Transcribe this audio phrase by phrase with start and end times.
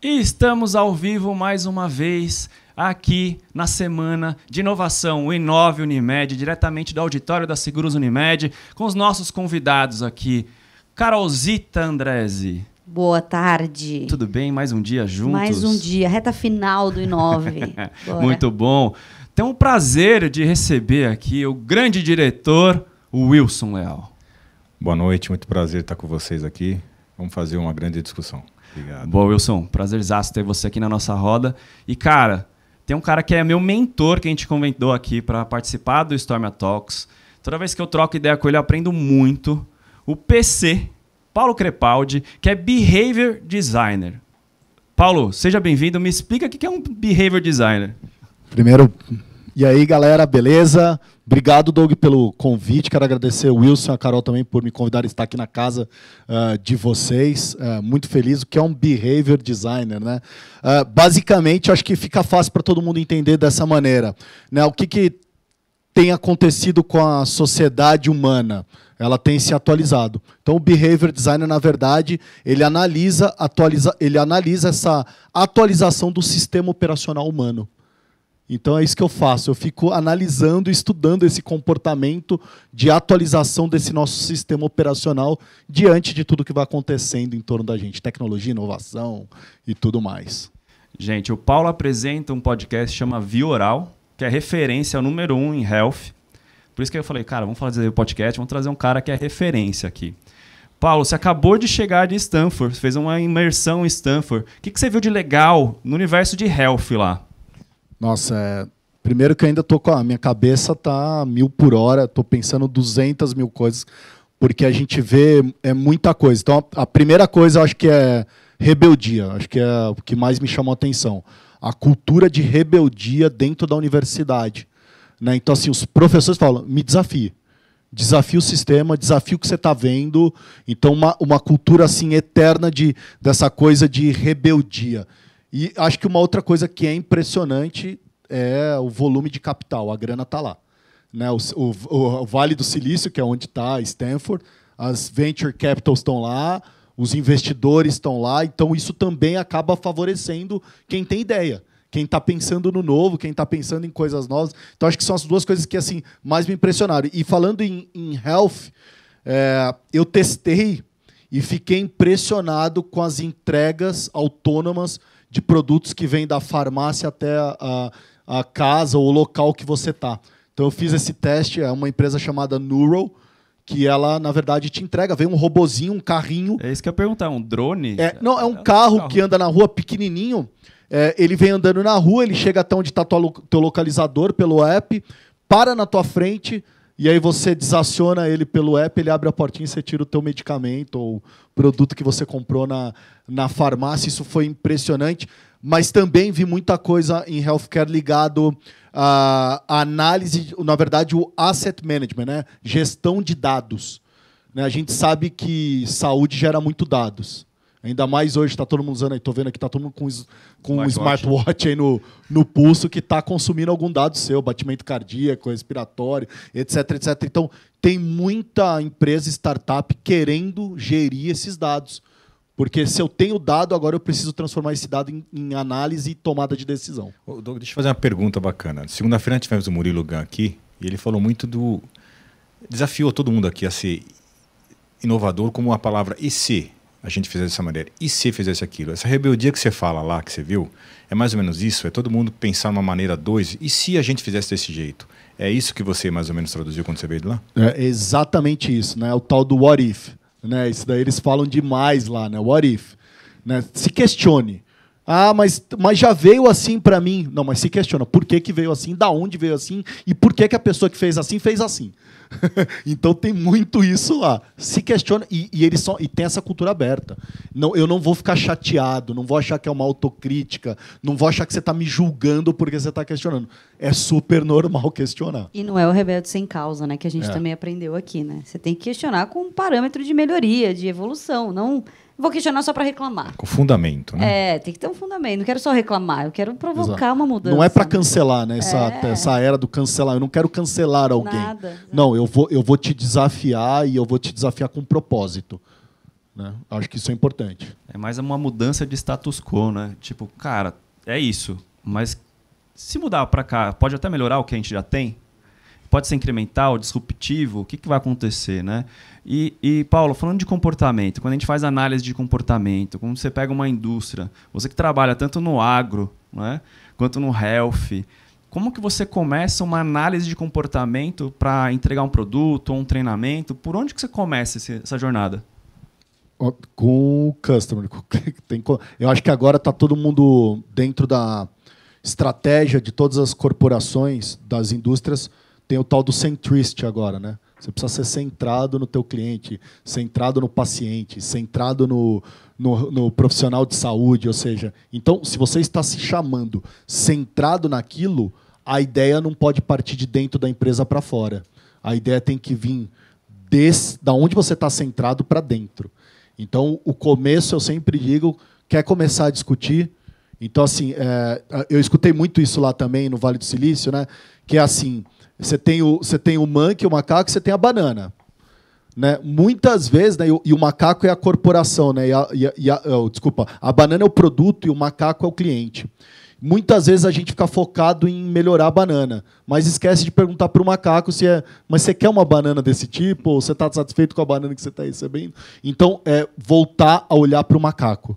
[0.00, 6.36] E estamos ao vivo mais uma vez aqui na semana de inovação, o Inove Unimed,
[6.36, 10.46] diretamente do auditório da Seguros Unimed, com os nossos convidados aqui,
[10.94, 12.64] Carolzita Andrese.
[12.86, 14.06] Boa tarde.
[14.08, 14.52] Tudo bem?
[14.52, 15.32] Mais um dia juntos?
[15.32, 17.74] Mais um dia, reta final do Inove.
[18.22, 18.94] Muito bom.
[19.34, 24.12] Tenho um prazer de receber aqui o grande diretor, o Wilson Leal.
[24.80, 26.80] Boa noite, muito prazer estar com vocês aqui.
[27.16, 28.44] Vamos fazer uma grande discussão.
[28.78, 29.08] Obrigado.
[29.08, 29.66] Boa, Wilson.
[29.66, 31.54] Prazerzaço ter você aqui na nossa roda.
[31.86, 32.48] E, cara,
[32.86, 36.14] tem um cara que é meu mentor que a gente convidou aqui para participar do
[36.14, 37.08] Storm Talks.
[37.42, 39.66] Toda vez que eu troco ideia com ele, eu aprendo muito.
[40.06, 40.88] O PC,
[41.34, 44.20] Paulo Crepaldi, que é Behavior Designer.
[44.96, 46.00] Paulo, seja bem-vindo.
[46.00, 47.94] Me explica o que é um Behavior Designer.
[48.50, 48.92] Primeiro,
[49.58, 51.00] e aí, galera, beleza?
[51.26, 52.88] Obrigado, Doug, pelo convite.
[52.88, 55.48] Quero agradecer o Wilson e a Carol também por me convidar a estar aqui na
[55.48, 55.88] casa
[56.28, 57.54] uh, de vocês.
[57.54, 58.42] Uh, muito feliz.
[58.42, 60.20] O que é um behavior designer, né?
[60.62, 64.14] Uh, basicamente, acho que fica fácil para todo mundo entender dessa maneira.
[64.48, 64.64] Né?
[64.64, 65.12] O que, que
[65.92, 68.64] tem acontecido com a sociedade humana?
[68.96, 70.22] Ela tem se atualizado.
[70.40, 76.70] Então, o behavior designer, na verdade, ele analisa, atualiza, ele analisa essa atualização do sistema
[76.70, 77.68] operacional humano.
[78.48, 79.50] Então é isso que eu faço.
[79.50, 82.40] Eu fico analisando, estudando esse comportamento
[82.72, 87.76] de atualização desse nosso sistema operacional diante de tudo que vai acontecendo em torno da
[87.76, 89.28] gente, tecnologia, inovação
[89.66, 90.50] e tudo mais.
[90.98, 95.54] Gente, o Paulo apresenta um podcast que chama Via Oral, que é referência número um
[95.54, 96.12] em health.
[96.74, 99.10] Por isso que eu falei, cara, vamos fazer o podcast, vamos trazer um cara que
[99.10, 100.14] é referência aqui.
[100.80, 104.44] Paulo, você acabou de chegar de Stanford, fez uma imersão em Stanford.
[104.44, 107.27] O que você viu de legal no universo de health lá?
[108.00, 108.66] Nossa, é...
[109.02, 113.34] primeiro que ainda tô com a minha cabeça tá mil por hora, tô pensando 200
[113.34, 113.86] mil coisas,
[114.38, 116.40] porque a gente vê é muita coisa.
[116.40, 118.24] Então, a primeira coisa eu acho que é
[118.58, 121.22] rebeldia, acho que é o que mais me chamou a atenção.
[121.60, 124.68] A cultura de rebeldia dentro da universidade.
[125.20, 125.36] Né?
[125.36, 127.32] Então, assim, os professores falam, me desafie.
[127.92, 130.32] Desafie o sistema, desafie o que você está vendo.
[130.66, 135.06] Então, uma, uma cultura assim eterna de, dessa coisa de rebeldia.
[135.52, 137.98] E acho que uma outra coisa que é impressionante
[138.28, 139.90] é o volume de capital.
[139.90, 140.56] A grana está lá.
[141.12, 141.30] Né?
[141.30, 144.44] O, o, o, Vale do Silício, que é onde está Stanford,
[144.76, 146.62] as venture capitals estão lá,
[146.96, 148.44] os investidores estão lá.
[148.44, 151.62] Então, isso também acaba favorecendo quem tem ideia.
[151.90, 154.54] Quem está pensando no novo, quem está pensando em coisas novas.
[154.76, 157.08] Então, acho que são as duas coisas que assim mais me impressionaram.
[157.12, 158.70] E falando em, em health,
[159.24, 160.82] é, eu testei
[161.32, 165.00] e fiquei impressionado com as entregas autônomas
[165.30, 167.92] de produtos que vêm da farmácia até a,
[168.26, 170.18] a casa ou o local que você está.
[170.52, 173.10] Então eu fiz esse teste, é uma empresa chamada Neural,
[173.64, 175.14] que ela, na verdade, te entrega.
[175.14, 176.56] Vem um robozinho, um carrinho.
[176.60, 177.96] É isso que eu ia perguntar, um drone?
[177.98, 180.48] É, não, é um, é carro, carro, que anda na rua pequenininho.
[180.90, 184.64] É, ele vem andando na rua, ele chega até onde está o teu localizador pelo
[184.64, 185.04] app,
[185.46, 186.64] para na tua frente,
[186.98, 190.06] e aí você desaciona ele pelo app, ele abre a portinha e você tira o
[190.06, 191.22] teu medicamento ou
[191.54, 192.92] produto que você comprou na,
[193.26, 194.08] na farmácia.
[194.08, 195.28] Isso foi impressionante.
[195.62, 198.56] Mas também vi muita coisa em healthcare ligado
[198.92, 202.44] à análise, na verdade, o asset management, né?
[202.64, 204.00] gestão de dados.
[204.52, 204.64] Né?
[204.64, 207.46] A gente sabe que saúde gera muito dados.
[207.82, 210.08] Ainda mais hoje, está todo mundo usando aí, estou vendo aqui, está todo mundo com,
[210.62, 215.50] com um smartwatch aí no, no pulso que está consumindo algum dado seu, batimento cardíaco,
[215.50, 217.22] respiratório, etc, etc.
[217.24, 217.50] Então,
[217.80, 222.02] tem muita empresa, startup, querendo gerir esses dados.
[222.56, 226.14] Porque se eu tenho dado, agora eu preciso transformar esse dado em, em análise e
[226.16, 227.14] tomada de decisão.
[227.24, 228.88] Doug, deixa eu fazer uma pergunta bacana.
[228.88, 231.80] Segunda-feira tivemos o Murilo Gun aqui e ele falou muito do.
[232.68, 234.02] Desafiou todo mundo aqui a ser
[235.00, 236.72] inovador como a palavra IC
[237.08, 238.92] a gente fizesse dessa maneira, e se fizesse aquilo?
[238.92, 240.70] Essa rebeldia que você fala lá, que você viu,
[241.10, 241.86] é mais ou menos isso?
[241.86, 245.08] É todo mundo pensar uma maneira dois, e se a gente fizesse desse jeito?
[245.38, 247.42] É isso que você mais ou menos traduziu quando você veio de lá?
[247.54, 249.12] É exatamente isso, né?
[249.14, 250.10] O tal do what if.
[250.42, 250.68] Né?
[250.68, 252.38] Isso daí eles falam demais lá, né?
[252.38, 252.94] What if.
[253.44, 253.64] Né?
[253.72, 254.62] Se questione.
[255.10, 257.26] Ah, mas, mas já veio assim para mim.
[257.32, 258.04] Não, mas se questiona.
[258.04, 258.94] Por que, que veio assim?
[258.94, 259.82] Da onde veio assim?
[260.06, 261.92] E por que, que a pessoa que fez assim fez assim?
[262.84, 264.42] então tem muito isso lá.
[264.58, 267.16] Se questiona e, e eles são e tem essa cultura aberta.
[267.54, 271.26] Não, eu não vou ficar chateado, não vou achar que é uma autocrítica, não vou
[271.26, 273.48] achar que você está me julgando porque você está questionando.
[273.78, 275.48] É super normal questionar.
[275.54, 276.98] E não é o rebelde sem causa, né?
[276.98, 277.32] Que a gente é.
[277.32, 278.42] também aprendeu aqui, né?
[278.44, 281.82] Você tem que questionar com um parâmetro de melhoria, de evolução, não
[282.18, 283.36] vou questionar só para reclamar.
[283.36, 284.54] Com fundamento, né?
[284.54, 285.38] É, tem que ter um fundamento.
[285.38, 287.14] Não quero só reclamar, eu quero provocar Exato.
[287.14, 287.54] uma mudança.
[287.54, 288.58] Não é para cancelar, né?
[288.58, 289.10] Essa, é.
[289.10, 290.16] essa era do cancelar.
[290.16, 291.32] Eu não quero cancelar alguém.
[291.32, 295.60] Nada, não, eu vou, eu vou te desafiar e eu vou te desafiar com propósito.
[296.34, 296.52] Né?
[296.70, 297.76] Acho que isso é importante.
[297.92, 299.96] É mais uma mudança de status quo, né?
[300.00, 300.74] Tipo, cara,
[301.06, 301.56] é isso.
[301.82, 302.20] Mas
[302.74, 305.16] se mudar para cá, pode até melhorar o que a gente já tem?
[305.98, 307.62] Pode ser incremental, disruptivo?
[307.62, 308.84] O que, que vai acontecer, né?
[309.26, 313.28] E, e, Paulo, falando de comportamento, quando a gente faz análise de comportamento, quando você
[313.28, 316.60] pega uma indústria, você que trabalha tanto no agro né,
[316.96, 318.04] quanto no health,
[318.48, 323.56] como que você começa uma análise de comportamento para entregar um produto ou um treinamento?
[323.56, 325.42] Por onde que você começa essa jornada?
[326.76, 327.90] Com o customer.
[329.00, 331.48] Eu acho que agora está todo mundo dentro da
[332.04, 335.28] estratégia de todas as corporações, das indústrias,
[335.68, 337.38] tem o tal do centrist agora, né?
[337.60, 342.22] Você precisa ser centrado no teu cliente, centrado no paciente, centrado no,
[342.58, 348.32] no, no, profissional de saúde, ou seja, então se você está se chamando centrado naquilo,
[348.64, 351.42] a ideia não pode partir de dentro da empresa para fora.
[351.82, 352.88] A ideia tem que vir
[353.50, 355.90] des, da onde você está centrado para dentro.
[356.38, 358.38] Então, o começo, eu sempre digo,
[358.68, 359.90] quer começar a discutir.
[360.40, 364.06] Então, assim, é, eu escutei muito isso lá também no Vale do Silício, né?
[364.46, 365.04] Que é assim:
[365.38, 368.12] você tem o, você tem o monkey, o macaco, você tem a banana.
[368.96, 369.16] Né?
[369.22, 372.08] Muitas vezes, né, e, o, macaco é a corporação, né?
[372.08, 375.28] E a, e a, oh, desculpa, a banana é o produto e o macaco é
[375.28, 375.88] o cliente.
[376.40, 380.62] Muitas vezes a gente fica focado em melhorar a banana, mas esquece de perguntar para
[380.62, 384.14] o macaco se é, mas você quer uma banana desse tipo ou você está satisfeito
[384.14, 385.32] com a banana que você está recebendo?
[385.62, 388.16] Então, é voltar a olhar para o macaco,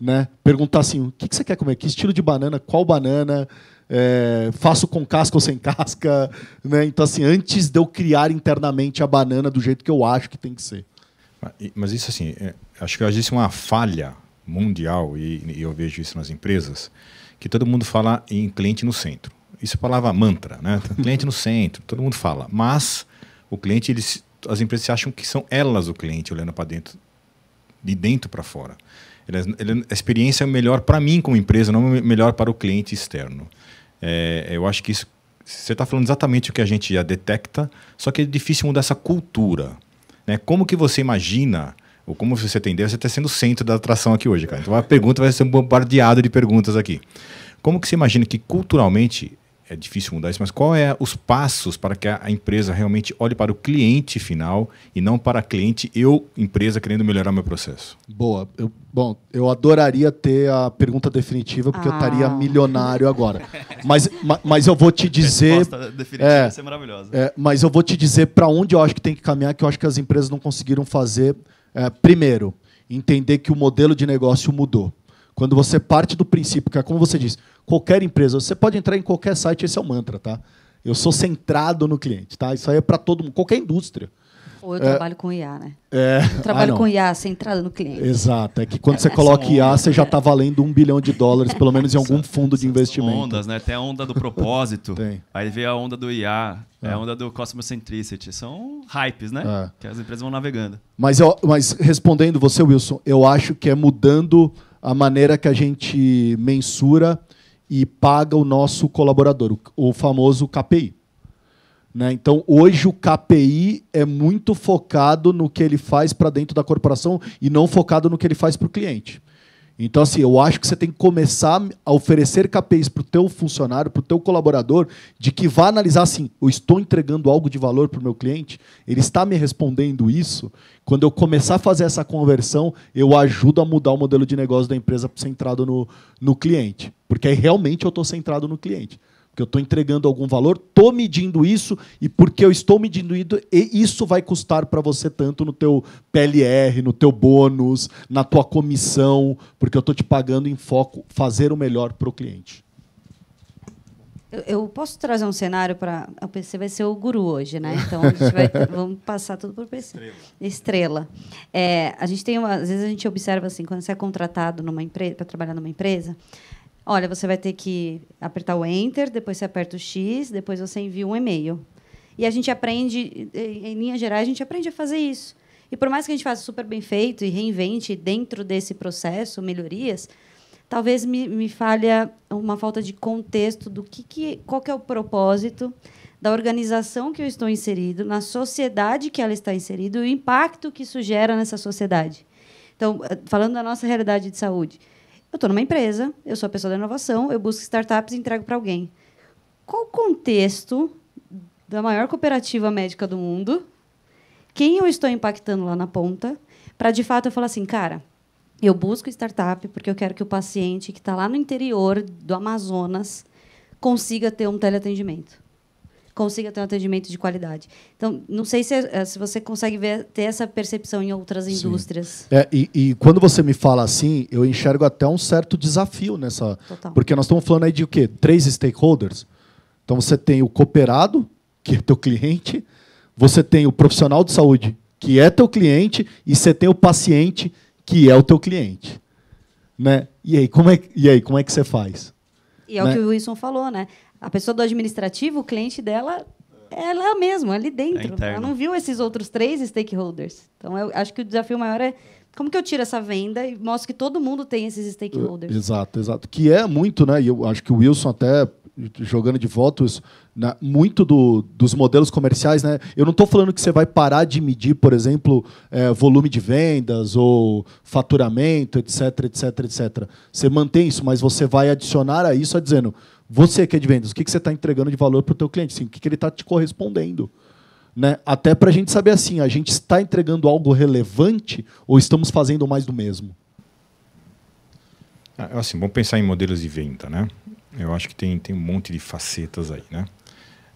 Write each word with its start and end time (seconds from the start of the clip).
né? 0.00 0.28
Perguntar 0.42 0.80
assim, 0.80 1.00
o 1.00 1.12
que 1.12 1.34
você 1.34 1.42
quer 1.42 1.56
comer? 1.56 1.74
Que 1.74 1.88
estilo 1.88 2.12
de 2.12 2.22
banana? 2.22 2.60
Qual 2.60 2.84
banana? 2.84 3.48
É, 3.90 4.50
faço 4.52 4.86
com 4.86 5.04
casca 5.06 5.36
ou 5.36 5.40
sem 5.40 5.56
casca, 5.56 6.30
né? 6.62 6.84
Então, 6.84 7.04
assim, 7.04 7.24
antes 7.24 7.70
de 7.70 7.78
eu 7.78 7.86
criar 7.86 8.30
internamente 8.30 9.02
a 9.02 9.06
banana 9.06 9.50
do 9.50 9.60
jeito 9.60 9.84
que 9.84 9.90
eu 9.90 10.04
acho 10.04 10.28
que 10.28 10.36
tem 10.36 10.54
que 10.54 10.62
ser. 10.62 10.84
Mas 11.74 11.92
isso, 11.92 12.10
assim, 12.10 12.34
é, 12.38 12.54
acho 12.80 12.98
que 12.98 13.04
existe 13.04 13.32
uma 13.32 13.48
falha 13.48 14.14
mundial 14.46 15.16
e, 15.16 15.42
e 15.56 15.62
eu 15.62 15.72
vejo 15.72 16.00
isso 16.00 16.18
nas 16.18 16.30
empresas 16.30 16.90
que 17.38 17.48
todo 17.48 17.66
mundo 17.66 17.84
fala 17.84 18.24
em 18.30 18.48
cliente 18.48 18.84
no 18.84 18.92
centro. 18.92 19.32
Isso 19.62 19.76
é 19.76 19.80
palavra 19.80 20.12
mantra, 20.12 20.58
né? 20.62 20.80
cliente 20.96 21.24
no 21.24 21.32
centro, 21.32 21.82
todo 21.86 22.02
mundo 22.02 22.14
fala. 22.14 22.46
Mas 22.50 23.06
o 23.50 23.56
cliente, 23.56 23.92
eles, 23.92 24.24
as 24.48 24.60
empresas 24.60 24.88
acham 24.90 25.12
que 25.12 25.26
são 25.26 25.44
elas 25.50 25.88
o 25.88 25.94
cliente 25.94 26.32
olhando 26.32 26.52
para 26.52 26.64
dentro, 26.64 26.98
de 27.82 27.94
dentro 27.94 28.28
para 28.28 28.42
fora. 28.42 28.76
Ele, 29.28 29.54
ele, 29.58 29.84
a 29.90 29.94
experiência 29.94 30.44
é 30.44 30.46
melhor 30.46 30.80
para 30.80 30.98
mim 31.00 31.20
como 31.20 31.36
empresa, 31.36 31.70
não 31.70 31.82
melhor 31.82 32.32
para 32.32 32.50
o 32.50 32.54
cliente 32.54 32.94
externo. 32.94 33.46
É, 34.00 34.48
eu 34.50 34.66
acho 34.66 34.82
que 34.82 34.92
isso, 34.92 35.06
você 35.44 35.72
está 35.72 35.84
falando 35.84 36.06
exatamente 36.06 36.50
o 36.50 36.52
que 36.52 36.60
a 36.60 36.66
gente 36.66 36.92
já 36.94 37.02
detecta, 37.02 37.70
só 37.96 38.10
que 38.10 38.22
é 38.22 38.24
difícil 38.24 38.66
mudar 38.66 38.80
essa 38.80 38.94
cultura. 38.94 39.76
Né? 40.26 40.38
Como 40.38 40.64
que 40.64 40.74
você 40.74 41.00
imagina 41.00 41.74
ou 42.08 42.14
como 42.14 42.34
você 42.34 42.58
tem 42.58 42.72
ideia, 42.72 42.88
você 42.88 42.96
está 42.96 43.06
sendo 43.06 43.26
o 43.26 43.28
centro 43.28 43.66
da 43.66 43.74
atração 43.74 44.14
aqui 44.14 44.30
hoje, 44.30 44.46
cara. 44.46 44.62
Então 44.62 44.74
a 44.74 44.82
pergunta 44.82 45.20
vai 45.20 45.30
ser 45.30 45.44
bombardeado 45.44 46.22
de 46.22 46.30
perguntas 46.30 46.74
aqui. 46.74 47.02
Como 47.60 47.78
que 47.78 47.86
você 47.86 47.94
imagina 47.94 48.24
que 48.24 48.38
culturalmente 48.38 49.37
é 49.70 49.76
difícil 49.76 50.14
mudar 50.14 50.30
isso, 50.30 50.40
mas 50.40 50.50
qual 50.50 50.74
é 50.74 50.96
os 50.98 51.14
passos 51.14 51.76
para 51.76 51.94
que 51.94 52.08
a 52.08 52.30
empresa 52.30 52.72
realmente 52.72 53.14
olhe 53.18 53.34
para 53.34 53.52
o 53.52 53.54
cliente 53.54 54.18
final 54.18 54.70
e 54.94 55.00
não 55.00 55.18
para 55.18 55.42
cliente 55.42 55.90
eu 55.94 56.26
empresa 56.36 56.80
querendo 56.80 57.04
melhorar 57.04 57.30
meu 57.32 57.44
processo? 57.44 57.98
Boa. 58.08 58.48
Eu, 58.56 58.72
bom, 58.92 59.16
eu 59.32 59.50
adoraria 59.50 60.10
ter 60.10 60.50
a 60.50 60.70
pergunta 60.70 61.10
definitiva 61.10 61.70
porque 61.70 61.88
ah. 61.88 61.92
eu 61.92 61.94
estaria 61.94 62.28
milionário 62.30 63.08
agora. 63.08 63.42
Mas, 63.84 64.08
mas, 64.22 64.40
mas 64.42 64.66
eu 64.66 64.74
vou 64.74 64.90
te 64.90 65.08
dizer, 65.08 65.64
definitiva 65.96 66.28
é, 66.28 66.50
ser 66.50 66.62
maravilhosa. 66.62 67.10
É, 67.12 67.32
mas 67.36 67.62
eu 67.62 67.70
vou 67.70 67.82
te 67.82 67.96
dizer 67.96 68.26
para 68.26 68.48
onde 68.48 68.74
eu 68.74 68.80
acho 68.80 68.94
que 68.94 69.00
tem 69.00 69.14
que 69.14 69.22
caminhar, 69.22 69.54
que 69.54 69.62
eu 69.62 69.68
acho 69.68 69.78
que 69.78 69.86
as 69.86 69.98
empresas 69.98 70.30
não 70.30 70.38
conseguiram 70.38 70.84
fazer 70.84 71.36
é, 71.74 71.88
primeiro, 71.90 72.54
entender 72.88 73.38
que 73.38 73.52
o 73.52 73.56
modelo 73.56 73.94
de 73.94 74.06
negócio 74.06 74.52
mudou. 74.52 74.92
Quando 75.38 75.54
você 75.54 75.78
parte 75.78 76.16
do 76.16 76.24
princípio, 76.24 76.68
que 76.68 76.78
é 76.78 76.82
como 76.82 76.98
você 76.98 77.16
disse, 77.16 77.36
qualquer 77.64 78.02
empresa, 78.02 78.40
você 78.40 78.56
pode 78.56 78.76
entrar 78.76 78.96
em 78.96 79.02
qualquer 79.02 79.36
site, 79.36 79.64
esse 79.64 79.78
é 79.78 79.80
o 79.80 79.84
mantra, 79.84 80.18
tá? 80.18 80.40
Eu 80.84 80.96
sou 80.96 81.12
centrado 81.12 81.86
no 81.86 81.96
cliente, 81.96 82.36
tá? 82.36 82.52
Isso 82.52 82.68
aí 82.68 82.78
é 82.78 82.80
para 82.80 82.98
todo 82.98 83.22
mundo, 83.22 83.32
qualquer 83.32 83.56
indústria. 83.56 84.10
Ou 84.60 84.74
eu 84.74 84.82
é, 84.82 84.84
trabalho 84.84 85.14
com 85.14 85.32
IA, 85.32 85.56
né? 85.60 85.72
É, 85.92 86.20
eu 86.38 86.42
trabalho 86.42 86.74
ah, 86.74 86.76
com 86.76 86.88
IA 86.88 87.14
centrado 87.14 87.62
no 87.62 87.70
cliente. 87.70 88.02
Exato. 88.02 88.62
É 88.62 88.66
que 88.66 88.80
quando 88.80 88.98
você 88.98 89.08
coloca 89.14 89.46
IA, 89.46 89.78
você 89.78 89.92
já 89.92 90.02
está 90.02 90.18
valendo 90.18 90.60
um 90.64 90.72
bilhão 90.72 91.00
de 91.00 91.12
dólares, 91.12 91.54
pelo 91.54 91.70
menos 91.70 91.94
em 91.94 91.98
algum 91.98 92.20
fundo 92.20 92.58
de 92.58 92.66
investimento. 92.66 93.16
Ondas, 93.16 93.46
né? 93.46 93.60
Tem 93.60 93.76
a 93.76 93.80
onda 93.80 94.04
do 94.04 94.14
propósito. 94.14 94.96
Tem. 94.98 95.22
Aí 95.32 95.50
vem 95.50 95.66
a 95.66 95.74
onda 95.76 95.96
do 95.96 96.10
IA, 96.10 96.58
é. 96.82 96.90
a 96.90 96.98
onda 96.98 97.14
do 97.14 97.30
Customer 97.30 97.62
Centricity. 97.62 98.32
São 98.32 98.80
hypes, 98.88 99.30
né? 99.30 99.44
É. 99.46 99.70
Que 99.78 99.86
as 99.86 100.00
empresas 100.00 100.20
vão 100.20 100.32
navegando. 100.32 100.80
Mas, 100.96 101.20
eu, 101.20 101.36
mas 101.44 101.70
respondendo 101.78 102.40
você, 102.40 102.60
Wilson, 102.60 103.00
eu 103.06 103.24
acho 103.24 103.54
que 103.54 103.70
é 103.70 103.74
mudando 103.76 104.52
a 104.80 104.94
maneira 104.94 105.36
que 105.36 105.48
a 105.48 105.52
gente 105.52 106.36
mensura 106.38 107.18
e 107.68 107.84
paga 107.84 108.36
o 108.36 108.44
nosso 108.44 108.88
colaborador, 108.88 109.58
o, 109.76 109.92
famoso 109.92 110.48
KPI. 110.48 110.94
Né? 111.94 112.12
Então, 112.12 112.42
hoje 112.46 112.86
o 112.88 112.92
KPI 112.92 113.84
é 113.92 114.04
muito 114.04 114.54
focado 114.54 115.32
no 115.32 115.50
que 115.50 115.62
ele 115.62 115.76
faz 115.76 116.12
para 116.12 116.30
dentro 116.30 116.54
da 116.54 116.64
corporação 116.64 117.20
e 117.40 117.50
não 117.50 117.66
focado 117.66 118.08
no 118.08 118.16
que 118.16 118.26
ele 118.26 118.34
faz 118.34 118.56
para 118.56 118.66
o 118.66 118.70
cliente. 118.70 119.20
Então, 119.78 120.02
assim, 120.02 120.20
eu 120.20 120.40
acho 120.40 120.58
que 120.58 120.66
você 120.66 120.74
tem 120.74 120.90
que 120.90 120.98
começar 120.98 121.62
a 121.86 121.92
oferecer 121.92 122.48
KPIs 122.48 122.88
para 122.88 123.00
o 123.00 123.04
teu 123.04 123.28
funcionário, 123.28 123.90
para 123.90 124.00
o 124.00 124.02
teu 124.02 124.18
colaborador, 124.18 124.88
de 125.16 125.30
que 125.30 125.46
vá 125.46 125.68
analisar 125.68 126.02
assim, 126.02 126.28
eu 126.42 126.48
estou 126.48 126.80
entregando 126.80 127.30
algo 127.30 127.48
de 127.48 127.58
valor 127.58 127.88
para 127.88 128.00
o 128.00 128.02
meu 128.02 128.14
cliente, 128.14 128.58
ele 128.88 128.98
está 128.98 129.24
me 129.24 129.36
respondendo 129.36 130.10
isso. 130.10 130.50
Quando 130.84 131.04
eu 131.04 131.10
começar 131.12 131.54
a 131.56 131.60
fazer 131.60 131.84
essa 131.84 132.04
conversão, 132.04 132.74
eu 132.92 133.16
ajudo 133.16 133.60
a 133.60 133.64
mudar 133.64 133.92
o 133.92 133.96
modelo 133.96 134.26
de 134.26 134.34
negócio 134.34 134.68
da 134.68 134.74
empresa 134.74 135.08
centrado 135.14 135.64
no, 135.64 135.86
no 136.20 136.34
cliente. 136.34 136.92
Porque 137.06 137.28
aí 137.28 137.34
realmente 137.34 137.84
eu 137.84 137.90
estou 137.90 138.04
centrado 138.04 138.48
no 138.48 138.58
cliente 138.58 138.98
que 139.38 139.42
eu 139.42 139.44
estou 139.44 139.60
entregando 139.60 140.08
algum 140.08 140.26
valor, 140.26 140.56
estou 140.56 140.90
medindo 140.92 141.46
isso 141.46 141.78
e 142.00 142.08
porque 142.08 142.44
eu 142.44 142.50
estou 142.50 142.76
medindo 142.80 143.14
isso, 143.14 143.28
isso 143.52 144.04
vai 144.04 144.20
custar 144.20 144.66
para 144.66 144.80
você 144.80 145.08
tanto 145.08 145.44
no 145.44 145.52
teu 145.52 145.84
PLR, 146.10 146.82
no 146.82 146.92
teu 146.92 147.12
bônus, 147.12 147.88
na 148.10 148.24
tua 148.24 148.42
comissão, 148.42 149.38
porque 149.56 149.76
eu 149.76 149.80
estou 149.80 149.94
te 149.94 150.02
pagando 150.02 150.48
em 150.48 150.56
foco 150.56 151.04
fazer 151.08 151.52
o 151.52 151.56
melhor 151.56 151.92
para 151.92 152.08
o 152.08 152.12
cliente. 152.12 152.64
Eu, 154.30 154.40
eu, 154.40 154.68
posso 154.68 154.98
trazer 154.98 155.24
um 155.24 155.32
cenário 155.32 155.74
para 155.74 156.06
o 156.20 156.28
PC 156.28 156.58
vai 156.58 156.68
ser 156.68 156.84
o 156.84 156.94
guru 156.94 157.22
hoje, 157.22 157.60
né? 157.60 157.76
Então 157.86 158.02
a 158.02 158.10
gente 158.10 158.30
vai 158.32 158.50
vamos 158.68 158.98
passar 159.06 159.36
tudo 159.36 159.54
para 159.54 159.64
o 159.64 159.66
PC. 159.66 159.96
Estrela. 159.96 160.14
Estrela. 160.40 161.08
É, 161.54 161.94
a 161.98 162.04
gente 162.06 162.24
tem 162.24 162.38
uma, 162.38 162.56
às 162.56 162.68
vezes 162.68 162.84
a 162.84 162.88
gente 162.88 163.06
observa 163.06 163.46
assim 163.46 163.64
quando 163.64 163.80
você 163.80 163.92
é 163.92 163.94
contratado 163.94 164.62
numa 164.62 164.82
empresa 164.82 165.14
para 165.14 165.24
trabalhar 165.24 165.54
numa 165.54 165.68
empresa, 165.68 166.14
Olha, 166.90 167.06
você 167.06 167.26
vai 167.26 167.36
ter 167.36 167.52
que 167.52 168.00
apertar 168.18 168.56
o 168.56 168.64
Enter, 168.64 169.10
depois 169.10 169.36
você 169.36 169.44
aperta 169.44 169.76
o 169.76 169.78
X, 169.78 170.30
depois 170.30 170.58
você 170.58 170.80
envia 170.80 171.06
um 171.06 171.14
e-mail. 171.14 171.60
E 172.16 172.24
a 172.24 172.30
gente 172.30 172.50
aprende, 172.50 173.28
em 173.34 173.74
linhas 173.74 174.00
gerais, 174.00 174.22
a 174.22 174.24
gente 174.24 174.42
aprende 174.42 174.70
a 174.70 174.72
fazer 174.72 174.96
isso. 174.96 175.36
E 175.70 175.76
por 175.76 175.90
mais 175.90 176.06
que 176.06 176.12
a 176.12 176.14
gente 176.14 176.24
faça 176.24 176.42
super 176.42 176.64
bem 176.64 176.80
feito 176.80 177.26
e 177.26 177.28
reinvente 177.28 177.94
dentro 177.94 178.42
desse 178.42 178.72
processo 178.72 179.42
melhorias, 179.42 180.08
talvez 180.66 181.04
me, 181.04 181.28
me 181.28 181.46
falha 181.50 182.10
uma 182.30 182.56
falta 182.56 182.80
de 182.80 182.94
contexto 182.94 183.68
do 183.68 183.82
que, 183.84 184.02
que 184.02 184.40
qual 184.46 184.62
que 184.62 184.70
é 184.70 184.74
o 184.74 184.80
propósito 184.80 185.70
da 186.22 186.32
organização 186.32 187.12
que 187.12 187.20
eu 187.20 187.26
estou 187.26 187.50
inserido, 187.50 188.02
na 188.02 188.22
sociedade 188.22 189.10
que 189.10 189.20
ela 189.20 189.34
está 189.34 189.52
inserida 189.52 189.98
e 189.98 190.00
o 190.00 190.06
impacto 190.06 190.72
que 190.72 190.84
isso 190.84 191.02
gera 191.02 191.36
nessa 191.36 191.58
sociedade. 191.58 192.26
Então, 192.74 192.98
falando 193.26 193.52
da 193.52 193.62
nossa 193.62 193.86
realidade 193.86 194.30
de 194.30 194.38
saúde, 194.38 194.80
eu 195.32 195.36
estou 195.36 195.48
numa 195.48 195.60
empresa, 195.60 196.12
eu 196.24 196.36
sou 196.36 196.46
a 196.46 196.50
pessoa 196.50 196.70
da 196.70 196.76
inovação, 196.76 197.30
eu 197.30 197.38
busco 197.38 197.62
startups 197.62 198.14
e 198.14 198.16
entrego 198.16 198.44
para 198.44 198.56
alguém. 198.56 198.90
Qual 199.66 199.82
o 199.82 199.86
contexto 199.86 200.90
da 201.68 201.82
maior 201.82 202.08
cooperativa 202.08 202.70
médica 202.70 203.06
do 203.06 203.16
mundo? 203.16 203.66
Quem 204.54 204.78
eu 204.78 204.86
estou 204.86 205.08
impactando 205.08 205.64
lá 205.64 205.76
na 205.76 205.86
ponta? 205.86 206.38
para 206.78 206.92
de 206.92 207.02
fato 207.02 207.26
eu 207.26 207.32
falar 207.32 207.46
assim, 207.46 207.66
cara, 207.66 208.02
eu 208.62 208.72
busco 208.72 209.10
startup 209.10 209.66
porque 209.68 209.90
eu 209.90 209.94
quero 209.96 210.14
que 210.14 210.22
o 210.22 210.26
paciente 210.26 210.92
que 210.92 211.00
está 211.00 211.14
lá 211.14 211.28
no 211.28 211.34
interior 211.34 212.00
do 212.00 212.34
Amazonas 212.34 213.26
consiga 213.80 214.30
ter 214.30 214.48
um 214.48 214.58
teleatendimento 214.58 215.42
consiga 216.18 216.50
ter 216.50 216.60
um 216.60 216.64
atendimento 216.64 217.08
de 217.08 217.16
qualidade. 217.16 217.68
Então, 217.96 218.24
não 218.28 218.44
sei 218.44 218.64
se, 218.64 218.74
eh, 218.74 219.04
se 219.04 219.20
você 219.20 219.40
consegue 219.40 219.78
ver, 219.78 220.02
ter 220.06 220.22
essa 220.22 220.48
percepção 220.48 221.00
em 221.00 221.12
outras 221.12 221.44
Sim. 221.44 221.52
indústrias. 221.52 222.26
É, 222.28 222.48
e, 222.52 222.68
e, 222.74 222.94
quando 222.96 223.20
você 223.20 223.40
me 223.40 223.54
fala 223.54 223.84
assim, 223.84 224.26
eu 224.28 224.44
enxergo 224.44 224.84
até 224.84 225.06
um 225.06 225.16
certo 225.16 225.56
desafio 225.56 226.18
nessa. 226.18 226.58
Total. 226.66 226.90
Porque 226.90 227.14
nós 227.14 227.26
estamos 227.26 227.44
falando 227.44 227.64
aí 227.64 227.72
de 227.72 227.84
o 227.84 227.86
quê? 227.86 228.08
Três 228.08 228.46
stakeholders. 228.46 229.28
Então 229.84 230.00
você 230.00 230.18
tem 230.18 230.42
o 230.42 230.48
cooperado, 230.48 231.24
que 231.62 231.76
é 231.76 231.80
teu 231.80 231.96
cliente, 231.96 232.64
você 233.16 233.44
tem 233.44 233.64
o 233.68 233.70
profissional 233.70 234.24
de 234.24 234.32
saúde, 234.32 234.76
que 234.98 235.20
é 235.20 235.30
teu 235.30 235.48
cliente, 235.48 236.04
e 236.26 236.34
você 236.34 236.52
tem 236.52 236.68
o 236.68 236.74
paciente, 236.74 237.52
que 237.86 238.10
é 238.10 238.16
o 238.16 238.24
teu 238.24 238.40
cliente. 238.40 239.00
Né? 239.78 240.08
E, 240.24 240.36
aí, 240.36 240.48
como 240.48 240.68
é, 240.68 240.80
e 240.96 241.08
aí, 241.08 241.20
como 241.20 241.38
é 241.38 241.44
que 241.44 241.52
você 241.52 241.62
faz? 241.62 242.12
E 242.68 242.76
é 242.76 242.84
né? 242.84 242.90
o 242.90 242.92
que 242.92 242.98
o 242.98 243.08
Wilson 243.08 243.34
falou, 243.34 243.70
né? 243.70 243.88
A 244.20 244.30
pessoa 244.30 244.54
do 244.54 244.62
administrativo, 244.62 245.40
o 245.40 245.44
cliente 245.44 245.80
dela, 245.80 246.26
ela 246.70 247.08
é 247.08 247.12
a 247.12 247.14
mesma, 247.14 247.54
ali 247.54 247.70
dentro. 247.70 248.16
É 248.22 248.30
ela 248.30 248.40
não 248.40 248.54
viu 248.54 248.74
esses 248.74 249.00
outros 249.00 249.28
três 249.28 249.60
stakeholders. 249.68 250.50
Então, 250.56 250.76
eu 250.76 250.90
acho 250.94 251.14
que 251.14 251.22
o 251.22 251.24
desafio 251.24 251.58
maior 251.58 251.80
é 251.80 251.94
como 252.36 252.50
que 252.50 252.56
eu 252.56 252.62
tiro 252.62 252.82
essa 252.82 253.00
venda 253.00 253.44
e 253.44 253.56
mostro 253.56 253.88
que 253.88 253.94
todo 253.94 254.20
mundo 254.20 254.44
tem 254.44 254.66
esses 254.66 254.92
stakeholders? 254.92 255.54
Exato, 255.54 255.98
exato. 255.98 256.28
Que 256.28 256.52
é 256.52 256.66
muito, 256.66 257.04
né? 257.04 257.20
E 257.20 257.26
eu 257.26 257.44
acho 257.46 257.62
que 257.62 257.72
o 257.72 257.76
Wilson 257.76 258.10
até 258.10 258.46
jogando 259.00 259.38
de 259.38 259.46
volta 259.48 259.84
né, 260.36 260.54
muito 260.60 261.04
do, 261.04 261.42
dos 261.42 261.74
modelos 261.74 262.10
comerciais, 262.10 262.62
né? 262.62 262.78
Eu 262.96 263.04
não 263.04 263.10
estou 263.10 263.26
falando 263.26 263.52
que 263.52 263.60
você 263.60 263.72
vai 263.72 263.84
parar 263.84 264.24
de 264.24 264.40
medir, 264.40 264.74
por 264.74 264.92
exemplo, 264.92 265.44
é, 265.70 265.90
volume 265.92 266.28
de 266.28 266.38
vendas 266.38 267.16
ou 267.16 267.66
faturamento, 267.82 268.78
etc, 268.78 269.24
etc, 269.24 269.42
etc. 269.64 270.08
Você 270.32 270.48
mantém 270.48 270.86
isso, 270.86 271.04
mas 271.04 271.20
você 271.20 271.44
vai 271.44 271.70
adicionar 271.70 272.24
a 272.24 272.34
isso, 272.34 272.60
dizendo 272.60 272.94
você 273.28 273.66
que 273.66 273.76
é 273.76 273.78
de 273.78 273.86
vendas, 273.86 274.10
o 274.10 274.14
que, 274.14 274.24
que 274.24 274.30
você 274.30 274.38
está 274.38 274.52
entregando 274.52 274.90
de 274.90 274.96
valor 274.96 275.22
para 275.22 275.32
o 275.32 275.36
teu 275.36 275.48
cliente? 275.48 275.74
Assim, 275.74 275.84
o 275.84 275.88
que, 275.88 276.00
que 276.00 276.08
ele 276.08 276.14
está 276.14 276.30
te 276.30 276.44
correspondendo? 276.44 277.30
Né? 277.94 278.16
Até 278.24 278.54
para 278.54 278.70
a 278.70 278.72
gente 278.72 278.90
saber 278.90 279.10
assim, 279.10 279.40
a 279.40 279.48
gente 279.48 279.68
está 279.68 280.00
entregando 280.00 280.48
algo 280.48 280.72
relevante 280.72 281.64
ou 281.86 281.98
estamos 281.98 282.30
fazendo 282.30 282.66
mais 282.66 282.86
do 282.86 282.92
mesmo? 282.92 283.36
Ah, 285.36 285.58
assim, 285.58 285.78
vamos 285.78 285.92
pensar 285.92 286.18
em 286.18 286.22
modelos 286.22 286.62
de 286.62 286.68
venda, 286.68 287.10
né? 287.10 287.28
Eu 287.78 287.94
acho 287.94 288.08
que 288.08 288.14
tem, 288.14 288.38
tem 288.38 288.54
um 288.54 288.58
monte 288.58 288.92
de 288.92 288.98
facetas 288.98 289.70
aí, 289.70 289.82
né? 289.90 290.04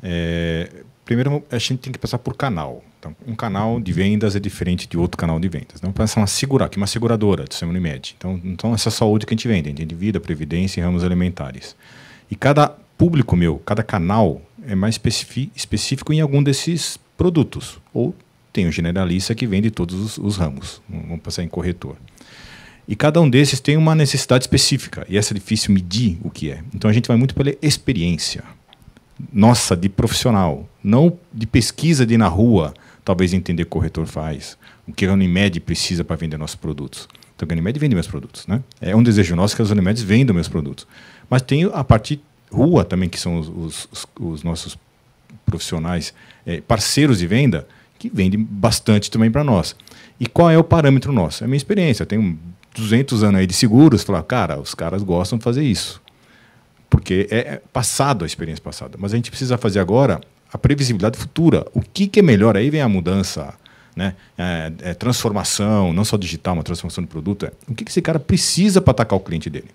É, 0.02 0.84
primeiro, 1.04 1.44
a 1.50 1.58
gente 1.58 1.78
tem 1.78 1.92
que 1.92 1.98
passar 1.98 2.18
por 2.18 2.36
canal. 2.36 2.82
Então, 2.98 3.16
um 3.26 3.34
canal 3.34 3.80
de 3.80 3.92
vendas 3.92 4.36
é 4.36 4.40
diferente 4.40 4.88
de 4.88 4.96
outro 4.96 5.16
canal 5.16 5.40
de 5.40 5.48
vendas. 5.48 5.76
Então, 5.78 5.92
pensar 5.92 6.20
uma 6.20 6.26
segurar, 6.26 6.68
que 6.68 6.78
é 6.78 6.80
uma 6.80 6.86
seguradora 6.86 7.44
do 7.44 7.52
sistema 7.52 7.70
Unimed. 7.70 8.14
Então, 8.16 8.40
então, 8.44 8.74
essa 8.74 8.90
saúde 8.90 9.26
que 9.26 9.32
a 9.32 9.36
gente 9.36 9.48
vende, 9.48 9.68
a 9.68 9.70
gente 9.70 9.78
vende 9.78 9.94
vida, 9.94 10.20
previdência 10.20 10.80
e 10.80 10.84
ramos 10.84 11.02
alimentares. 11.02 11.74
E 12.32 12.34
cada 12.34 12.66
público 12.96 13.36
meu, 13.36 13.58
cada 13.58 13.82
canal 13.82 14.40
é 14.66 14.74
mais 14.74 14.98
específico 15.54 16.14
em 16.14 16.20
algum 16.22 16.42
desses 16.42 16.98
produtos. 17.14 17.78
Ou 17.92 18.14
tem 18.50 18.66
um 18.66 18.72
generalista 18.72 19.34
que 19.34 19.46
vende 19.46 19.70
todos 19.70 19.94
os, 19.94 20.16
os 20.16 20.38
ramos. 20.38 20.80
Vamos 20.88 21.20
passar 21.20 21.42
em 21.42 21.48
corretor. 21.48 21.94
E 22.88 22.96
cada 22.96 23.20
um 23.20 23.28
desses 23.28 23.60
tem 23.60 23.76
uma 23.76 23.94
necessidade 23.94 24.44
específica. 24.44 25.06
E 25.10 25.18
essa 25.18 25.34
é 25.34 25.36
difícil 25.36 25.74
medir 25.74 26.18
o 26.24 26.30
que 26.30 26.50
é. 26.50 26.62
Então 26.74 26.88
a 26.88 26.94
gente 26.94 27.06
vai 27.06 27.18
muito 27.18 27.34
pela 27.34 27.54
experiência 27.60 28.42
nossa, 29.30 29.76
de 29.76 29.90
profissional. 29.90 30.66
Não 30.82 31.18
de 31.34 31.46
pesquisa 31.46 32.06
de 32.06 32.14
ir 32.14 32.18
na 32.18 32.28
rua, 32.28 32.72
talvez 33.04 33.34
entender 33.34 33.64
o 33.64 33.66
corretor 33.66 34.06
faz. 34.06 34.56
O 34.88 34.92
que 34.94 35.04
a 35.04 35.12
Unimed 35.12 35.60
precisa 35.60 36.02
para 36.02 36.16
vender 36.16 36.38
nossos 36.38 36.56
produtos. 36.56 37.06
Então 37.36 37.46
a 37.46 37.52
Unimed 37.52 37.78
vende 37.78 37.94
meus 37.94 38.06
produtos. 38.06 38.46
Né? 38.46 38.62
É 38.80 38.96
um 38.96 39.02
desejo 39.02 39.36
nosso 39.36 39.54
que 39.54 39.60
as 39.60 39.68
Unimedes 39.68 40.02
vendam 40.02 40.34
meus 40.34 40.48
produtos. 40.48 40.86
Mas 41.32 41.40
tem 41.40 41.64
a 41.72 41.82
parte 41.82 42.20
rua 42.52 42.84
também, 42.84 43.08
que 43.08 43.18
são 43.18 43.38
os, 43.38 43.88
os, 43.90 44.06
os 44.20 44.42
nossos 44.42 44.76
profissionais 45.46 46.12
é, 46.44 46.60
parceiros 46.60 47.20
de 47.20 47.26
venda, 47.26 47.66
que 47.98 48.10
vendem 48.12 48.38
bastante 48.38 49.10
também 49.10 49.30
para 49.30 49.42
nós. 49.42 49.74
E 50.20 50.26
qual 50.26 50.50
é 50.50 50.58
o 50.58 50.62
parâmetro 50.62 51.10
nosso? 51.10 51.42
É 51.42 51.46
a 51.46 51.48
minha 51.48 51.56
experiência. 51.56 52.02
Eu 52.02 52.06
tenho 52.06 52.38
200 52.74 53.24
anos 53.24 53.40
aí 53.40 53.46
de 53.46 53.54
seguros, 53.54 54.02
falar, 54.02 54.22
cara, 54.24 54.60
os 54.60 54.74
caras 54.74 55.02
gostam 55.02 55.38
de 55.38 55.44
fazer 55.44 55.62
isso. 55.62 56.02
Porque 56.90 57.26
é, 57.30 57.38
é 57.38 57.62
passado 57.72 58.24
a 58.24 58.26
experiência 58.26 58.62
passada. 58.62 58.98
Mas 59.00 59.14
a 59.14 59.16
gente 59.16 59.30
precisa 59.30 59.56
fazer 59.56 59.80
agora 59.80 60.20
a 60.52 60.58
previsibilidade 60.58 61.16
futura. 61.16 61.64
O 61.72 61.80
que, 61.80 62.08
que 62.08 62.20
é 62.20 62.22
melhor? 62.22 62.58
Aí 62.58 62.68
vem 62.68 62.82
a 62.82 62.88
mudança, 62.90 63.54
né? 63.96 64.16
É, 64.36 64.70
é 64.82 64.92
transformação, 64.92 65.94
não 65.94 66.04
só 66.04 66.18
digital, 66.18 66.52
uma 66.52 66.62
transformação 66.62 67.02
de 67.02 67.08
produto. 67.08 67.46
É, 67.46 67.52
o 67.66 67.74
que, 67.74 67.86
que 67.86 67.90
esse 67.90 68.02
cara 68.02 68.18
precisa 68.18 68.82
para 68.82 68.90
atacar 68.90 69.18
o 69.18 69.20
cliente 69.20 69.48
dele? 69.48 69.70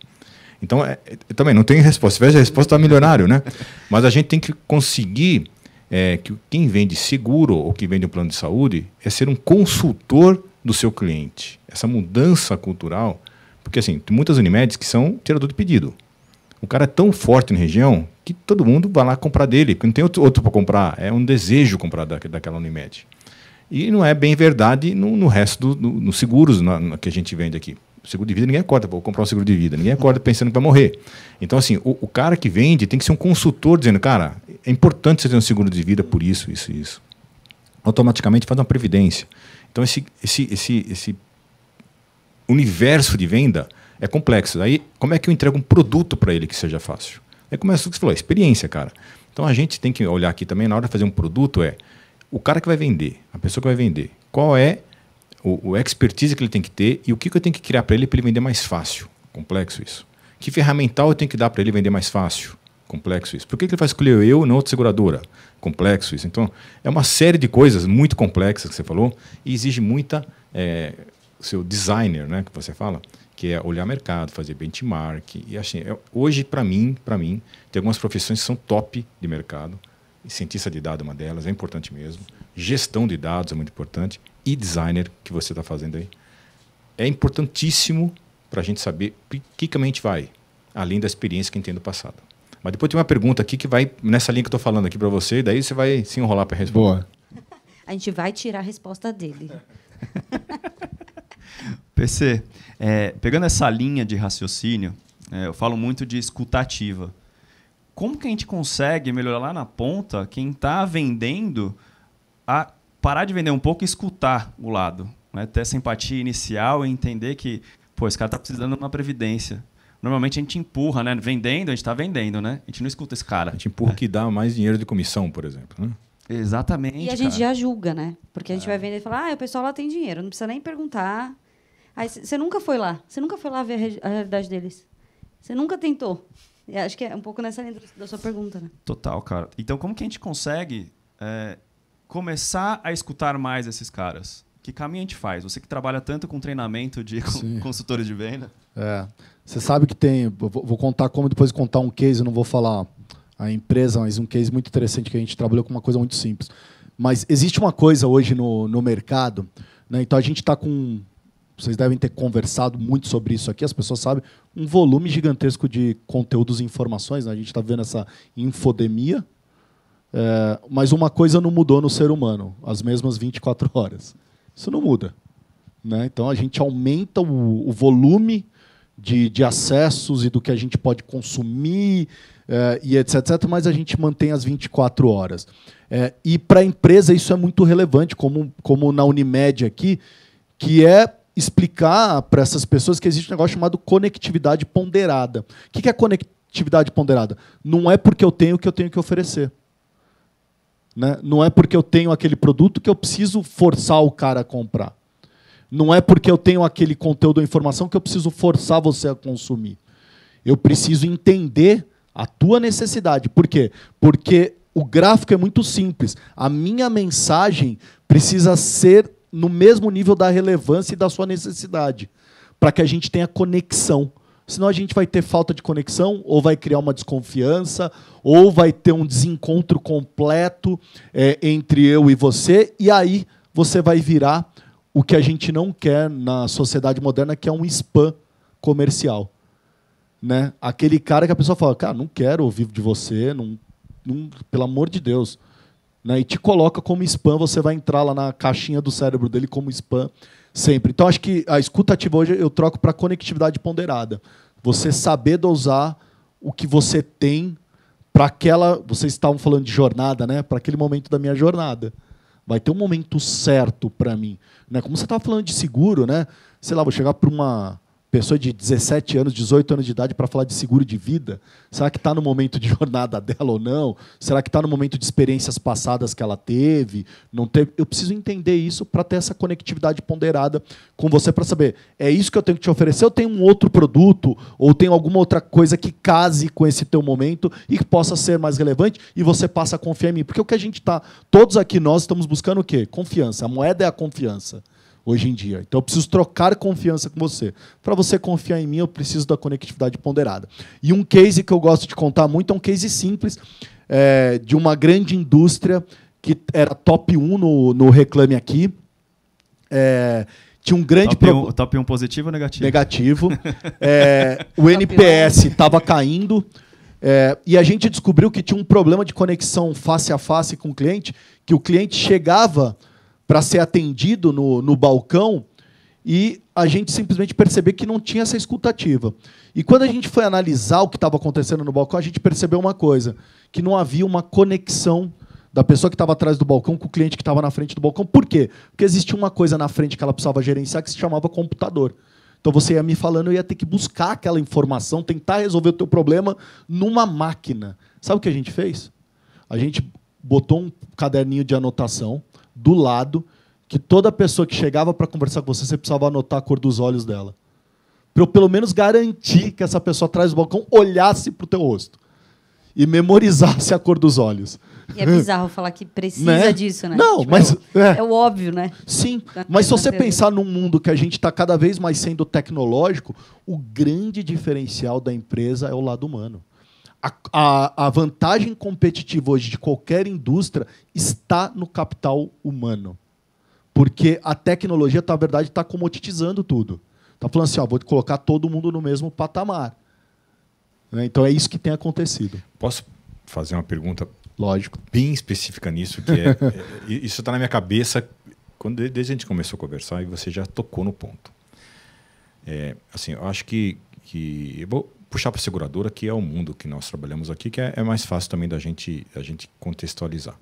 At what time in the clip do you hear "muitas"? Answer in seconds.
14.16-14.38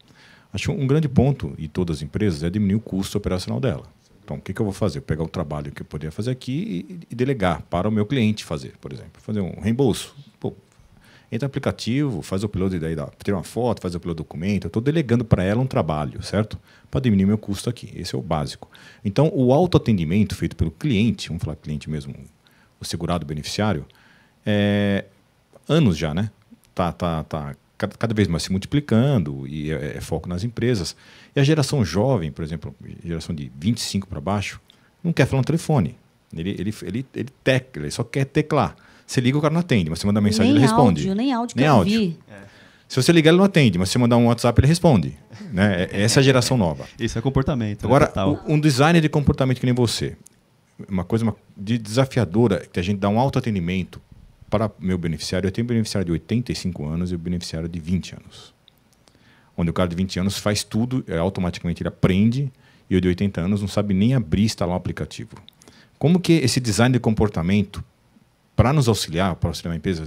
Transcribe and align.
Acho 0.53 0.71
um 0.71 0.87
grande 0.87 1.09
ponto, 1.09 1.53
e 1.57 1.67
todas 1.67 1.97
as 1.97 2.01
empresas, 2.01 2.43
é 2.43 2.49
diminuir 2.49 2.75
o 2.75 2.79
custo 2.79 3.17
operacional 3.17 3.59
dela. 3.59 3.83
Então, 4.23 4.37
o 4.37 4.41
que, 4.41 4.53
que 4.53 4.59
eu 4.59 4.65
vou 4.65 4.73
fazer? 4.73 4.99
Eu 4.99 5.03
pegar 5.03 5.23
o 5.23 5.27
trabalho 5.27 5.71
que 5.71 5.83
eu 5.83 5.85
poderia 5.85 6.11
fazer 6.11 6.31
aqui 6.31 6.85
e, 6.89 6.99
e, 7.11 7.15
delegar 7.15 7.61
para 7.63 7.87
o 7.87 7.91
meu 7.91 8.05
cliente 8.07 8.43
fazer, 8.43 8.73
por 8.81 8.91
exemplo. 8.91 9.21
Fazer 9.21 9.39
um 9.39 9.59
reembolso. 9.61 10.15
Pô, 10.39 10.55
entra 11.31 11.45
no 11.45 11.51
aplicativo, 11.51 12.23
faz 12.23 12.41
o 12.41 12.47
upload, 12.47 12.79
daí 12.79 12.95
dá, 12.95 13.07
tira 13.23 13.37
uma 13.37 13.43
foto, 13.43 13.81
faz 13.81 13.93
o 13.93 13.97
upload 13.97 14.15
do 14.15 14.23
documento. 14.23 14.65
Eu 14.65 14.69
estou 14.69 14.81
delegando 14.81 15.23
para 15.23 15.43
ela 15.43 15.61
um 15.61 15.67
trabalho, 15.67 16.23
certo? 16.23 16.57
Para 16.89 17.01
diminuir 17.01 17.27
meu 17.27 17.37
custo 17.37 17.69
aqui. 17.69 17.91
Esse 17.95 18.15
é 18.15 18.17
o 18.17 18.21
básico. 18.21 18.67
Então, 19.03 19.29
o 19.31 19.53
autoatendimento 19.53 20.35
feito 20.35 20.55
pelo 20.55 20.71
cliente, 20.71 21.27
vamos 21.27 21.43
falar 21.43 21.55
cliente 21.57 21.87
mesmo, 21.87 22.15
o 22.79 22.85
segurado 22.85 23.27
beneficiário, 23.27 23.85
é, 24.45 25.05
anos 25.67 25.97
já, 25.97 26.13
né? 26.13 26.29
Tá, 26.73 26.91
tá, 26.91 27.23
tá 27.23 27.55
cada, 27.77 28.13
vez 28.13 28.27
mais 28.27 28.43
se 28.43 28.51
multiplicando 28.51 29.47
e 29.47 29.71
é, 29.71 29.97
é, 29.97 30.01
foco 30.01 30.29
nas 30.29 30.43
empresas. 30.43 30.95
E 31.35 31.39
a 31.39 31.43
geração 31.43 31.83
jovem, 31.83 32.31
por 32.31 32.43
exemplo, 32.43 32.75
geração 33.03 33.35
de 33.35 33.51
25 33.57 34.07
para 34.07 34.21
baixo, 34.21 34.59
não 35.03 35.11
quer 35.11 35.25
falar 35.25 35.41
no 35.41 35.45
telefone. 35.45 35.97
Ele, 36.35 36.51
ele, 36.51 36.75
ele, 36.83 37.05
ele, 37.15 37.29
tecla, 37.43 37.83
ele 37.83 37.91
só 37.91 38.03
quer 38.03 38.25
teclar. 38.25 38.75
Você 39.05 39.21
liga, 39.21 39.37
o 39.37 39.41
cara 39.41 39.53
não 39.53 39.61
atende, 39.61 39.89
mas 39.89 39.99
você 39.99 40.07
manda 40.07 40.19
mensagem, 40.19 40.51
nem 40.51 40.61
ele 40.61 40.61
responde. 40.61 41.01
Áudio, 41.01 41.15
nem 41.15 41.33
áudio, 41.33 41.55
nem 41.57 41.67
áudio. 41.67 42.17
Se 42.87 43.01
você 43.01 43.11
ligar, 43.11 43.31
ele 43.31 43.37
não 43.37 43.45
atende, 43.45 43.77
mas 43.77 43.89
se 43.89 43.93
você 43.93 43.99
mandar 43.99 44.17
um 44.17 44.27
WhatsApp, 44.27 44.59
ele 44.59 44.67
responde. 44.67 45.17
Né? 45.51 45.87
É, 45.91 46.01
essa 46.03 46.19
é 46.19 46.21
a 46.21 46.23
geração 46.23 46.57
nova. 46.57 46.85
Isso 46.99 47.17
é 47.17 47.21
comportamento. 47.21 47.83
Né? 47.83 47.87
Agora, 47.87 48.11
né? 48.15 48.39
um 48.47 48.59
designer 48.59 49.01
de 49.01 49.09
comportamento 49.09 49.59
que 49.59 49.65
nem 49.65 49.75
você, 49.75 50.15
uma 50.89 51.03
coisa 51.03 51.33
de 51.55 51.77
desafiadora, 51.77 52.65
que 52.71 52.79
a 52.79 52.83
gente 52.83 52.99
dá 52.99 53.09
um 53.09 53.19
autoatendimento 53.19 54.01
para 54.49 54.71
meu 54.79 54.97
beneficiário. 54.97 55.47
Eu 55.47 55.51
tenho 55.51 55.65
um 55.65 55.67
beneficiário 55.67 56.05
de 56.05 56.11
85 56.11 56.85
anos 56.85 57.11
e 57.11 57.15
um 57.15 57.17
beneficiário 57.17 57.67
de 57.67 57.79
20 57.79 58.15
anos. 58.15 58.53
Onde 59.57 59.69
o 59.69 59.73
cara 59.73 59.89
de 59.89 59.95
20 59.95 60.19
anos 60.19 60.37
faz 60.37 60.63
tudo, 60.63 61.03
é, 61.07 61.17
automaticamente 61.17 61.81
ele 61.81 61.89
aprende, 61.89 62.51
e 62.89 62.95
o 62.95 63.01
de 63.01 63.07
80 63.07 63.41
anos 63.41 63.61
não 63.61 63.67
sabe 63.67 63.93
nem 63.93 64.13
abrir 64.13 64.43
e 64.43 64.45
instalar 64.45 64.75
o 64.75 64.77
aplicativo. 64.77 65.31
Como 65.97 66.19
que 66.19 66.33
esse 66.33 66.59
design 66.59 66.93
de 66.93 66.99
comportamento, 66.99 67.83
para 68.55 68.71
nos 68.71 68.87
auxiliar, 68.87 69.35
para 69.35 69.49
auxiliar 69.49 69.73
a 69.73 69.77
empresa, 69.77 70.03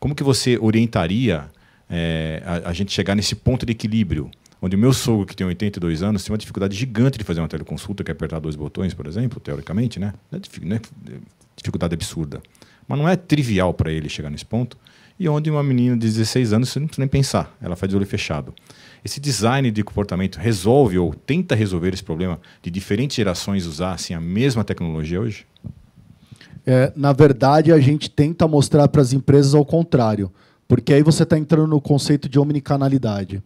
como 0.00 0.14
que 0.14 0.22
você 0.22 0.58
orientaria 0.58 1.48
é, 1.88 2.42
a, 2.44 2.70
a, 2.70 2.72
gente 2.72 2.92
chegar 2.92 3.14
nesse 3.14 3.34
ponto 3.34 3.64
de 3.64 3.72
equilíbrio? 3.72 4.30
Onde 4.60 4.76
o 4.76 4.78
meu 4.78 4.92
sogro, 4.92 5.26
que 5.26 5.34
tem 5.34 5.46
82 5.46 6.02
anos, 6.02 6.24
tem 6.24 6.32
uma 6.32 6.38
dificuldade 6.38 6.76
gigante 6.76 7.18
de 7.18 7.24
fazer 7.24 7.40
uma 7.40 7.48
teleconsulta, 7.48 8.04
que 8.04 8.10
é 8.10 8.12
apertar 8.12 8.38
dois 8.38 8.54
botões, 8.54 8.94
por 8.94 9.06
exemplo, 9.06 9.40
teoricamente, 9.40 9.98
né? 9.98 10.14
É, 10.32 10.38
não 10.64 10.76
é 10.76 10.80
dificuldade 11.56 11.94
absurda. 11.94 12.40
Mas 12.92 13.00
não 13.00 13.08
é 13.08 13.16
trivial 13.16 13.72
para 13.72 13.90
ele 13.90 14.06
chegar 14.06 14.28
nesse 14.28 14.44
ponto. 14.44 14.76
E 15.18 15.26
onde 15.26 15.50
uma 15.50 15.62
menina 15.62 15.96
de 15.96 16.06
16 16.06 16.52
anos, 16.52 16.68
você 16.68 16.78
não 16.78 16.86
precisa 16.86 17.00
nem 17.00 17.08
pensar, 17.08 17.56
ela 17.58 17.74
faz 17.74 17.88
de 17.88 17.96
olho 17.96 18.04
fechado. 18.04 18.52
Esse 19.02 19.18
design 19.18 19.70
de 19.70 19.82
comportamento 19.82 20.36
resolve 20.36 20.98
ou 20.98 21.14
tenta 21.14 21.54
resolver 21.54 21.94
esse 21.94 22.04
problema 22.04 22.38
de 22.60 22.70
diferentes 22.70 23.16
gerações 23.16 23.64
usar 23.64 23.92
assim, 23.92 24.12
a 24.12 24.20
mesma 24.20 24.62
tecnologia 24.62 25.18
hoje? 25.18 25.46
É, 26.66 26.92
na 26.94 27.14
verdade, 27.14 27.72
a 27.72 27.80
gente 27.80 28.10
tenta 28.10 28.46
mostrar 28.46 28.86
para 28.88 29.00
as 29.00 29.14
empresas 29.14 29.54
ao 29.54 29.64
contrário, 29.64 30.30
porque 30.68 30.92
aí 30.92 31.02
você 31.02 31.22
está 31.22 31.38
entrando 31.38 31.68
no 31.68 31.80
conceito 31.80 32.28
de 32.28 32.38
omnicanalidade, 32.38 33.42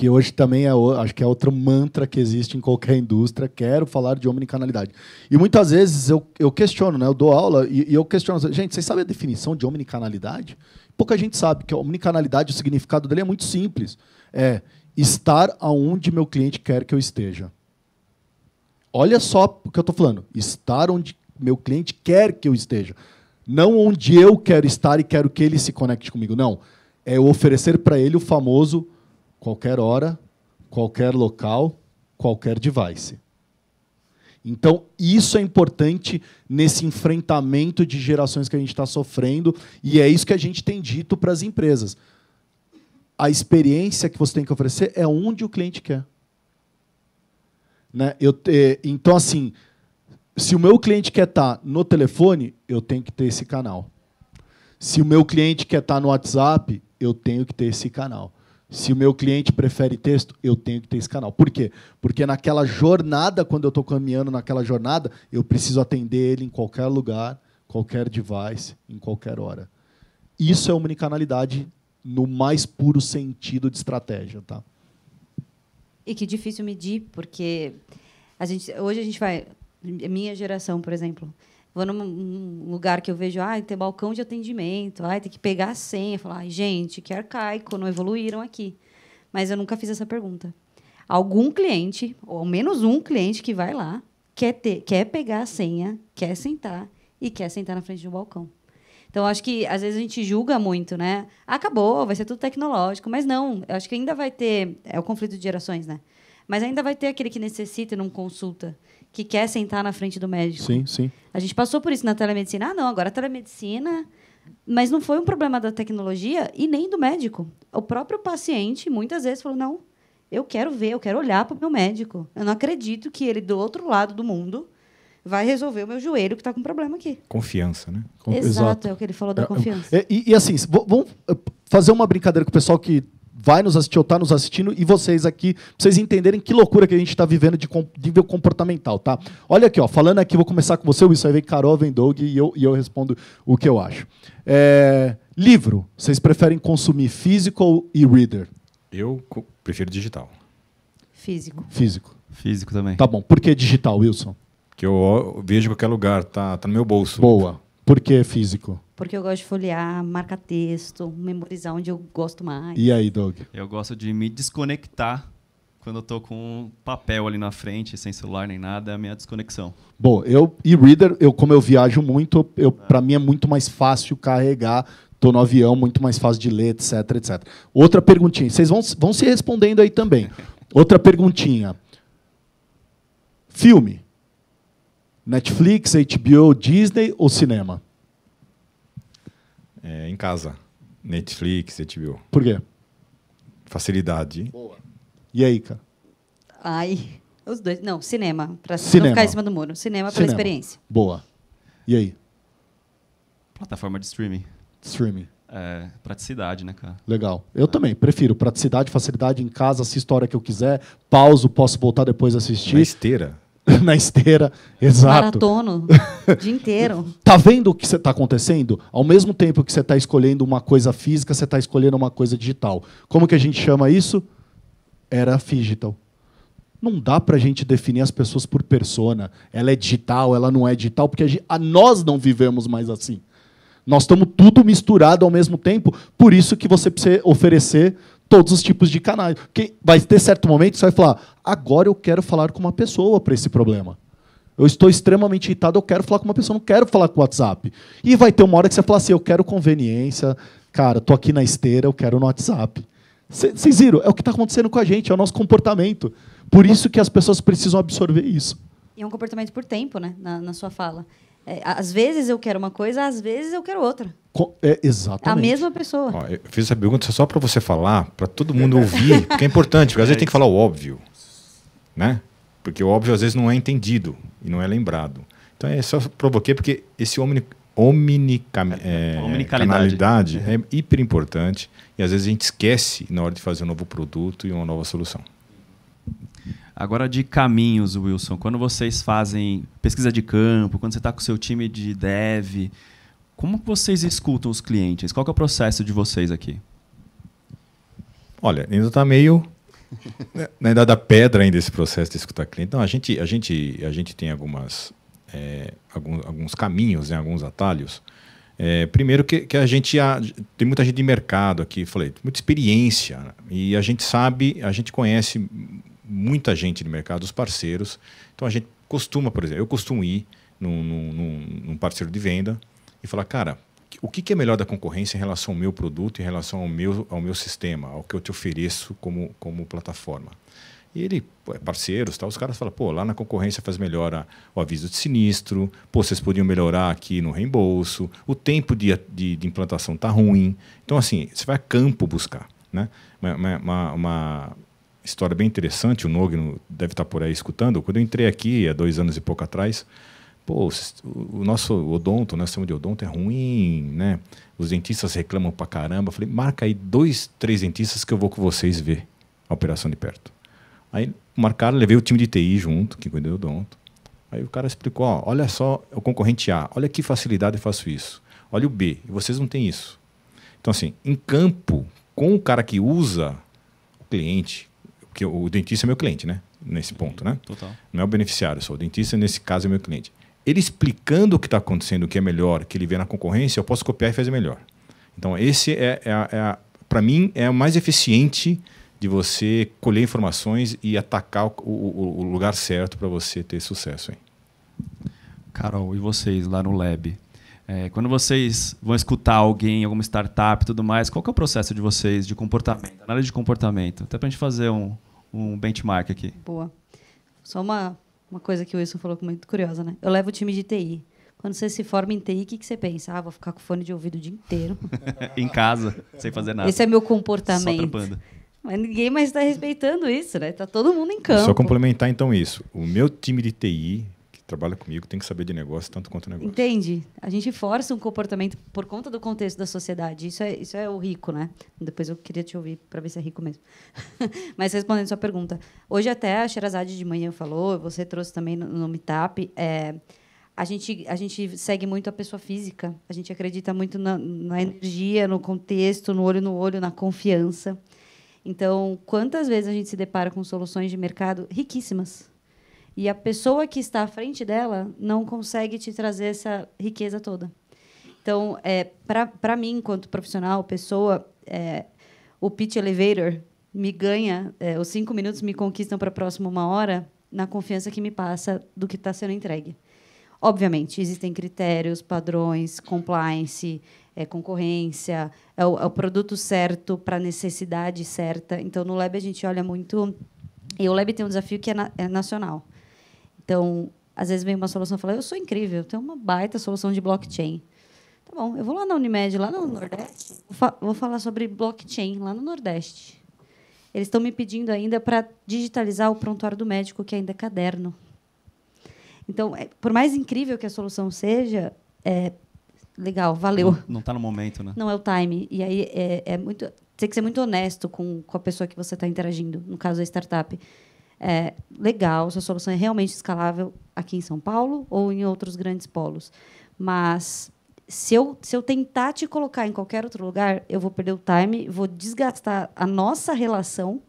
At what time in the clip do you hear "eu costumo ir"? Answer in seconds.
319.62-320.26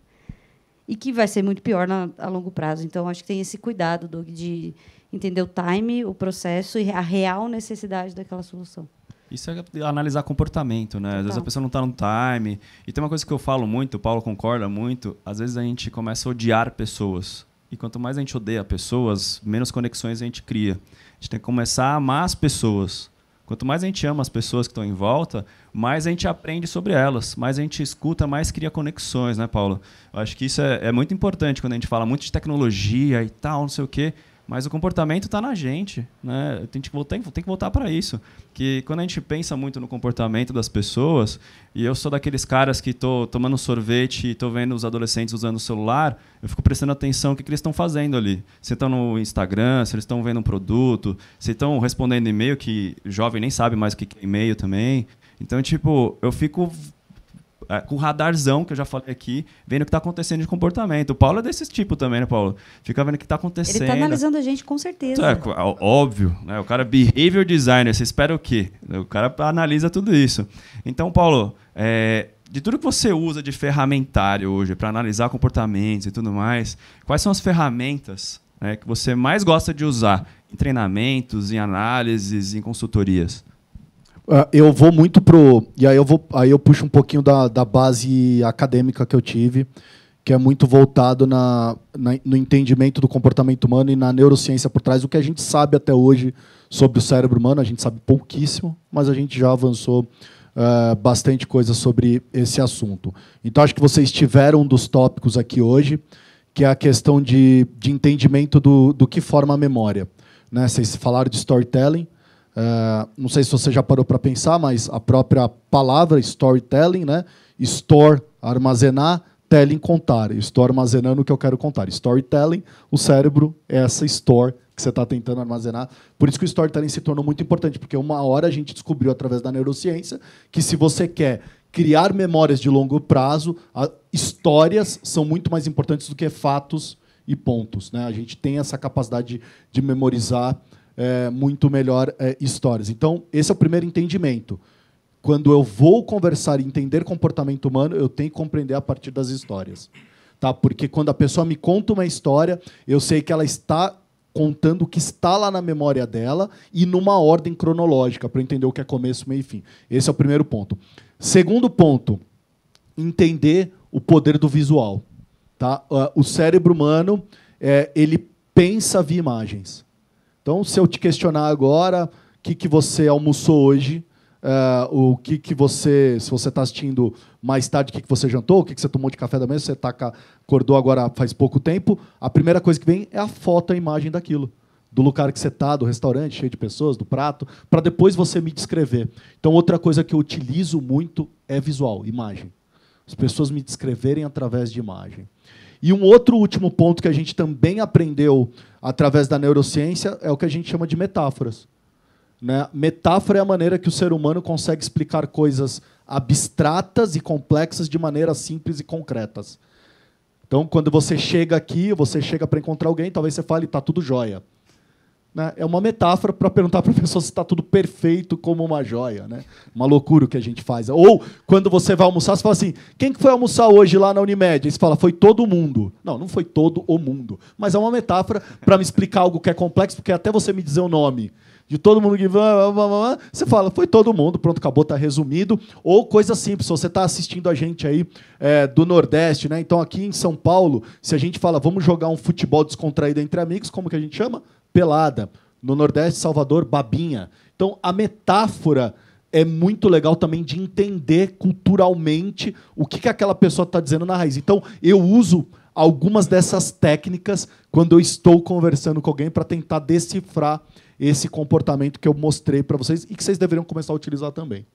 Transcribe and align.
e 0.88 0.96
que 0.96 1.12
vai 1.12 1.28
ser 1.28 1.44
muito 1.44 1.62
pior 1.62 1.88
na, 1.88 2.10
a 2.18 2.30
longo 2.30 2.50
prazo. 2.50 2.86
Então, 2.86 3.10
acho 3.10 3.22
que 3.24 3.28
tem 3.28 3.42
esse 3.42 3.58
cuidado, 3.58 4.08
Doug, 4.08 4.28
de 4.30 4.74
entender 5.12 5.42
o 5.42 5.48
time, 5.48 6.06
o 6.06 6.14
processo 6.14 6.80
e 6.80 6.90
a 6.90 7.02
real 7.02 7.50
necessidade 7.50 8.16
daquela 8.16 8.44
solução. 8.44 8.88
Isso 9.32 9.50
é 9.50 9.82
analisar 9.82 10.24
comportamento, 10.24 11.00
né? 11.00 11.10
Total. 11.10 11.20
Às 11.20 11.26
vezes 11.26 11.38
a 11.38 11.42
pessoa 11.42 11.62
não 11.62 11.68
está 11.68 11.82
no 11.82 11.94
time. 11.94 12.60
E 12.86 12.92
tem 12.92 13.02
uma 13.02 13.10
coisa 13.10 13.26
que 13.26 13.32
eu 13.32 13.40
falo 13.40 13.66
muito, 13.66 13.96
o 13.96 14.00
Paulo 14.00 14.22
concorda 14.22 14.68
muito, 14.68 15.16
às 15.26 15.40
vezes 15.40 15.56
a 15.56 15.62
gente 15.62 15.90
começa 15.90 16.28
a 16.28 16.32
odiar 16.32 16.72
pessoas. 16.72 17.46
E 17.72 17.78
quanto 17.78 17.98
mais 17.98 18.18
a 18.18 18.20
gente 18.20 18.36
odeia 18.36 18.64
pessoas, 18.66 19.42
menos 19.46 19.72
conexões 19.72 20.22
a 20.22 20.26
gente 20.26 20.44
cria. 20.44 20.74
A 20.74 21.14
gente 21.16 21.30
tem 21.30 21.40
que 21.40 21.46
começar 21.46 21.86
a 21.86 21.96
amar 21.96 22.26
as 22.26 22.36
pessoas. 22.36 23.10
Quanto 23.46 23.66
mais 23.66 23.84
a 23.84 23.86
gente 23.86 24.06
ama 24.06 24.22
as 24.22 24.30
pessoas 24.30 24.68
que 24.68 24.72
estão 24.72 24.84
em 24.84 24.94
volta, 24.94 25.46
mais 25.74 26.08
a 26.08 26.10
gente 26.10 26.28
aprende 26.28 26.68
sobre 26.68 26.94
elas, 26.94 27.36
mais 27.36 27.60
a 27.60 27.62
gente 27.62 27.82
escuta, 27.82 28.28
mais 28.28 28.52
cria 28.52 28.70
conexões, 28.70 29.38
né, 29.38 29.48
Paulo? 29.48 29.82
Eu 30.14 30.20
acho 30.20 30.38
que 30.38 30.46
isso 30.46 30.62
é, 30.62 30.88
é 30.88 30.92
muito 30.92 31.14
importante 31.14 31.62
quando 31.62 31.74
a 31.74 31.76
gente 31.76 31.88
fala 31.88 32.06
muito 32.06 32.22
de 32.22 32.32
tecnologia 32.32 33.24
e 33.24 33.30
tal, 33.30 33.62
não 33.62 33.70
sei 33.70 33.84
o 33.84 33.88
quê. 33.88 34.14
Mas 34.52 34.66
o 34.66 34.70
comportamento 34.70 35.28
está 35.28 35.40
na 35.40 35.56
gente, 35.56 36.06
né? 36.22 36.68
Tem 36.70 36.82
que 36.82 36.92
voltar, 36.92 37.72
para 37.72 37.90
isso. 37.90 38.20
Que 38.54 38.82
quando 38.82 39.00
a 39.00 39.04
gente 39.04 39.22
pensa 39.22 39.56
muito 39.56 39.80
no 39.80 39.88
comportamento 39.88 40.52
das 40.52 40.68
pessoas, 40.68 41.40
e 41.74 41.86
eu 41.86 41.96
sou 41.96 42.12
daqueles 42.12 42.44
caras 42.44 42.82
que 42.82 42.90
estou 42.90 43.26
tomando 43.26 43.58
sorvete 43.58 44.28
e 44.28 44.32
estou 44.32 44.52
vendo 44.52 44.76
os 44.76 44.84
adolescentes 44.84 45.34
usando 45.34 45.56
o 45.56 45.60
celular, 45.60 46.22
eu 46.44 46.50
fico 46.50 46.62
prestando 46.62 46.92
atenção 46.92 47.32
no 47.32 47.38
que, 47.38 47.44
que 47.44 47.50
eles 47.50 47.60
estão 47.60 47.72
fazendo 47.72 48.18
ali. 48.18 48.44
Se 48.62 48.74
estão 48.74 48.90
no 48.90 49.18
Instagram, 49.18 49.86
se 49.86 49.96
eles 49.96 50.04
estão 50.04 50.22
vendo 50.22 50.42
um 50.42 50.44
produto, 50.44 51.18
se 51.40 51.52
estão 51.52 51.80
respondendo 51.80 52.28
e-mail, 52.28 52.58
que 52.58 52.98
jovem 53.06 53.40
nem 53.40 53.50
sabe 53.50 53.78
mais 53.78 53.94
o 53.94 53.98
que 53.98 54.04
é 54.04 54.22
e-mail 54.22 54.54
também. 54.54 55.08
Então, 55.40 55.62
tipo, 55.62 56.18
eu 56.22 56.30
fico 56.30 56.70
é, 57.72 57.80
com 57.80 57.96
radarzão, 57.96 58.66
que 58.66 58.74
eu 58.74 58.76
já 58.76 58.84
falei 58.84 59.10
aqui, 59.10 59.46
vendo 59.66 59.84
o 59.84 59.86
que 59.86 59.90
está 59.90 59.98
acontecendo 59.98 60.42
de 60.42 60.48
comportamento. 60.48 61.12
O 61.12 61.16
Paulo 61.16 61.40
é 61.40 61.42
desse 61.42 61.66
tipo 61.66 61.96
também, 61.96 62.20
né, 62.20 62.26
Paulo? 62.26 62.58
Fica 62.84 63.02
vendo 63.02 63.16
o 63.16 63.18
que 63.18 63.24
está 63.24 63.36
acontecendo. 63.36 63.78
Ele 63.78 63.86
está 63.86 63.94
analisando 63.94 64.36
a 64.36 64.42
gente 64.42 64.62
com 64.66 64.78
certeza. 64.78 65.22
É, 65.26 65.38
óbvio, 65.80 66.36
né? 66.44 66.60
O 66.60 66.66
cara 66.66 66.82
é 66.82 66.86
behavior 66.86 67.46
designer, 67.46 67.96
você 67.96 68.04
espera 68.04 68.36
o 68.36 68.40
quê? 68.40 68.74
O 68.90 69.06
cara 69.06 69.34
analisa 69.38 69.90
tudo 69.90 70.14
isso. 70.14 70.46
Então, 70.86 71.10
Paulo, 71.14 71.56
é, 71.74 72.32
de 72.50 72.60
tudo 72.60 72.78
que 72.78 72.84
você 72.84 73.14
usa 73.14 73.42
de 73.42 73.54
ferramentário 73.54 74.52
hoje 74.52 74.76
para 74.76 74.90
analisar 74.90 75.30
comportamentos 75.30 76.08
e 76.08 76.12
tudo 76.12 76.30
mais, 76.30 76.78
quais 77.06 77.22
são 77.22 77.32
as 77.32 77.40
ferramentas 77.40 78.42
né, 78.60 78.76
que 78.76 78.86
você 78.86 79.16
mais 79.16 79.46
gosta 79.46 79.74
de 79.74 79.86
usar 79.86 80.28
em 80.52 80.58
treinamentos, 80.58 81.54
em 81.54 81.58
análises, 81.58 82.54
em 82.54 82.62
consultorias? 82.62 83.46
Uh, 84.28 84.48
eu 84.54 84.72
vou 84.72 84.92
muito 84.92 85.22
pro. 85.22 85.66
E 85.78 85.86
aí 85.86 85.96
eu, 85.96 86.06
vou, 86.06 86.24
aí 86.34 86.52
eu 86.52 86.60
puxo 86.60 86.86
um 86.86 86.90
pouquinho 86.90 87.22
da, 87.22 87.48
da 87.48 87.66
base 87.66 88.44
acadêmica 88.44 89.06
que 89.06 89.16
eu 89.16 89.22
tive, 89.22 89.66
que 90.24 90.32
é 90.32 90.38
muito 90.38 90.68
voltado 90.68 91.26
na, 91.26 91.76
na, 91.98 92.12
no 92.24 92.38
entendimento 92.38 93.02
do 93.02 93.08
comportamento 93.08 93.66
humano 93.66 93.92
e 93.92 93.96
na 93.96 94.14
neurociência 94.14 94.70
por 94.70 94.82
trás 94.82 95.02
do 95.02 95.08
que 95.08 95.18
a 95.18 95.22
gente 95.22 95.42
sabe 95.42 95.76
até 95.76 95.94
hoje 95.94 96.34
sobre 96.70 97.00
o 97.00 97.02
cérebro 97.02 97.40
humano. 97.40 97.60
A 97.60 97.64
gente 97.64 97.82
sabe 97.82 98.00
pouquíssimo, 98.06 98.78
mas 98.92 99.10
a 99.10 99.14
gente 99.14 99.38
já 99.38 99.52
avançou 99.52 100.08
uh, 100.56 100.96
bastante 100.96 101.48
coisa 101.48 101.74
sobre 101.74 102.22
esse 102.34 102.62
assunto. 102.62 103.14
Então, 103.44 103.64
acho 103.64 103.76
que 103.76 103.82
vocês 103.82 104.12
tiveram 104.12 104.62
um 104.62 104.68
dos 104.68 104.88
tópicos 104.88 105.38
aqui 105.38 105.62
hoje, 105.62 106.00
que 106.54 106.64
é 106.64 106.68
a 106.68 106.76
questão 106.76 107.22
de, 107.22 107.68
de 107.78 107.92
entendimento 107.92 108.60
do, 108.60 108.94
do 108.94 109.08
que 109.08 109.22
forma 109.22 109.54
a 109.54 109.58
memória. 109.58 110.08
Né? 110.52 110.68
Vocês 110.68 110.96
falaram 110.96 111.30
de 111.30 111.38
storytelling. 111.38 112.08
Uh, 112.52 113.10
não 113.18 113.30
sei 113.30 113.44
se 113.44 113.52
você 113.52 113.72
já 113.72 113.82
parou 113.82 114.04
para 114.04 114.20
pensar, 114.20 114.60
mas 114.60 114.90
a 114.90 115.00
própria 115.00 115.48
palavra 115.48 116.20
storytelling, 116.20 117.06
né? 117.06 117.26
Store, 117.60 118.22
armazenar, 118.42 119.24
telling, 119.48 119.78
contar. 119.78 120.32
estou 120.32 120.64
armazenando 120.64 121.22
o 121.22 121.26
que 121.26 121.32
eu 121.32 121.38
quero 121.38 121.58
contar. 121.58 121.88
Storytelling, 121.90 122.64
o 122.90 122.98
cérebro 122.98 123.56
é 123.68 123.80
essa 123.80 124.06
store 124.06 124.54
que 124.76 124.82
você 124.82 124.90
está 124.90 125.06
tentando 125.06 125.42
armazenar. 125.42 125.90
Por 126.18 126.30
isso 126.30 126.40
que 126.40 126.46
o 126.46 126.48
storytelling 126.48 126.90
se 126.90 127.02
tornou 127.02 127.24
muito 127.24 127.44
importante, 127.44 127.78
porque 127.78 127.96
uma 127.96 128.22
hora 128.24 128.48
a 128.48 128.52
gente 128.52 128.74
descobriu 128.74 129.12
através 129.12 129.42
da 129.42 129.52
neurociência 129.52 130.20
que 130.52 130.62
se 130.62 130.76
você 130.76 131.08
quer 131.08 131.42
criar 131.72 132.14
memórias 132.14 132.60
de 132.60 132.70
longo 132.70 133.00
prazo, 133.00 133.56
histórias 134.12 135.00
são 135.04 135.24
muito 135.24 135.50
mais 135.52 135.68
importantes 135.68 136.10
do 136.10 136.16
que 136.16 136.30
fatos 136.30 136.98
e 137.28 137.36
pontos. 137.36 137.92
Né? 137.92 138.06
A 138.06 138.12
gente 138.12 138.36
tem 138.36 138.60
essa 138.60 138.78
capacidade 138.78 139.38
de, 139.38 139.42
de 139.72 139.82
memorizar 139.82 140.60
é, 141.02 141.32
muito 141.32 141.68
melhor 141.68 142.14
é, 142.20 142.38
histórias. 142.40 142.88
Então, 142.88 143.24
esse 143.34 143.50
é 143.52 143.54
o 143.54 143.58
primeiro 143.58 143.88
entendimento. 143.88 144.60
Quando 145.20 145.52
eu 145.52 145.64
vou 145.64 146.04
conversar 146.04 146.60
e 146.60 146.64
entender 146.64 147.04
comportamento 147.04 147.66
humano, 147.66 147.96
eu 147.96 148.08
tenho 148.08 148.30
que 148.30 148.36
compreender 148.36 148.76
a 148.76 148.82
partir 148.82 149.10
das 149.10 149.30
histórias. 149.30 149.90
Tá? 150.40 150.54
Porque 150.54 150.88
quando 150.88 151.10
a 151.10 151.14
pessoa 151.14 151.44
me 151.44 151.56
conta 151.56 151.94
uma 151.94 152.06
história, 152.06 152.62
eu 152.88 153.00
sei 153.00 153.20
que 153.20 153.34
ela 153.34 153.44
está 153.44 153.98
contando 154.32 154.84
o 154.84 154.88
que 154.88 155.00
está 155.00 155.38
lá 155.38 155.50
na 155.50 155.60
memória 155.60 156.06
dela 156.06 156.52
e 156.72 156.86
numa 156.86 157.20
ordem 157.20 157.56
cronológica, 157.56 158.30
para 158.30 158.42
entender 158.42 158.68
o 158.68 158.72
que 158.72 158.82
é 158.82 158.84
começo, 158.84 159.28
meio 159.28 159.40
e 159.40 159.44
fim. 159.44 159.64
Esse 159.90 160.08
é 160.08 160.12
o 160.12 160.16
primeiro 160.16 160.46
ponto. 160.46 160.78
Segundo 161.20 161.68
ponto, 161.68 162.20
entender 162.96 163.74
o 163.92 164.00
poder 164.00 164.38
do 164.38 164.48
visual. 164.48 165.02
Tá? 165.58 165.84
Uh, 165.90 166.20
o 166.20 166.24
cérebro 166.24 166.74
humano 166.74 167.24
é, 167.60 167.92
ele 167.96 168.30
pensa 168.54 169.02
via 169.02 169.18
imagens. 169.18 169.84
Então, 170.42 170.64
se 170.64 170.80
eu 170.80 170.88
te 170.88 171.00
questionar 171.00 171.48
agora, 171.48 172.06
o 172.06 172.10
que, 172.42 172.56
que 172.56 172.68
você 172.68 173.08
almoçou 173.08 173.64
hoje, 173.64 174.04
uh, 174.42 175.12
o 175.12 175.16
que, 175.16 175.38
que 175.38 175.54
você, 175.54 176.18
se 176.20 176.32
você 176.32 176.50
está 176.50 176.64
assistindo 176.64 177.14
mais 177.42 177.68
tarde, 177.68 177.92
o 177.92 177.94
que, 177.94 178.02
que 178.02 178.10
você 178.10 178.28
jantou, 178.28 178.62
o 178.62 178.64
que, 178.64 178.74
que 178.74 178.82
você 178.82 178.90
tomou 178.90 179.12
de 179.12 179.18
café 179.18 179.38
da 179.38 179.46
manhã, 179.46 179.60
você 179.60 179.76
tá, 179.76 179.90
acordou 179.90 180.76
agora 180.76 181.12
faz 181.14 181.32
pouco 181.32 181.60
tempo, 181.60 182.00
a 182.20 182.30
primeira 182.30 182.60
coisa 182.60 182.80
que 182.80 182.86
vem 182.86 183.08
é 183.12 183.20
a 183.20 183.28
foto, 183.28 183.72
a 183.72 183.76
imagem 183.78 184.10
daquilo. 184.10 184.52
Do 184.92 185.02
lugar 185.02 185.32
que 185.32 185.40
você 185.40 185.48
está, 185.48 185.78
do 185.78 185.86
restaurante 185.86 186.36
cheio 186.36 186.50
de 186.50 186.58
pessoas, 186.58 186.98
do 186.98 187.06
prato, 187.06 187.48
para 187.70 187.80
depois 187.80 188.14
você 188.14 188.42
me 188.42 188.52
descrever. 188.52 189.10
Então, 189.40 189.54
outra 189.54 189.80
coisa 189.80 190.04
que 190.04 190.14
eu 190.14 190.20
utilizo 190.20 190.82
muito 190.82 191.30
é 191.48 191.62
visual, 191.62 192.06
imagem. 192.06 192.52
As 193.08 193.16
pessoas 193.16 193.50
me 193.52 193.62
descreverem 193.62 194.26
através 194.26 194.70
de 194.70 194.80
imagem. 194.80 195.30
E 195.82 195.94
um 195.94 196.04
outro 196.04 196.36
último 196.36 196.70
ponto 196.70 197.02
que 197.02 197.08
a 197.08 197.14
gente 197.14 197.34
também 197.34 197.80
aprendeu 197.80 198.52
através 198.82 199.28
da 199.28 199.38
neurociência 199.38 200.18
é 200.22 200.32
o 200.32 200.38
que 200.38 200.46
a 200.46 200.50
gente 200.50 200.70
chama 200.70 200.88
de 200.88 200.96
metáforas. 200.96 201.68
Né? 202.42 202.68
Metáfora 202.74 203.38
é 203.38 203.42
a 203.42 203.46
maneira 203.46 203.78
que 203.78 203.88
o 203.88 203.92
ser 203.92 204.12
humano 204.12 204.42
consegue 204.42 204.82
explicar 204.82 205.28
coisas 205.28 205.82
abstratas 206.08 207.16
e 207.16 207.20
complexas 207.20 207.88
de 207.88 208.00
maneira 208.00 208.34
simples 208.34 208.80
e 208.80 208.84
concretas. 208.84 209.60
Então, 210.48 210.66
quando 210.66 210.90
você 210.90 211.18
chega 211.18 211.56
aqui, 211.56 211.94
você 211.94 212.22
chega 212.22 212.46
para 212.48 212.60
encontrar 212.60 212.90
alguém, 212.90 213.12
talvez 213.12 213.36
você 213.36 213.44
fale, 213.44 213.66
está 213.66 213.80
tudo 213.80 214.02
jóia. 214.02 214.44
Né? 215.34 215.54
É 215.56 215.66
uma 215.66 215.80
metáfora 215.80 216.34
para 216.34 216.50
perguntar 216.50 216.82
para 216.82 216.92
a 216.92 216.96
pessoa 217.00 217.22
se 217.22 217.30
está 217.30 217.44
tudo 217.44 217.64
perfeito 217.64 218.38
como 218.38 218.64
uma 218.64 218.84
joia. 218.84 219.28
Né? 219.28 219.44
Uma 219.74 219.86
loucura 219.86 220.26
o 220.26 220.28
que 220.28 220.38
a 220.38 220.42
gente 220.42 220.62
faz. 220.62 220.90
Ou 220.90 221.24
quando 221.48 221.70
você 221.70 221.96
vai 221.96 222.06
almoçar, 222.06 222.36
você 222.36 222.44
fala 222.44 222.54
assim: 222.54 222.74
quem 222.98 223.14
que 223.14 223.22
foi 223.22 223.32
almoçar 223.32 223.68
hoje 223.70 223.98
lá 223.98 224.14
na 224.14 224.22
Unimed? 224.22 224.68
Aí 224.68 224.72
você 224.72 224.80
fala: 224.80 224.96
foi 224.96 225.12
todo 225.12 225.48
mundo. 225.48 225.94
Não, 226.04 226.18
não 226.18 226.28
foi 226.28 226.44
todo 226.44 226.84
o 226.86 226.98
mundo. 226.98 227.40
Mas 227.58 227.76
é 227.76 227.80
uma 227.80 227.92
metáfora 227.92 228.42
para 228.66 228.78
me 228.78 228.84
explicar 228.84 229.22
algo 229.22 229.40
que 229.40 229.50
é 229.50 229.54
complexo, 229.54 229.98
porque 229.98 230.12
até 230.12 230.32
você 230.32 230.52
me 230.52 230.62
dizer 230.62 230.82
o 230.82 230.90
nome 230.90 231.32
de 231.72 231.78
todo 231.78 232.02
mundo 232.02 232.18
que 232.18 232.28
você 232.28 233.46
fala, 233.46 233.72
foi 233.72 233.88
todo 233.88 234.14
mundo, 234.14 234.38
pronto, 234.38 234.58
acabou, 234.58 234.82
está 234.82 234.98
resumido. 234.98 235.58
Ou 235.82 236.06
coisa 236.06 236.36
simples, 236.36 236.68
você 236.68 236.88
está 236.88 237.02
assistindo 237.02 237.48
a 237.48 237.54
gente 237.54 237.88
aí 237.88 238.06
é, 238.42 238.68
do 238.68 238.86
Nordeste, 238.86 239.48
né? 239.48 239.58
Então 239.62 239.80
aqui 239.80 240.04
em 240.04 240.12
São 240.12 240.36
Paulo, 240.36 240.84
se 241.02 241.16
a 241.16 241.18
gente 241.18 241.40
fala, 241.40 241.62
vamos 241.62 241.82
jogar 241.82 242.10
um 242.10 242.18
futebol 242.18 242.66
descontraído 242.66 243.22
entre 243.22 243.40
amigos, 243.40 243.70
como 243.70 243.90
que 243.90 243.96
a 243.96 244.00
gente 244.02 244.18
chama? 244.18 244.44
Pelada. 244.74 245.30
No 245.62 245.76
Nordeste, 245.76 246.20
Salvador, 246.20 246.66
babinha. 246.66 247.30
Então, 247.56 247.78
a 247.84 247.94
metáfora 247.94 248.96
é 249.32 249.46
muito 249.46 249.88
legal 249.88 250.16
também 250.16 250.44
de 250.44 250.60
entender 250.60 251.36
culturalmente 251.38 252.56
o 252.76 252.86
que, 252.86 253.00
que 253.00 253.08
aquela 253.08 253.36
pessoa 253.36 253.64
está 253.66 253.80
dizendo 253.80 254.06
na 254.06 254.18
raiz. 254.18 254.38
Então, 254.38 254.62
eu 254.82 255.00
uso 255.00 255.48
algumas 255.74 256.28
dessas 256.28 256.72
técnicas 256.72 257.48
quando 257.72 257.94
eu 257.94 258.00
estou 258.00 258.42
conversando 258.42 259.02
com 259.02 259.10
alguém 259.10 259.30
para 259.30 259.44
tentar 259.44 259.80
decifrar 259.80 260.62
esse 261.00 261.28
comportamento 261.28 262.00
que 262.00 262.08
eu 262.08 262.14
mostrei 262.14 262.62
para 262.62 262.78
vocês 262.78 263.06
e 263.10 263.16
que 263.16 263.24
vocês 263.24 263.38
deveriam 263.38 263.64
começar 263.64 263.94
a 263.94 263.96
utilizar 263.96 264.32
também. 264.32 264.66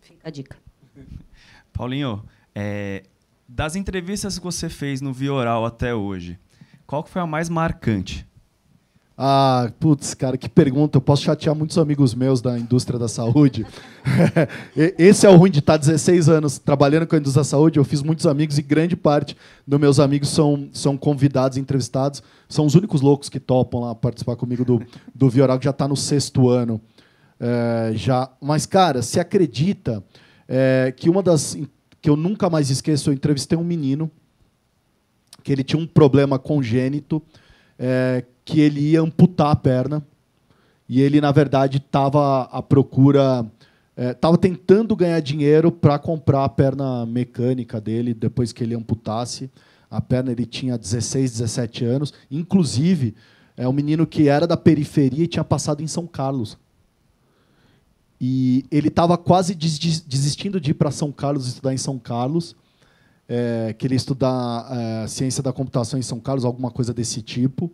Fica 0.00 0.28
a 0.28 0.30
dica. 0.30 0.56
Paulinho, 1.72 2.22
é, 2.54 3.04
das 3.48 3.76
entrevistas 3.76 4.38
que 4.38 4.44
você 4.44 4.68
fez 4.68 5.00
no 5.00 5.12
Vioral 5.12 5.66
até 5.66 5.94
hoje, 5.94 6.38
qual 6.86 7.04
foi 7.04 7.20
a 7.20 7.26
mais 7.26 7.48
marcante? 7.48 8.26
Ah, 9.18 9.72
putz, 9.80 10.12
cara, 10.12 10.36
que 10.36 10.46
pergunta. 10.46 10.98
Eu 10.98 11.00
posso 11.00 11.22
chatear 11.22 11.54
muitos 11.54 11.78
amigos 11.78 12.14
meus 12.14 12.42
da 12.42 12.58
indústria 12.58 12.98
da 12.98 13.08
saúde. 13.08 13.66
Esse 14.76 15.26
é 15.26 15.30
o 15.30 15.36
ruim 15.36 15.50
de 15.50 15.60
estar 15.60 15.78
16 15.78 16.28
anos 16.28 16.58
trabalhando 16.58 17.06
com 17.06 17.16
a 17.16 17.18
indústria 17.18 17.40
da 17.40 17.48
saúde. 17.48 17.78
Eu 17.78 17.84
fiz 17.84 18.02
muitos 18.02 18.26
amigos 18.26 18.58
e 18.58 18.62
grande 18.62 18.94
parte 18.94 19.34
dos 19.66 19.80
meus 19.80 19.98
amigos 19.98 20.28
são, 20.28 20.68
são 20.70 20.98
convidados, 20.98 21.56
entrevistados. 21.56 22.22
São 22.46 22.66
os 22.66 22.74
únicos 22.74 23.00
loucos 23.00 23.30
que 23.30 23.40
topam 23.40 23.80
lá 23.80 23.94
participar 23.94 24.36
comigo 24.36 24.66
do, 24.66 24.82
do 25.14 25.30
Vioral, 25.30 25.58
que 25.58 25.64
já 25.64 25.70
está 25.70 25.88
no 25.88 25.96
sexto 25.96 26.50
ano. 26.50 26.78
É, 27.40 27.92
já. 27.94 28.30
Mas, 28.38 28.66
cara, 28.66 29.00
se 29.00 29.18
acredita 29.18 30.04
é, 30.46 30.92
que 30.94 31.08
uma 31.08 31.22
das. 31.22 31.56
que 32.02 32.10
eu 32.10 32.16
nunca 32.16 32.50
mais 32.50 32.68
esqueço, 32.68 33.08
eu 33.08 33.14
entrevistei 33.14 33.56
um 33.56 33.64
menino 33.64 34.10
que 35.42 35.50
ele 35.52 35.64
tinha 35.64 35.80
um 35.80 35.86
problema 35.86 36.38
congênito. 36.38 37.22
É, 37.78 38.24
que 38.46 38.60
ele 38.60 38.80
ia 38.92 39.02
amputar 39.02 39.50
a 39.50 39.56
perna 39.56 40.02
e 40.88 41.00
ele, 41.00 41.20
na 41.20 41.32
verdade, 41.32 41.78
estava 41.78 42.42
à 42.44 42.62
procura, 42.62 43.44
estava 43.96 44.36
é, 44.36 44.38
tentando 44.38 44.94
ganhar 44.94 45.18
dinheiro 45.20 45.72
para 45.72 45.98
comprar 45.98 46.44
a 46.44 46.48
perna 46.48 47.04
mecânica 47.04 47.80
dele 47.80 48.14
depois 48.14 48.52
que 48.52 48.62
ele 48.62 48.74
amputasse. 48.74 49.50
A 49.90 50.00
perna 50.00 50.30
ele 50.30 50.46
tinha 50.46 50.78
16, 50.78 51.32
17 51.32 51.84
anos. 51.84 52.14
Inclusive, 52.30 53.16
é 53.56 53.68
um 53.68 53.72
menino 53.72 54.06
que 54.06 54.28
era 54.28 54.46
da 54.46 54.56
periferia 54.56 55.24
e 55.24 55.28
tinha 55.28 55.44
passado 55.44 55.82
em 55.82 55.88
São 55.88 56.06
Carlos. 56.06 56.56
E 58.20 58.64
ele 58.70 58.88
estava 58.88 59.18
quase 59.18 59.54
desistindo 59.54 60.60
de 60.60 60.70
ir 60.70 60.74
para 60.74 60.90
São 60.92 61.10
Carlos 61.10 61.48
estudar 61.48 61.74
em 61.74 61.78
São 61.78 61.98
Carlos. 61.98 62.54
É, 63.28 63.74
queria 63.76 63.96
estudar 63.96 64.68
é, 64.70 65.06
ciência 65.08 65.42
da 65.42 65.52
computação 65.52 65.98
em 65.98 66.02
São 66.02 66.20
Carlos, 66.20 66.44
alguma 66.44 66.70
coisa 66.70 66.94
desse 66.94 67.20
tipo. 67.20 67.72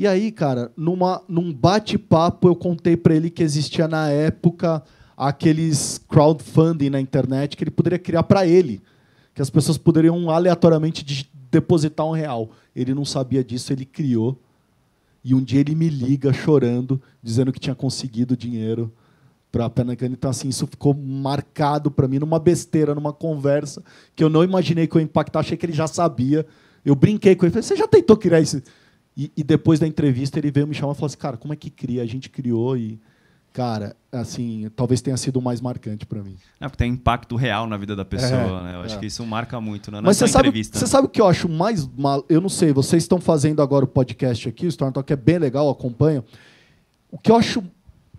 E 0.00 0.06
aí, 0.06 0.32
cara, 0.32 0.72
numa, 0.74 1.20
num 1.28 1.52
bate-papo, 1.52 2.48
eu 2.48 2.56
contei 2.56 2.96
para 2.96 3.14
ele 3.14 3.28
que 3.28 3.42
existia 3.42 3.86
na 3.86 4.08
época 4.08 4.82
aqueles 5.14 6.00
crowdfunding 6.08 6.88
na 6.88 6.98
internet 6.98 7.54
que 7.54 7.62
ele 7.62 7.70
poderia 7.70 7.98
criar 7.98 8.22
para 8.22 8.46
ele, 8.46 8.80
que 9.34 9.42
as 9.42 9.50
pessoas 9.50 9.76
poderiam 9.76 10.30
aleatoriamente 10.30 11.28
depositar 11.50 12.06
um 12.06 12.12
real. 12.12 12.48
Ele 12.74 12.94
não 12.94 13.04
sabia 13.04 13.44
disso, 13.44 13.74
ele 13.74 13.84
criou. 13.84 14.40
E 15.22 15.34
um 15.34 15.44
dia 15.44 15.60
ele 15.60 15.74
me 15.74 15.90
liga 15.90 16.32
chorando, 16.32 16.98
dizendo 17.22 17.52
que 17.52 17.60
tinha 17.60 17.74
conseguido 17.74 18.34
dinheiro 18.34 18.90
para 19.52 19.66
a 19.66 19.68
Pernambucana. 19.68 20.14
Então, 20.14 20.30
assim, 20.30 20.48
isso 20.48 20.66
ficou 20.66 20.94
marcado 20.94 21.90
para 21.90 22.08
mim 22.08 22.18
numa 22.18 22.38
besteira, 22.38 22.94
numa 22.94 23.12
conversa 23.12 23.84
que 24.16 24.24
eu 24.24 24.30
não 24.30 24.42
imaginei 24.42 24.86
que 24.86 24.96
eu 24.96 25.00
ia 25.00 25.04
impactar. 25.04 25.40
Achei 25.40 25.58
que 25.58 25.66
ele 25.66 25.74
já 25.74 25.86
sabia. 25.86 26.46
Eu 26.82 26.94
brinquei 26.94 27.36
com 27.36 27.44
ele. 27.44 27.52
Falei, 27.52 27.64
você 27.64 27.76
já 27.76 27.86
tentou 27.86 28.16
criar 28.16 28.40
isso? 28.40 28.62
E, 29.20 29.30
e, 29.36 29.44
depois 29.44 29.78
da 29.78 29.86
entrevista 29.86 30.38
ele 30.38 30.50
veio 30.50 30.66
me 30.66 30.72
chamar 30.72 30.92
e 30.92 30.94
falou 30.94 31.08
assim, 31.08 31.18
cara, 31.18 31.36
como 31.36 31.52
é 31.52 31.56
que 31.56 31.68
cria? 31.68 32.02
A 32.02 32.06
gente 32.06 32.30
criou 32.30 32.74
e, 32.74 32.98
cara, 33.52 33.94
assim, 34.10 34.70
talvez 34.74 35.02
tenha 35.02 35.16
sido 35.18 35.36
o 35.36 35.42
mais 35.42 35.60
marcante 35.60 36.06
para 36.06 36.22
mim. 36.22 36.36
É 36.58 36.66
porque 36.66 36.78
tem 36.78 36.90
impacto 36.90 37.36
real 37.36 37.66
na 37.66 37.76
vida 37.76 37.94
da 37.94 38.02
pessoa, 38.02 38.30
é, 38.60 38.62
né? 38.62 38.74
Eu 38.76 38.80
acho 38.80 38.96
é. 38.96 38.98
que 38.98 39.04
isso 39.04 39.22
marca 39.26 39.60
muito, 39.60 39.92
né? 39.92 40.00
Mas 40.00 40.16
você 40.16 40.26
sabe, 40.26 40.50
você 40.50 40.86
sabe 40.86 41.06
o 41.06 41.10
que 41.10 41.20
eu 41.20 41.26
acho 41.26 41.50
mais 41.50 41.86
mal? 41.86 42.24
Eu 42.30 42.40
não 42.40 42.48
sei, 42.48 42.72
vocês 42.72 43.02
estão 43.02 43.20
fazendo 43.20 43.60
agora 43.60 43.84
o 43.84 43.88
podcast 43.88 44.48
aqui, 44.48 44.64
o 44.64 44.70
Storm 44.70 44.90
Talk 44.90 45.12
é 45.12 45.16
bem 45.16 45.36
legal, 45.36 45.68
acompanho. 45.68 46.24
O 47.12 47.18
que 47.18 47.30
eu 47.30 47.36
acho, 47.36 47.62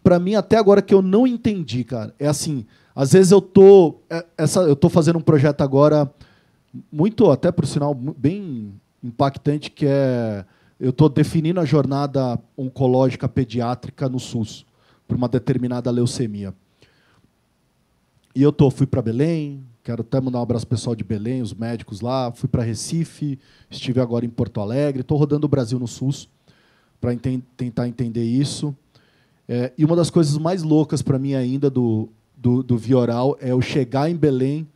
para 0.03 0.19
mim, 0.19 0.35
até 0.35 0.55
agora 0.55 0.83
que 0.83 0.93
eu 0.93 1.01
não 1.01 1.25
entendi, 1.25 1.83
cara, 1.83 2.13
é 2.19 2.27
assim, 2.27 2.63
às 2.95 3.13
vezes 3.13 3.31
eu 3.31 3.41
tô, 3.41 4.01
é, 4.07 4.23
essa, 4.37 4.59
eu 4.59 4.75
tô 4.75 4.87
fazendo 4.87 5.17
um 5.17 5.23
projeto 5.23 5.61
agora 5.61 6.07
muito, 6.91 7.31
até 7.31 7.51
por 7.51 7.65
sinal, 7.65 7.95
bem 7.95 8.71
impactante, 9.03 9.71
que 9.71 9.87
é 9.87 10.45
eu 10.81 10.89
estou 10.89 11.07
definindo 11.07 11.59
a 11.59 11.65
jornada 11.65 12.39
oncológica 12.57 13.29
pediátrica 13.29 14.09
no 14.09 14.19
SUS 14.19 14.65
por 15.07 15.15
uma 15.15 15.29
determinada 15.29 15.91
leucemia. 15.91 16.55
E 18.33 18.41
eu 18.41 18.51
tô, 18.51 18.71
fui 18.71 18.87
para 18.87 18.99
Belém, 18.99 19.63
quero 19.83 20.01
até 20.01 20.19
mandar 20.19 20.39
um 20.39 20.41
abraço 20.41 20.65
pessoal 20.65 20.95
de 20.95 21.03
Belém, 21.03 21.43
os 21.43 21.53
médicos 21.53 22.01
lá, 22.01 22.31
fui 22.31 22.49
para 22.49 22.63
Recife, 22.63 23.37
estive 23.69 24.01
agora 24.01 24.25
em 24.25 24.29
Porto 24.29 24.59
Alegre, 24.59 25.01
estou 25.01 25.19
rodando 25.19 25.45
o 25.45 25.49
Brasil 25.49 25.77
no 25.77 25.87
SUS 25.87 26.27
para 26.99 27.15
tentar 27.55 27.87
entender 27.87 28.23
isso. 28.23 28.75
É, 29.47 29.71
e 29.77 29.85
uma 29.85 29.95
das 29.95 30.09
coisas 30.09 30.35
mais 30.39 30.63
loucas 30.63 31.03
para 31.03 31.19
mim 31.19 31.35
ainda 31.35 31.69
do, 31.69 32.09
do, 32.35 32.63
do 32.63 32.75
Vioral 32.75 33.37
é 33.39 33.51
eu 33.51 33.61
chegar 33.61 34.09
em 34.09 34.15
Belém 34.15 34.67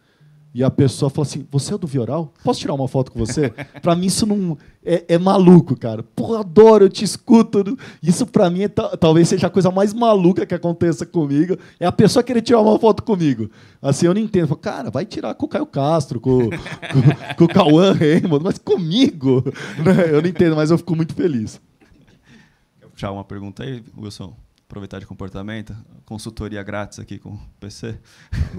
e 0.56 0.64
a 0.64 0.72
pessoa 0.72 1.10
fala 1.10 1.28
assim: 1.28 1.45
Você 1.51 1.74
é 1.74 1.78
do 1.78 1.86
Vioral? 1.86 2.34
Posso 2.41 2.62
tirar 2.62 2.74
uma 2.74 2.88
foto 2.88 3.12
com 3.12 3.20
você? 3.20 3.49
para 3.84 3.93
mim, 3.93 4.06
isso 4.06 4.26
não. 4.26 4.58
É, 4.86 5.03
é, 5.10 5.18
maluco, 5.18 5.76
cara. 5.76 6.01
Pô, 6.01 6.38
adoro, 6.38 6.86
eu 6.86 6.89
te 6.89 7.03
escuto. 7.03 7.78
Isso 8.01 8.26
para 8.26 8.49
mim 8.49 8.64
é, 8.64 8.70
talvez 8.70 9.28
seja 9.28 9.47
a 9.47 9.49
coisa 9.49 9.70
mais 9.70 9.93
maluca 9.93 10.45
que 10.45 10.56
aconteça 10.56 11.06
comigo. 11.06 11.58
É 11.78 11.86
a 11.86 11.91
pessoa 11.91 12.24
querer 12.24 12.41
tirar 12.41 12.62
uma 12.62 12.80
foto 12.80 13.03
comigo. 13.03 13.51
Assim, 13.82 14.06
eu 14.06 14.14
não 14.14 14.22
entendo. 14.22 14.47
Falo, 14.47 14.62
cara, 14.62 14.89
vai 14.89 15.06
tirar 15.06 15.36
com 15.36 15.45
o 15.45 15.49
Caio 15.49 15.66
Castro, 15.66 16.22
com, 16.22 16.47
com, 16.47 17.36
com 17.38 17.43
o 17.43 17.49
Cauã 17.49 17.91
Raymond, 17.91 18.41
mas 18.41 18.58
comigo. 18.58 19.43
Eu 20.10 20.22
não 20.22 20.30
entendo, 20.30 20.56
mas 20.56 20.72
eu 20.72 20.78
fico 20.78 20.95
muito 20.95 21.14
feliz. 21.14 21.60
Quer 22.80 22.88
puxar 22.88 23.12
uma 23.12 23.26
pergunta 23.26 23.64
aí, 23.64 23.84
Wilson? 23.97 24.34
Aproveitar 24.76 24.99
de 24.99 25.05
comportamento, 25.05 25.73
consultoria 26.03 26.61
grátis 26.61 26.99
aqui 26.99 27.17
com 27.17 27.30
o 27.30 27.39
PC. 27.61 27.97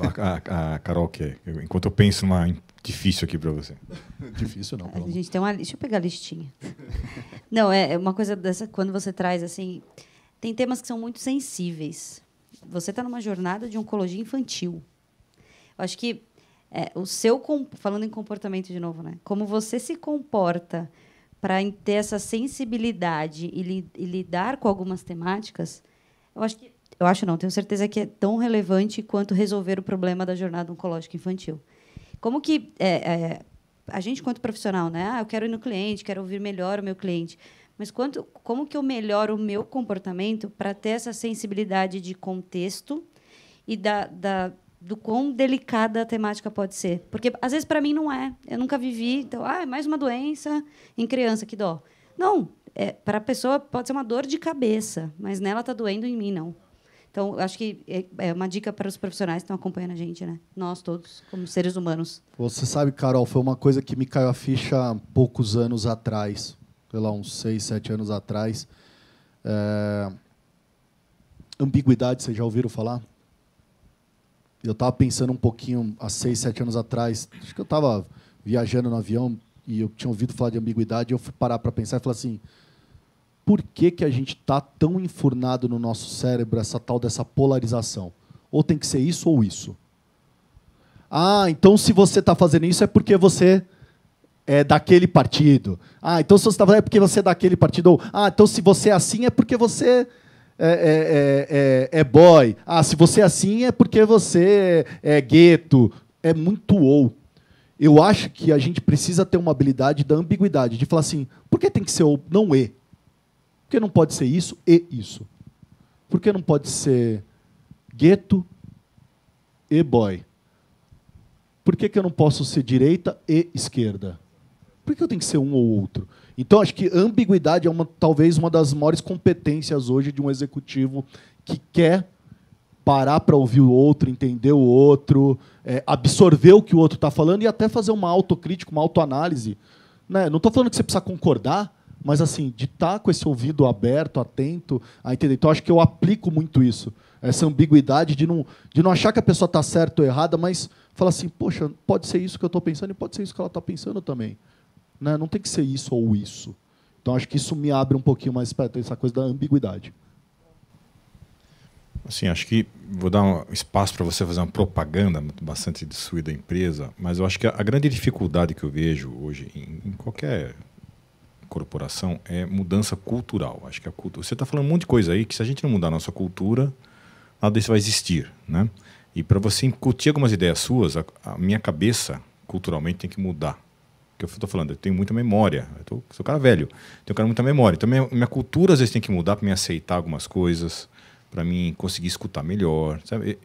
A, 0.01 0.55
a, 0.55 0.75
a 0.75 0.79
Carol 0.79 1.09
quer. 1.09 1.39
Enquanto 1.63 1.85
eu 1.85 1.91
penso 1.91 2.25
uma 2.25 2.47
difícil 2.83 3.27
aqui 3.27 3.37
para 3.37 3.51
você. 3.51 3.77
difícil 4.35 4.79
não. 4.79 4.91
A 4.95 5.11
gente 5.11 5.31
tem 5.31 5.39
uma, 5.39 5.53
deixa 5.53 5.75
eu 5.75 5.79
pegar 5.79 5.99
a 5.99 6.01
listinha. 6.01 6.51
não, 7.51 7.71
é, 7.71 7.93
é 7.93 7.99
uma 7.99 8.15
coisa 8.15 8.35
dessa 8.35 8.67
quando 8.67 8.95
você 8.95 9.13
traz 9.13 9.43
assim, 9.43 9.83
tem 10.41 10.55
temas 10.55 10.81
que 10.81 10.89
são 10.89 10.99
muito 10.99 11.19
sensíveis. 11.19 12.23
Você 12.67 12.93
está 12.93 13.03
numa 13.03 13.21
jornada 13.21 13.69
de 13.69 13.77
oncologia 13.77 14.21
infantil. 14.21 14.83
Eu 15.77 15.85
acho 15.85 15.99
que 15.99 16.23
é, 16.71 16.91
o 16.95 17.05
seu 17.05 17.43
falando 17.75 18.05
em 18.05 18.09
comportamento 18.09 18.69
de 18.69 18.81
novo, 18.81 19.03
né? 19.03 19.19
Como 19.23 19.45
você 19.45 19.79
se 19.79 19.97
comporta 19.97 20.91
para 21.43 21.57
ter 21.85 21.93
essa 21.93 22.19
sensibilidade 22.19 23.51
e, 23.53 23.63
li, 23.63 23.91
e 23.95 24.07
lidar 24.07 24.57
com 24.57 24.67
algumas 24.67 25.03
temáticas 25.03 25.85
eu 26.37 26.43
acho 26.43 26.57
que 26.57 26.77
eu 26.99 27.07
acho 27.07 27.27
não, 27.27 27.37
tenho 27.37 27.51
certeza 27.51 27.87
que 27.89 28.01
é 28.01 28.07
tão 28.07 28.37
relevante 28.37 29.03
quanto 29.03 29.35
resolver 29.35 29.79
o 29.79 29.83
problema 29.83 30.25
da 30.25 30.35
jornada 30.35 30.73
oncológica 30.73 31.17
infantil. 31.17 31.61
Como 32.21 32.41
que 32.41 32.73
é, 32.79 32.89
é, 32.89 33.41
a 33.87 34.01
gente, 34.01 34.23
quanto 34.23 34.41
profissional, 34.41 34.89
né? 34.89 35.11
Ah, 35.13 35.21
eu 35.21 35.27
quero 35.27 35.45
ir 35.45 35.49
no 35.49 35.59
cliente, 35.59 36.05
quero 36.05 36.23
ouvir 36.23 36.41
melhor 36.41 36.81
o 36.81 36.83
meu 36.83 36.97
cliente. 36.97 37.39
Mas 37.77 37.91
quanto, 37.91 38.25
como 38.43 38.67
que 38.67 38.77
eu 38.77 38.83
melhoro 38.83 39.35
o 39.35 39.39
meu 39.39 39.63
comportamento 39.63 40.49
para 40.49 40.73
ter 40.73 40.91
essa 40.91 41.13
sensibilidade 41.13 42.01
de 42.01 42.15
contexto 42.15 43.05
e 43.67 43.77
da, 43.77 44.07
da, 44.07 44.53
do 44.81 44.97
quão 44.97 45.31
delicada 45.31 46.01
a 46.01 46.07
temática 46.07 46.51
pode 46.51 46.75
ser? 46.75 47.01
Porque, 47.11 47.31
às 47.43 47.53
vezes, 47.53 47.67
para 47.67 47.83
mim, 47.83 47.93
não 47.93 48.11
é. 48.11 48.35
Eu 48.47 48.59
nunca 48.59 48.79
vivi. 48.79 49.21
Então, 49.21 49.45
ah, 49.45 49.63
é 49.63 49.67
mais 49.67 49.87
uma 49.87 49.99
doença 49.99 50.65
em 50.97 51.07
criança, 51.07 51.45
que 51.45 51.55
dó. 51.55 51.83
Não, 52.17 52.49
é, 52.79 52.93
para 52.93 53.17
a 53.17 53.21
pessoa 53.23 53.59
pode 53.59 53.89
ser 53.89 53.95
uma 53.95 54.05
dor 54.05 54.27
de 54.27 54.37
cabeça, 54.37 55.11
mas 55.19 55.41
nela 55.41 55.61
está 55.61 55.73
doendo 55.73 56.05
em 56.05 56.15
mim, 56.15 56.31
não. 56.31 56.55
Então, 57.11 57.39
acho 57.39 57.57
que 57.57 57.83
é, 57.89 58.05
é 58.19 58.33
uma 58.35 58.47
dica 58.47 58.71
para 58.71 58.87
os 58.87 58.99
profissionais 58.99 59.43
que 59.43 59.45
estão 59.45 59.57
acompanhando 59.57 59.93
a 59.93 59.97
gente, 59.97 60.27
né? 60.27 60.39
Nós 60.55 60.83
todos, 60.83 61.23
como 61.31 61.47
seres 61.47 61.75
humanos. 61.75 62.23
Você 62.37 62.67
sabe, 62.67 62.93
Carol, 62.93 63.25
foi 63.25 63.41
uma 63.41 63.57
coisa 63.57 63.81
que 63.81 63.97
me 63.97 64.05
caiu 64.05 64.29
a 64.29 64.35
ficha 64.35 64.91
há 64.91 64.95
poucos 65.15 65.57
anos 65.57 65.87
atrás, 65.87 66.55
sei 66.91 67.01
lá, 67.01 67.11
uns 67.11 67.33
seis, 67.33 67.65
sete 67.65 67.91
anos 67.91 68.11
atrás. 68.11 68.69
É... 69.43 70.13
Ambiguidade, 71.59 72.23
vocês 72.23 72.37
já 72.37 72.45
ouviram 72.45 72.69
falar? 72.69 73.01
Eu 74.63 74.73
estava 74.73 74.93
pensando 74.93 75.33
um 75.33 75.37
pouquinho 75.37 75.97
há 75.99 76.11
seis, 76.11 76.41
sete 76.41 76.61
anos 76.61 76.77
atrás. 76.77 77.27
Acho 77.41 77.55
que 77.55 77.61
eu 77.63 77.65
estava 77.65 78.07
viajando 78.45 78.91
no 78.91 78.97
avião 78.97 79.39
e 79.67 79.81
eu 79.81 79.89
tinha 79.89 80.11
ouvido 80.11 80.35
falar 80.35 80.51
de 80.51 80.59
ambiguidade. 80.59 81.11
E 81.11 81.15
eu 81.15 81.19
fui 81.19 81.33
parar 81.33 81.59
para 81.59 81.73
pensar 81.73 81.97
e 81.97 82.01
falar 82.01 82.13
assim: 82.13 82.39
por 83.47 83.63
que, 83.63 83.93
que 83.93 84.05
a 84.05 84.11
gente 84.11 84.31
está 84.31 84.61
tão 84.61 84.99
enfurnado 85.01 85.69
no 85.69 85.79
nosso 85.79 86.11
cérebro 86.11 86.59
essa 86.59 86.81
tal 86.81 86.99
dessa 86.99 87.25
polarização? 87.25 88.13
Ou 88.51 88.65
tem 88.65 88.77
que 88.77 88.87
ser 88.87 88.99
isso 88.99 89.31
ou 89.31 89.45
isso? 89.45 89.77
Ah, 91.09 91.47
então 91.49 91.77
se 91.77 91.93
você 91.93 92.19
está 92.19 92.35
fazendo 92.35 92.67
isso 92.67 92.83
é 92.83 92.89
porque 92.89 93.17
você 93.17 93.63
é 94.45 94.65
daquele 94.65 95.07
partido. 95.07 95.79
Ah, 96.03 96.21
então 96.21 96.37
se 96.37 96.43
você 96.43 96.55
está 96.55 96.67
fazendo 96.67 96.81
é 96.81 96.83
porque 96.83 96.99
você 96.99 97.21
é 97.21 97.23
daquele 97.23 97.57
partido. 97.57 97.93
Ou, 97.93 98.01
ah, 98.13 98.27
então 98.27 98.49
se 98.49 98.61
você 98.61 98.89
é 98.89 98.93
assim 98.93 99.27
é 99.27 99.31
porque 99.31 99.57
você 99.57 100.09
é, 100.59 100.69
é, 100.69 101.89
é, 101.93 102.01
é 102.01 102.05
boy. 102.05 102.57
Ah, 102.67 102.83
se 102.83 102.97
você 102.97 103.21
é 103.21 103.25
assim 103.25 103.65
é 103.65 103.71
porque 103.71 104.05
você 104.05 104.85
é 105.01 105.21
gueto. 105.21 105.93
É 106.21 106.35
muito 106.35 106.77
ou. 106.77 107.15
Eu 107.79 108.03
acho 108.03 108.29
que 108.31 108.51
a 108.51 108.59
gente 108.59 108.81
precisa 108.81 109.25
ter 109.25 109.37
uma 109.37 109.53
habilidade 109.53 110.03
da 110.03 110.17
ambiguidade, 110.17 110.77
de 110.77 110.87
falar 110.87 111.01
assim, 111.01 111.29
por 111.49 111.61
que 111.61 111.71
tem 111.71 111.85
que 111.85 111.93
ser 111.93 112.03
ou, 112.03 112.19
não 112.29 112.57
e? 112.57 112.75
Por 113.67 113.71
que 113.71 113.81
não 113.81 113.89
pode 113.89 114.15
ser 114.15 114.27
isso 114.27 114.57
e 114.67 114.85
isso? 114.91 115.27
Por 116.09 116.21
que 116.21 116.33
não 116.33 116.41
pode 116.41 116.69
ser 116.69 117.25
gueto 117.95 118.47
e 119.69 119.83
boy? 119.83 120.25
Por 121.65 121.75
que, 121.75 121.89
que 121.89 121.99
eu 121.99 122.03
não 122.05 122.11
posso 122.11 122.45
ser 122.45 122.63
direita 122.63 123.19
e 123.29 123.51
esquerda? 123.53 124.21
Por 124.85 124.95
que 124.95 125.03
eu 125.03 125.09
tenho 125.09 125.19
que 125.19 125.25
ser 125.25 125.39
um 125.39 125.53
ou 125.53 125.81
outro? 125.81 126.07
Então, 126.39 126.61
acho 126.61 126.73
que 126.73 126.89
ambiguidade 126.95 127.67
é 127.67 127.71
uma, 127.71 127.85
talvez 127.99 128.39
uma 128.39 128.49
das 128.49 128.73
maiores 128.73 129.01
competências 129.01 129.91
hoje 129.91 130.13
de 130.13 130.23
um 130.23 130.31
executivo 130.31 131.05
que 131.45 131.61
quer 131.73 132.09
parar 132.85 133.19
para 133.19 133.35
ouvir 133.35 133.63
o 133.63 133.71
outro, 133.71 134.09
entender 134.09 134.53
o 134.53 134.61
outro, 134.61 135.37
é, 135.65 135.83
absorver 135.85 136.53
o 136.53 136.63
que 136.63 136.77
o 136.77 136.79
outro 136.79 136.95
está 136.97 137.11
falando 137.11 137.43
e 137.43 137.49
até 137.49 137.69
fazer 137.69 137.91
uma 137.91 138.09
autocrítica, 138.09 138.71
uma 138.71 138.81
autoanálise. 138.81 139.59
Né? 140.09 140.31
Não 140.31 140.37
estou 140.37 140.53
falando 140.53 140.71
que 140.71 140.77
você 140.77 140.85
precisa 140.85 141.01
concordar, 141.01 141.76
mas 142.07 142.21
assim, 142.21 142.55
de 142.57 142.67
estar 142.67 142.93
tá 142.93 142.99
com 143.01 143.11
esse 143.11 143.27
ouvido 143.27 143.67
aberto, 143.67 144.21
atento 144.21 144.81
a 145.03 145.13
entender. 145.13 145.35
Então, 145.35 145.51
acho 145.51 145.61
que 145.61 145.73
eu 145.73 145.81
aplico 145.81 146.31
muito 146.31 146.63
isso. 146.63 146.93
Essa 147.21 147.47
ambiguidade 147.47 148.15
de 148.15 148.29
não, 148.29 148.47
de 148.73 148.81
não 148.81 148.93
achar 148.93 149.13
que 149.13 149.19
a 149.19 149.23
pessoa 149.23 149.47
está 149.47 149.61
certa 149.61 150.03
ou 150.03 150.07
errada, 150.07 150.37
mas 150.37 150.71
falar 150.95 151.09
assim, 151.09 151.29
poxa, 151.29 151.69
pode 151.85 152.07
ser 152.07 152.19
isso 152.19 152.39
que 152.39 152.45
eu 152.45 152.47
estou 152.47 152.61
pensando 152.61 152.93
e 152.93 152.95
pode 152.95 153.17
ser 153.17 153.25
isso 153.25 153.35
que 153.35 153.41
ela 153.41 153.49
está 153.49 153.61
pensando 153.61 154.01
também. 154.01 154.39
Né? 155.01 155.17
Não 155.17 155.27
tem 155.27 155.41
que 155.41 155.49
ser 155.49 155.63
isso 155.63 155.97
ou 155.97 156.15
isso. 156.15 156.55
Então, 157.03 157.17
acho 157.17 157.27
que 157.27 157.39
isso 157.39 157.57
me 157.57 157.73
abre 157.73 157.97
um 157.97 158.01
pouquinho 158.01 158.33
mais 158.33 158.53
para 158.53 158.71
essa 158.79 158.95
coisa 158.95 159.17
da 159.17 159.23
ambiguidade. 159.23 159.93
Assim, 162.07 162.29
acho 162.29 162.47
que 162.47 162.69
vou 162.89 163.11
dar 163.11 163.25
um 163.25 163.45
espaço 163.51 163.95
para 163.95 164.05
você 164.05 164.25
fazer 164.25 164.39
uma 164.39 164.47
propaganda 164.47 165.21
bastante 165.43 165.85
de 165.85 165.97
sua 165.97 166.23
da 166.23 166.31
empresa, 166.31 166.91
mas 166.97 167.19
eu 167.19 167.27
acho 167.27 167.37
que 167.37 167.49
a, 167.49 167.55
a 167.59 167.63
grande 167.65 167.89
dificuldade 167.89 168.55
que 168.55 168.63
eu 168.63 168.71
vejo 168.71 169.13
hoje 169.21 169.51
em, 169.57 169.89
em, 169.89 169.93
qualquer 169.93 170.55
corporação 171.49 172.21
é 172.25 172.45
mudança 172.45 172.97
cultural. 172.97 173.63
Acho 173.67 173.81
que 173.81 173.89
a 173.89 173.93
cultura. 173.93 174.27
Você 174.27 174.35
está 174.35 174.45
falando 174.45 174.67
um 174.67 174.69
monte 174.69 174.81
de 174.83 174.87
coisa 174.87 175.13
aí 175.13 175.25
que 175.25 175.35
se 175.35 175.43
a 175.43 175.45
gente 175.45 175.63
não 175.63 175.71
mudar 175.71 175.89
a 175.89 175.91
nossa 175.91 176.13
cultura, 176.13 176.73
nada 177.41 177.59
disso 177.59 177.69
vai 177.69 177.79
existir, 177.79 178.31
né? 178.47 178.69
E 179.15 179.23
para 179.23 179.39
você 179.39 179.67
incutir 179.67 180.11
algumas 180.11 180.33
ideias 180.33 180.59
suas, 180.59 180.97
a, 180.97 181.05
a, 181.25 181.39
minha 181.39 181.59
cabeça 181.59 182.21
culturalmente 182.47 182.99
tem 182.99 183.11
que 183.11 183.21
mudar. 183.21 183.59
Que 184.19 184.25
eu 184.25 184.29
estou 184.29 184.49
falando, 184.49 184.71
eu 184.71 184.77
tenho 184.77 184.95
muita 184.95 185.15
memória. 185.15 185.69
Eu 185.79 185.85
tô, 185.85 185.95
sou 186.11 186.23
um 186.23 186.25
cara 186.25 186.39
velho, 186.39 186.69
tenho 187.05 187.15
cara 187.15 187.27
muita 187.27 187.43
memória. 187.43 187.77
Então 187.77 187.89
minha, 187.89 188.07
minha 188.11 188.27
cultura 188.27 188.75
às 188.75 188.81
vezes 188.81 188.93
tem 188.93 189.01
que 189.01 189.11
mudar 189.11 189.37
para 189.37 189.45
me 189.45 189.53
aceitar 189.53 189.97
algumas 189.97 190.27
coisas 190.27 190.89
para 191.31 191.45
mim 191.45 191.75
conseguir 191.77 192.09
escutar 192.09 192.43
melhor, 192.43 193.01
sabe? 193.05 193.39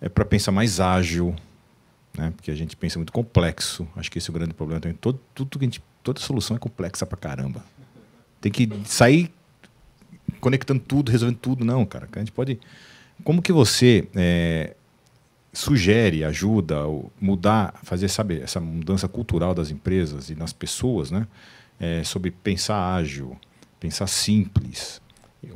É 0.00 0.08
para 0.08 0.24
pensar 0.24 0.52
mais 0.52 0.80
ágil, 0.80 1.34
né? 2.16 2.32
Porque 2.34 2.50
a 2.50 2.54
gente 2.54 2.76
pensa 2.76 2.98
muito 2.98 3.12
complexo. 3.12 3.86
Acho 3.96 4.10
que 4.10 4.18
esse 4.18 4.28
é 4.28 4.32
o 4.32 4.34
grande 4.34 4.54
problema 4.54 4.80
também. 4.80 4.96
Todo, 4.96 5.20
tudo 5.34 5.58
que 5.58 5.64
a 5.64 5.66
gente, 5.66 5.82
toda 6.08 6.20
solução 6.20 6.56
é 6.56 6.58
complexa 6.58 7.04
para 7.04 7.18
caramba. 7.18 7.62
Tem 8.40 8.50
que 8.50 8.66
sair 8.86 9.30
conectando 10.40 10.80
tudo, 10.80 11.10
resolvendo 11.10 11.38
tudo, 11.38 11.64
não, 11.66 11.84
cara. 11.84 12.08
A 12.10 12.18
gente 12.18 12.32
pode. 12.32 12.58
Como 13.22 13.42
que 13.42 13.52
você 13.52 14.08
é, 14.14 14.74
sugere, 15.52 16.24
ajuda, 16.24 16.76
mudar, 17.20 17.74
fazer, 17.82 18.08
sabe, 18.08 18.40
essa 18.40 18.58
mudança 18.58 19.06
cultural 19.06 19.54
das 19.54 19.70
empresas 19.70 20.30
e 20.30 20.34
nas 20.34 20.52
pessoas, 20.52 21.10
né? 21.10 21.26
É, 21.78 22.02
sobre 22.02 22.30
pensar 22.30 22.94
ágil, 22.94 23.36
pensar 23.78 24.06
simples, 24.06 25.02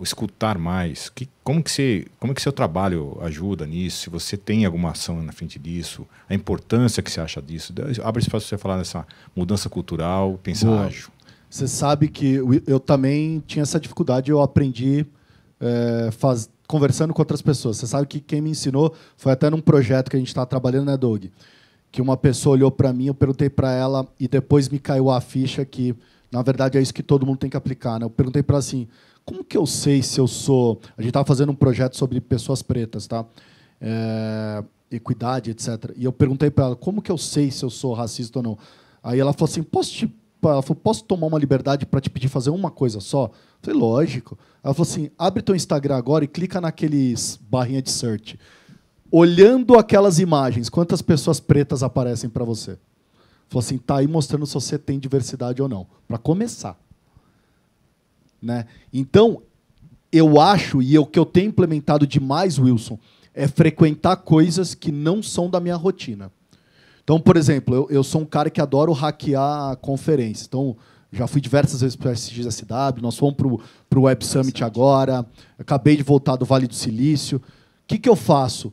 escutar 0.01 0.59
mais. 0.59 1.09
Que, 1.11 1.29
como 1.43 1.63
que 1.63 1.71
você, 1.71 2.07
como 2.19 2.35
que 2.35 2.43
seu 2.43 2.53
trabalho 2.53 3.19
ajuda 3.21 3.67
nisso? 3.67 4.03
Se 4.03 4.11
você 4.11 4.37
tem 4.37 4.65
alguma 4.65 4.91
ação 4.91 5.23
na 5.23 5.33
frente 5.33 5.59
disso, 5.59 6.07
a 6.29 6.35
importância 6.35 7.03
que 7.03 7.11
você 7.11 7.21
acha 7.21 7.43
disso? 7.43 7.73
Abre 8.03 8.23
espaço 8.23 8.47
para 8.47 8.57
você 8.57 8.63
falar 8.63 8.79
nessa 8.79 9.07
mudança 9.35 9.69
cultural, 9.69 10.39
pensar 10.43 10.67
Boa. 10.69 10.87
ágil. 10.87 11.11
Você 11.51 11.69
sabe 11.69 12.09
que 12.09 12.41
eu 12.67 12.81
também 12.81 13.43
tinha 13.47 13.63
essa 13.63 13.79
dificuldade, 13.79 14.31
eu 14.31 14.41
aprendi 14.41 15.05
é, 15.61 16.11
faz, 16.11 16.51
conversando 16.67 17.13
com 17.15 17.23
outras 17.23 17.41
pessoas. 17.41 17.77
Você 17.77 17.87
sabe 17.87 18.07
que 18.07 18.21
quem 18.21 18.41
me 18.41 18.51
ensinou 18.51 18.95
foi 19.17 19.33
até 19.33 19.49
num 19.49 19.61
projeto 19.61 20.11
que 20.11 20.17
a 20.17 20.19
gente 20.19 20.29
está 20.29 20.45
trabalhando, 20.45 20.87
né, 20.87 20.97
Doug? 20.97 21.27
Que 21.91 22.01
uma 22.01 22.17
pessoa 22.17 22.55
olhou 22.55 22.71
para 22.71 22.93
mim, 22.93 23.07
eu 23.07 23.15
perguntei 23.15 23.51
para 23.51 23.71
ela 23.71 24.09
e 24.19 24.27
depois 24.27 24.69
me 24.69 24.79
caiu 24.79 25.11
a 25.11 25.21
ficha 25.21 25.65
que, 25.65 25.95
na 26.31 26.43
verdade, 26.43 26.79
é 26.79 26.81
isso 26.81 26.95
que 26.95 27.03
todo 27.03 27.27
mundo 27.27 27.39
tem 27.39 27.51
que 27.51 27.57
aplicar. 27.57 28.01
Né? 28.01 28.07
Eu 28.07 28.11
perguntei 28.11 28.43
para 28.43 28.55
ela 28.55 28.61
assim, 28.61 28.89
como 29.25 29.45
que 29.45 29.57
eu 29.57 29.67
sei 29.67 30.03
se 30.03 30.21
eu 30.21 30.27
sou. 30.27 30.81
A 30.97 31.03
gente 31.03 31.11
estava 31.11 31.27
fazendo 31.27 31.53
um 31.53 31.55
projeto 31.55 31.97
sobre 31.97 32.21
pessoas 32.21 32.63
pretas, 32.63 33.07
tá? 33.07 33.25
É, 33.81 34.65
equidade, 34.91 35.51
etc. 35.51 35.93
E 35.97 36.05
eu 36.05 36.13
perguntei 36.13 36.51
para 36.51 36.67
ela 36.67 36.77
como 36.77 37.03
que 37.03 37.11
eu 37.11 37.19
sei 37.19 37.51
se 37.51 37.65
eu 37.65 37.71
sou 37.71 37.93
racista 37.95 38.39
ou 38.39 38.43
não. 38.43 38.59
Aí 39.03 39.19
ela 39.19 39.33
falou 39.33 39.51
assim: 39.51 39.63
posso, 39.63 39.93
te, 39.93 40.15
ela 40.43 40.63
falou, 40.63 40.81
posso 40.83 41.05
tomar 41.05 41.27
uma 41.27 41.39
liberdade 41.39 41.87
para 41.87 42.01
te 42.01 42.11
pedir 42.11 42.29
fazer 42.29 42.51
uma 42.51 42.71
coisa 42.71 43.01
só? 43.01 43.27
Eu 43.27 43.31
falei, 43.63 43.81
lógico. 43.81 44.39
Ela 44.63 44.75
falou 44.75 44.89
assim: 44.91 45.11
abre 45.19 45.43
teu 45.43 45.55
Instagram 45.55 45.97
agora 45.97 46.25
e 46.25 46.29
clica 46.29 46.61
naqueles 46.61 47.39
barrinha 47.49 47.83
de 47.83 47.91
search. 47.91 48.39
Olhando 49.11 49.79
aquelas 49.79 50.19
imagens, 50.19 50.71
quantas 50.71 51.03
pessoas 51.03 51.39
pretas 51.39 51.83
aparecem 51.83 52.31
para 52.31 52.45
você? 52.45 52.79
Falou 53.53 53.61
assim, 53.61 53.77
tá 53.77 53.97
aí 53.99 54.09
mostrando 54.09 54.47
se 54.47 54.55
você 54.55 54.79
tem 54.79 54.99
diversidade 54.99 55.61
ou 55.61 55.69
não. 55.69 55.87
Para 56.09 56.17
começar. 56.17 56.79
Né? 58.43 58.67
Então, 58.93 59.43
eu 60.11 60.41
acho, 60.41 60.83
e 60.83 60.99
o 60.99 61.07
que 61.07 61.19
eu 61.19 61.25
tenho 61.25 61.49
implementado 61.49 62.07
demais, 62.07 62.59
Wilson, 62.59 62.99
é 63.35 63.49
frequentar 63.49 64.17
coisas 64.17 64.75
que 64.75 64.93
não 64.93 65.23
são 65.23 65.49
da 65.49 65.61
minha 65.61 65.77
rotina. 65.77 66.31
Então, 67.03 67.19
por 67.19 67.37
exemplo, 67.37 67.75
eu, 67.75 67.87
eu 67.91 68.05
sou 68.05 68.21
um 68.21 68.27
cara 68.27 68.51
que 68.51 68.61
adoro 68.61 68.93
hackear 68.93 69.77
conferências. 69.79 70.47
Então, 70.47 70.77
já 71.11 71.27
fui 71.27 71.41
diversas 71.41 71.81
vezes 71.81 71.97
para 71.97 72.11
o 72.11 72.13
SXSW, 72.13 73.03
nós 73.03 73.19
fomos 73.19 73.37
para 73.89 73.99
o 73.99 74.03
Web 74.03 74.25
Summit 74.25 74.65
agora, 74.65 75.27
acabei 75.59 75.97
de 75.97 76.03
voltar 76.03 76.37
do 76.37 76.45
Vale 76.45 76.67
do 76.67 76.75
Silício. 76.75 77.39
O 77.39 77.43
que, 77.87 77.99
que 77.99 78.09
eu 78.09 78.17
faço? 78.17 78.73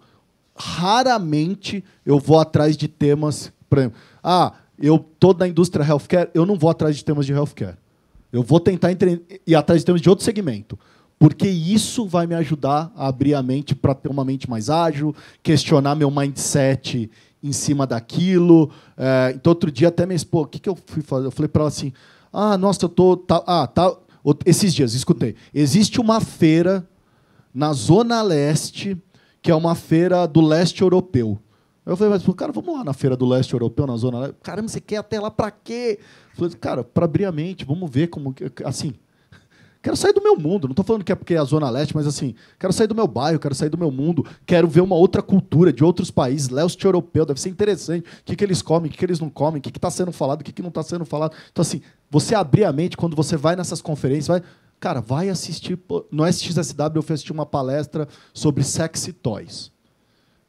Raramente 0.55 1.83
eu 2.05 2.19
vou 2.19 2.39
atrás 2.39 2.77
de 2.77 2.87
temas. 2.87 3.51
Por 3.69 3.79
exemplo, 3.79 3.97
ah, 4.23 4.53
eu 4.77 4.95
estou 4.95 5.33
na 5.33 5.47
indústria 5.47 5.83
healthcare, 5.83 6.29
eu 6.33 6.45
não 6.45 6.57
vou 6.57 6.69
atrás 6.69 6.95
de 6.95 7.03
temas 7.03 7.25
de 7.25 7.33
healthcare. 7.33 7.77
Eu 8.31 8.43
vou 8.43 8.59
tentar 8.59 8.91
entre... 8.91 9.21
ir 9.45 9.55
atrás 9.55 9.81
de 9.81 9.85
temas 9.85 10.01
de 10.01 10.09
outro 10.09 10.23
segmento. 10.23 10.77
Porque 11.17 11.47
isso 11.49 12.07
vai 12.07 12.25
me 12.25 12.35
ajudar 12.35 12.91
a 12.95 13.07
abrir 13.07 13.33
a 13.33 13.43
mente 13.43 13.75
para 13.75 13.93
ter 13.93 14.09
uma 14.09 14.23
mente 14.23 14.49
mais 14.49 14.69
ágil, 14.69 15.13
questionar 15.43 15.93
meu 15.93 16.09
mindset 16.09 17.11
em 17.43 17.51
cima 17.51 17.85
daquilo. 17.85 18.71
É, 18.97 19.33
então, 19.35 19.51
outro 19.51 19.69
dia, 19.69 19.89
até 19.89 20.05
me 20.05 20.15
expor, 20.15 20.45
o 20.45 20.47
que, 20.47 20.59
que 20.59 20.69
eu 20.69 20.77
fui 20.85 21.01
fazer? 21.01 21.27
Eu 21.27 21.31
falei 21.31 21.49
para 21.49 21.63
ela 21.63 21.69
assim: 21.69 21.91
ah, 22.31 22.57
nossa, 22.57 22.85
eu 22.85 22.89
tô. 22.89 23.17
Tá, 23.17 23.43
ah, 23.45 23.67
tá. 23.67 23.93
Esses 24.45 24.73
dias, 24.73 24.93
escutei. 24.93 25.35
Existe 25.53 25.99
uma 25.99 26.21
feira 26.21 26.87
na 27.53 27.73
Zona 27.73 28.21
Leste, 28.21 28.97
que 29.41 29.51
é 29.51 29.55
uma 29.55 29.75
feira 29.75 30.25
do 30.27 30.41
leste 30.41 30.81
europeu. 30.81 31.39
Eu 31.89 31.97
falei, 31.97 32.13
mas, 32.13 32.35
cara, 32.35 32.51
vamos 32.51 32.71
lá 32.71 32.83
na 32.83 32.93
feira 32.93 33.17
do 33.17 33.25
leste 33.25 33.53
europeu, 33.53 33.87
na 33.87 33.97
Zona 33.97 34.19
Leste. 34.19 34.35
Caramba, 34.43 34.67
você 34.67 34.79
quer 34.79 34.97
até 34.97 35.19
lá 35.19 35.31
para 35.31 35.49
quê? 35.49 35.99
Falei, 36.35 36.53
cara, 36.55 36.83
para 36.83 37.05
abrir 37.05 37.25
a 37.25 37.31
mente, 37.31 37.65
vamos 37.65 37.89
ver 37.89 38.07
como. 38.07 38.35
Assim, 38.63 38.93
quero 39.81 39.97
sair 39.97 40.13
do 40.13 40.21
meu 40.21 40.37
mundo. 40.37 40.67
Não 40.67 40.73
estou 40.73 40.85
falando 40.85 41.03
que 41.03 41.11
é 41.11 41.15
porque 41.15 41.33
é 41.33 41.39
a 41.39 41.43
Zona 41.43 41.67
Leste, 41.67 41.95
mas 41.95 42.05
assim, 42.05 42.35
quero 42.59 42.71
sair 42.71 42.85
do 42.85 42.93
meu 42.93 43.07
bairro, 43.07 43.39
quero 43.39 43.55
sair 43.55 43.69
do 43.69 43.77
meu 43.77 43.89
mundo, 43.89 44.23
quero 44.45 44.67
ver 44.67 44.81
uma 44.81 44.95
outra 44.95 45.23
cultura 45.23 45.73
de 45.73 45.83
outros 45.83 46.11
países, 46.11 46.49
leste 46.49 46.85
europeu, 46.85 47.25
deve 47.25 47.41
ser 47.41 47.49
interessante. 47.49 48.07
O 48.07 48.23
que, 48.23 48.35
que 48.35 48.43
eles 48.43 48.61
comem, 48.61 48.87
o 48.87 48.91
que, 48.91 48.97
que 48.97 49.05
eles 49.05 49.19
não 49.19 49.29
comem, 49.29 49.57
o 49.57 49.61
que 49.61 49.75
está 49.75 49.89
sendo 49.89 50.11
falado, 50.11 50.41
o 50.41 50.43
que, 50.43 50.51
que 50.51 50.61
não 50.61 50.69
está 50.69 50.83
sendo 50.83 51.05
falado. 51.05 51.35
Então, 51.51 51.63
assim, 51.63 51.81
você 52.07 52.35
abrir 52.35 52.65
a 52.65 52.71
mente 52.71 52.95
quando 52.95 53.15
você 53.15 53.35
vai 53.35 53.55
nessas 53.55 53.81
conferências, 53.81 54.27
vai. 54.27 54.43
Cara, 54.79 55.01
vai 55.01 55.27
assistir. 55.27 55.77
No 56.11 56.23
SXSW 56.25 56.91
eu 56.95 57.01
fui 57.01 57.15
assistir 57.15 57.33
uma 57.33 57.47
palestra 57.47 58.07
sobre 58.31 58.63
sexy 58.63 59.11
toys. 59.11 59.71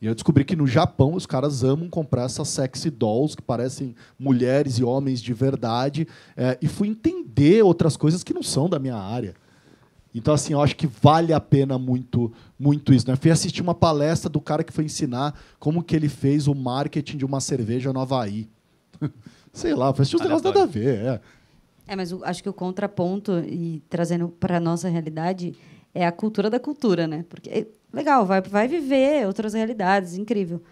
E 0.00 0.06
eu 0.06 0.14
descobri 0.14 0.44
que 0.44 0.56
no 0.56 0.66
Japão 0.66 1.14
os 1.14 1.26
caras 1.26 1.62
amam 1.62 1.88
comprar 1.88 2.24
essas 2.24 2.48
sexy 2.48 2.90
dolls 2.90 3.36
que 3.36 3.42
parecem 3.42 3.94
mulheres 4.18 4.78
e 4.78 4.84
homens 4.84 5.20
de 5.20 5.34
verdade. 5.34 6.08
É, 6.34 6.56
e 6.62 6.66
fui 6.66 6.88
entender 6.88 7.62
outras 7.62 7.96
coisas 7.98 8.24
que 8.24 8.32
não 8.32 8.42
são 8.42 8.68
da 8.68 8.78
minha 8.78 8.96
área. 8.96 9.34
Então, 10.14 10.34
assim, 10.34 10.54
eu 10.54 10.60
acho 10.60 10.74
que 10.74 10.86
vale 10.86 11.32
a 11.32 11.40
pena 11.40 11.78
muito, 11.78 12.32
muito 12.58 12.92
isso. 12.92 13.08
Né? 13.08 13.14
Fui 13.14 13.30
assistir 13.30 13.60
uma 13.60 13.74
palestra 13.74 14.28
do 14.28 14.40
cara 14.40 14.64
que 14.64 14.72
foi 14.72 14.84
ensinar 14.84 15.38
como 15.58 15.84
que 15.84 15.94
ele 15.94 16.08
fez 16.08 16.48
o 16.48 16.54
marketing 16.54 17.18
de 17.18 17.24
uma 17.24 17.40
cerveja 17.40 17.92
no 17.92 18.00
Havaí. 18.00 18.48
Sei 19.52 19.74
lá, 19.74 19.92
foi 19.92 20.02
assistir 20.02 20.16
uns 20.16 20.42
nada 20.42 20.62
a 20.62 20.66
ver. 20.66 20.98
É. 20.98 21.20
é, 21.88 21.96
mas 21.96 22.12
acho 22.22 22.42
que 22.42 22.48
o 22.48 22.52
contraponto, 22.52 23.38
e 23.40 23.82
trazendo 23.88 24.28
para 24.28 24.56
a 24.56 24.60
nossa 24.60 24.88
realidade, 24.88 25.54
é 25.94 26.06
a 26.06 26.12
cultura 26.12 26.48
da 26.48 26.58
cultura, 26.58 27.06
né? 27.06 27.24
Porque 27.28 27.68
legal, 27.92 28.24
vai, 28.26 28.40
vai 28.40 28.68
viver 28.68 29.26
outras 29.26 29.54
realidades, 29.54 30.16
incrível. 30.16 30.62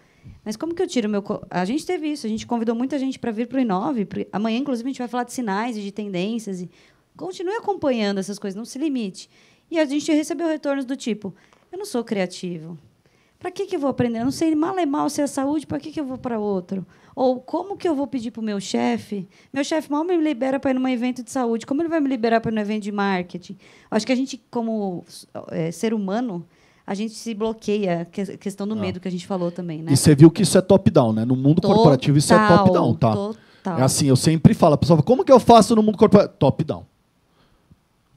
Mas 0.43 0.55
como 0.55 0.73
que 0.73 0.81
eu 0.81 0.87
tiro 0.87 1.09
meu. 1.09 1.23
A 1.49 1.65
gente 1.65 1.85
teve 1.85 2.07
isso, 2.07 2.25
a 2.25 2.29
gente 2.29 2.45
convidou 2.45 2.75
muita 2.75 2.97
gente 2.97 3.19
para 3.19 3.31
vir 3.31 3.47
para 3.47 3.57
o 3.57 3.61
Inove. 3.61 4.07
Amanhã, 4.31 4.57
inclusive, 4.57 4.87
a 4.87 4.91
gente 4.91 4.99
vai 4.99 5.07
falar 5.07 5.23
de 5.23 5.33
sinais 5.33 5.77
e 5.77 5.81
de 5.81 5.91
tendências. 5.91 6.61
E 6.61 6.69
continue 7.15 7.55
acompanhando 7.55 8.19
essas 8.19 8.39
coisas, 8.39 8.55
não 8.57 8.65
se 8.65 8.79
limite. 8.79 9.29
E 9.69 9.79
a 9.79 9.85
gente 9.85 10.11
recebeu 10.11 10.47
retornos 10.47 10.85
do 10.85 10.95
tipo: 10.95 11.33
eu 11.71 11.77
não 11.77 11.85
sou 11.85 12.03
criativo. 12.03 12.77
Para 13.37 13.51
que, 13.51 13.65
que 13.65 13.75
eu 13.77 13.79
vou 13.79 13.89
aprender? 13.89 14.19
Eu 14.19 14.25
não 14.25 14.31
sei 14.31 14.53
mal 14.53 14.77
é 14.77 14.85
mal 14.85 15.09
se 15.09 15.21
é 15.21 15.27
saúde, 15.27 15.65
para 15.65 15.79
que, 15.79 15.91
que 15.93 15.99
eu 15.99 16.05
vou 16.05 16.17
para 16.17 16.37
outro? 16.37 16.85
Ou 17.15 17.39
como 17.39 17.77
que 17.77 17.87
eu 17.87 17.95
vou 17.95 18.05
pedir 18.05 18.31
para 18.31 18.41
o 18.41 18.43
meu 18.43 18.59
chefe? 18.59 19.27
Meu 19.51 19.63
chefe 19.63 19.89
mal 19.89 20.03
me 20.03 20.15
libera 20.17 20.59
para 20.59 20.71
ir 20.71 20.73
num 20.73 20.87
evento 20.87 21.23
de 21.23 21.31
saúde. 21.31 21.65
Como 21.65 21.81
ele 21.81 21.87
vai 21.87 22.01
me 22.01 22.09
liberar 22.09 22.41
para 22.41 22.51
ir 22.51 22.55
num 22.55 22.61
evento 22.61 22.83
de 22.83 22.91
marketing? 22.91 23.57
Acho 23.89 24.05
que 24.05 24.11
a 24.11 24.15
gente, 24.15 24.41
como 24.51 25.05
é, 25.51 25.71
ser 25.71 25.93
humano, 25.93 26.45
a 26.89 26.95
gente 26.95 27.13
se 27.13 27.35
bloqueia, 27.35 28.01
a 28.01 28.05
questão 28.37 28.67
do 28.67 28.73
ah. 28.73 28.77
medo 28.77 28.99
que 28.99 29.07
a 29.07 29.11
gente 29.11 29.27
falou 29.27 29.51
também, 29.51 29.83
né? 29.83 29.93
E 29.93 29.95
você 29.95 30.15
viu 30.15 30.31
que 30.31 30.41
isso 30.41 30.57
é 30.57 30.61
top-down, 30.61 31.13
né? 31.13 31.23
No 31.23 31.35
mundo 31.35 31.61
Total, 31.61 31.75
corporativo 31.75 32.17
isso 32.17 32.33
é 32.33 32.47
top-down, 32.47 32.95
tá? 32.95 33.13
Total. 33.13 33.77
É 33.77 33.83
assim, 33.83 34.07
eu 34.07 34.15
sempre 34.15 34.55
falo, 34.55 34.73
a 34.73 34.77
pessoa 34.77 34.97
fala, 34.97 35.05
como 35.05 35.23
que 35.23 35.31
eu 35.31 35.39
faço 35.39 35.75
no 35.75 35.83
mundo 35.83 35.99
corporativo? 35.99 36.35
Top 36.39 36.63
down. 36.63 36.83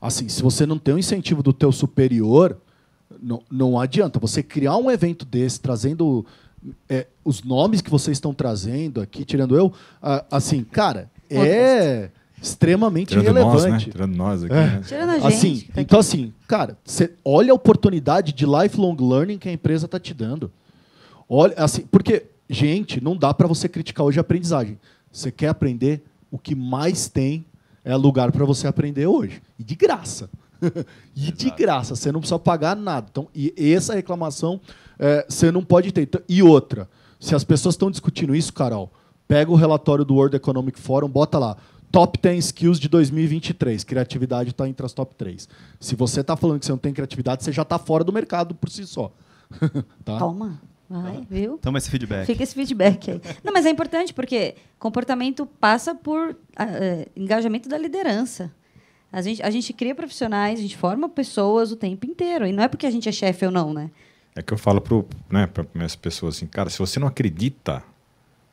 Assim, 0.01 0.27
se 0.27 0.43
você 0.43 0.64
não 0.64 0.79
tem 0.79 0.95
o 0.95 0.99
incentivo 0.99 1.43
do 1.43 1.53
teu 1.53 1.70
superior, 1.70 2.57
não, 3.23 3.43
não 3.51 3.79
adianta. 3.79 4.18
Você 4.18 4.43
criar 4.43 4.79
um 4.79 4.91
evento 4.91 5.27
desse, 5.27 5.61
trazendo 5.61 6.25
é, 6.89 7.07
os 7.23 7.43
nomes 7.43 7.83
que 7.83 7.91
vocês 7.91 8.16
estão 8.16 8.33
trazendo 8.33 9.03
aqui, 9.03 9.23
tirando 9.23 9.55
eu, 9.55 9.70
ah, 10.01 10.25
assim, 10.31 10.64
cara, 10.64 11.11
é 11.29 12.09
extremamente 12.43 13.09
Tirando 13.11 13.34
nós, 13.34 13.45
né? 13.45 13.61
relevante. 13.61 13.90
Tirando 13.90 14.16
nós 14.16 14.43
aqui, 14.45 14.53
É. 14.53 14.66
né? 14.66 14.82
Tirando 14.86 15.11
a 15.11 15.18
gente. 15.18 15.26
Assim, 15.34 15.61
tá 15.72 15.80
então 15.80 16.01
aqui. 16.01 16.09
assim, 16.09 16.34
cara, 16.49 16.76
você 16.84 17.12
olha 17.24 17.53
a 17.53 17.55
oportunidade 17.55 18.32
de 18.32 18.45
lifelong 18.45 18.97
learning 19.01 19.38
que 19.38 19.49
a 19.49 19.53
empresa 19.53 19.86
está 19.86 19.99
te 20.01 20.12
dando. 20.12 20.51
Olha, 21.28 21.55
assim, 21.57 21.82
porque 21.82 22.24
gente, 22.51 23.03
não 23.03 23.16
dá 23.16 23.32
para 23.32 23.47
você 23.47 23.68
criticar 23.68 24.05
hoje 24.05 24.18
a 24.18 24.22
aprendizagem. 24.22 24.78
Você 25.11 25.30
quer 25.30 25.49
aprender 25.49 26.03
o 26.30 26.38
que 26.38 26.55
mais 26.55 27.09
tem 27.09 27.47
é 27.84 27.95
lugar 27.97 28.30
para 28.32 28.45
você 28.45 28.66
aprender 28.66 29.07
hoje 29.07 29.40
e 29.59 29.64
de 29.64 29.74
graça. 29.74 30.28
e 31.16 31.32
de 31.32 31.47
Exato. 31.47 31.57
graça, 31.62 31.97
você 31.97 32.12
não 32.12 32.20
precisa 32.20 32.38
pagar 32.38 32.76
nada. 32.76 33.07
Então, 33.11 33.28
e 33.34 33.53
essa 33.72 33.95
reclamação 33.95 34.61
é, 34.99 35.26
você 35.28 35.51
não 35.51 35.64
pode 35.64 35.90
ter. 35.93 36.03
Então, 36.03 36.20
E 36.28 36.43
outra, 36.43 36.88
se 37.18 37.34
as 37.34 37.43
pessoas 37.45 37.74
estão 37.74 37.90
discutindo 37.90 38.34
isso, 38.34 38.53
Carol, 38.53 38.93
pega 39.26 39.51
o 39.51 39.57
relatório 39.57 40.05
do 40.05 40.14
World 40.14 40.36
Economic 40.36 40.78
Forum, 40.78 41.09
bota 41.09 41.38
lá. 41.38 41.57
Top 41.93 42.18
10 42.18 42.47
skills 42.47 42.80
de 42.80 42.88
2023. 42.88 43.84
Criatividade 43.84 44.51
está 44.51 44.66
entre 44.66 44.84
as 44.84 44.95
top 44.95 45.14
3. 45.14 45.47
Se 45.78 45.95
você 45.95 46.22
está 46.22 46.34
falando 46.36 46.59
que 46.59 46.64
você 46.64 46.72
não 46.72 46.78
tem 46.78 46.93
criatividade, 46.93 47.45
você 47.45 47.53
já 47.53 47.62
está 47.62 47.78
fora 47.78 48.03
do 48.03 48.12
mercado 48.12 48.55
por 48.55 48.70
si 48.70 48.86
só. 48.86 49.12
tá? 50.03 50.18
Toma. 50.18 50.59
Vai, 50.88 51.26
viu? 51.30 51.59
Toma 51.59 51.78
esse 51.78 51.90
feedback. 51.90 52.26
Fica 52.26 52.43
esse 52.43 52.55
feedback 52.55 53.11
aí. 53.11 53.20
Não, 53.45 53.53
mas 53.53 53.66
é 53.66 53.70
importante 53.70 54.12
porque 54.12 54.55
comportamento 54.78 55.47
passa 55.47 55.95
por 55.95 56.36
eh, 56.59 57.09
engajamento 57.14 57.68
da 57.68 57.78
liderança. 57.78 58.51
A 59.11 59.20
gente, 59.20 59.43
a 59.43 59.51
gente 59.51 59.72
cria 59.74 59.95
profissionais, 59.95 60.59
a 60.59 60.62
gente 60.62 60.76
forma 60.76 61.09
pessoas 61.09 61.72
o 61.72 61.76
tempo 61.76 62.07
inteiro. 62.07 62.47
E 62.47 62.53
não 62.53 62.62
é 62.62 62.68
porque 62.68 62.86
a 62.86 62.90
gente 62.90 63.09
é 63.09 63.12
chefe 63.12 63.45
ou 63.45 63.51
não, 63.51 63.72
né? 63.72 63.90
É 64.34 64.40
que 64.40 64.53
eu 64.53 64.59
falo 64.59 64.80
para 64.80 64.97
né, 65.30 65.49
minhas 65.74 65.95
pessoas 65.95 66.36
assim, 66.36 66.47
cara, 66.47 66.70
se 66.70 66.78
você 66.78 66.99
não 66.99 67.07
acredita, 67.07 67.82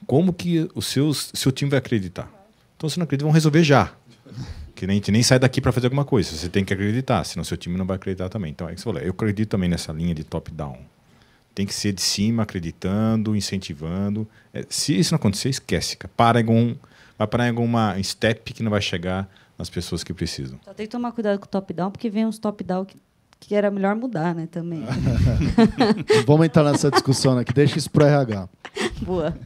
como 0.05 0.33
que 0.33 0.69
o 0.75 0.81
seus, 0.81 1.31
seu 1.33 1.51
time 1.51 1.71
vai 1.71 1.79
acreditar? 1.79 2.38
Então, 2.79 2.89
se 2.89 2.97
não 2.97 3.03
acredita, 3.03 3.25
vão 3.25 3.33
resolver 3.33 3.61
já. 3.61 3.91
Que 4.73 4.87
nem, 4.87 4.93
a 4.93 4.95
gente 4.99 5.11
nem 5.11 5.21
sai 5.21 5.37
daqui 5.37 5.59
para 5.59 5.73
fazer 5.73 5.87
alguma 5.87 6.05
coisa. 6.05 6.31
Você 6.33 6.47
tem 6.47 6.63
que 6.63 6.73
acreditar, 6.73 7.25
senão 7.25 7.43
seu 7.43 7.57
time 7.57 7.77
não 7.77 7.85
vai 7.85 7.97
acreditar 7.97 8.29
também. 8.29 8.51
Então, 8.51 8.69
é 8.69 8.73
que 8.73 8.79
você 8.79 8.85
falou, 8.85 9.01
eu 9.01 9.11
acredito 9.11 9.49
também 9.49 9.67
nessa 9.67 9.91
linha 9.91 10.15
de 10.15 10.23
top-down. 10.23 10.77
Tem 11.53 11.65
que 11.65 11.73
ser 11.73 11.91
de 11.91 12.01
cima, 12.01 12.43
acreditando, 12.43 13.35
incentivando. 13.35 14.25
É, 14.53 14.65
se 14.69 14.97
isso 14.97 15.11
não 15.13 15.17
acontecer, 15.17 15.49
esquece. 15.49 15.97
Cara. 15.97 16.09
Para 16.15 16.39
em 16.39 16.43
algum, 16.43 16.73
vai 17.17 17.27
parar 17.27 17.47
em 17.47 17.49
alguma 17.49 18.01
step 18.01 18.53
que 18.53 18.63
não 18.63 18.71
vai 18.71 18.81
chegar 18.81 19.29
nas 19.57 19.69
pessoas 19.69 20.01
que 20.01 20.13
precisam. 20.13 20.57
Só 20.63 20.73
tem 20.73 20.85
que 20.85 20.91
tomar 20.91 21.11
cuidado 21.11 21.37
com 21.37 21.47
o 21.47 21.49
top-down, 21.49 21.91
porque 21.91 22.09
vem 22.09 22.25
uns 22.25 22.39
top-down 22.39 22.85
que, 22.85 22.95
que 23.41 23.55
era 23.55 23.69
melhor 23.69 23.93
mudar, 23.93 24.33
né? 24.33 24.47
Também. 24.49 24.85
Vamos 26.25 26.45
entrar 26.45 26.63
nessa 26.63 26.89
discussão 26.89 27.37
aqui. 27.37 27.51
Deixa 27.51 27.77
isso 27.77 27.91
pro 27.91 28.05
RH. 28.05 28.47
Boa. 29.01 29.37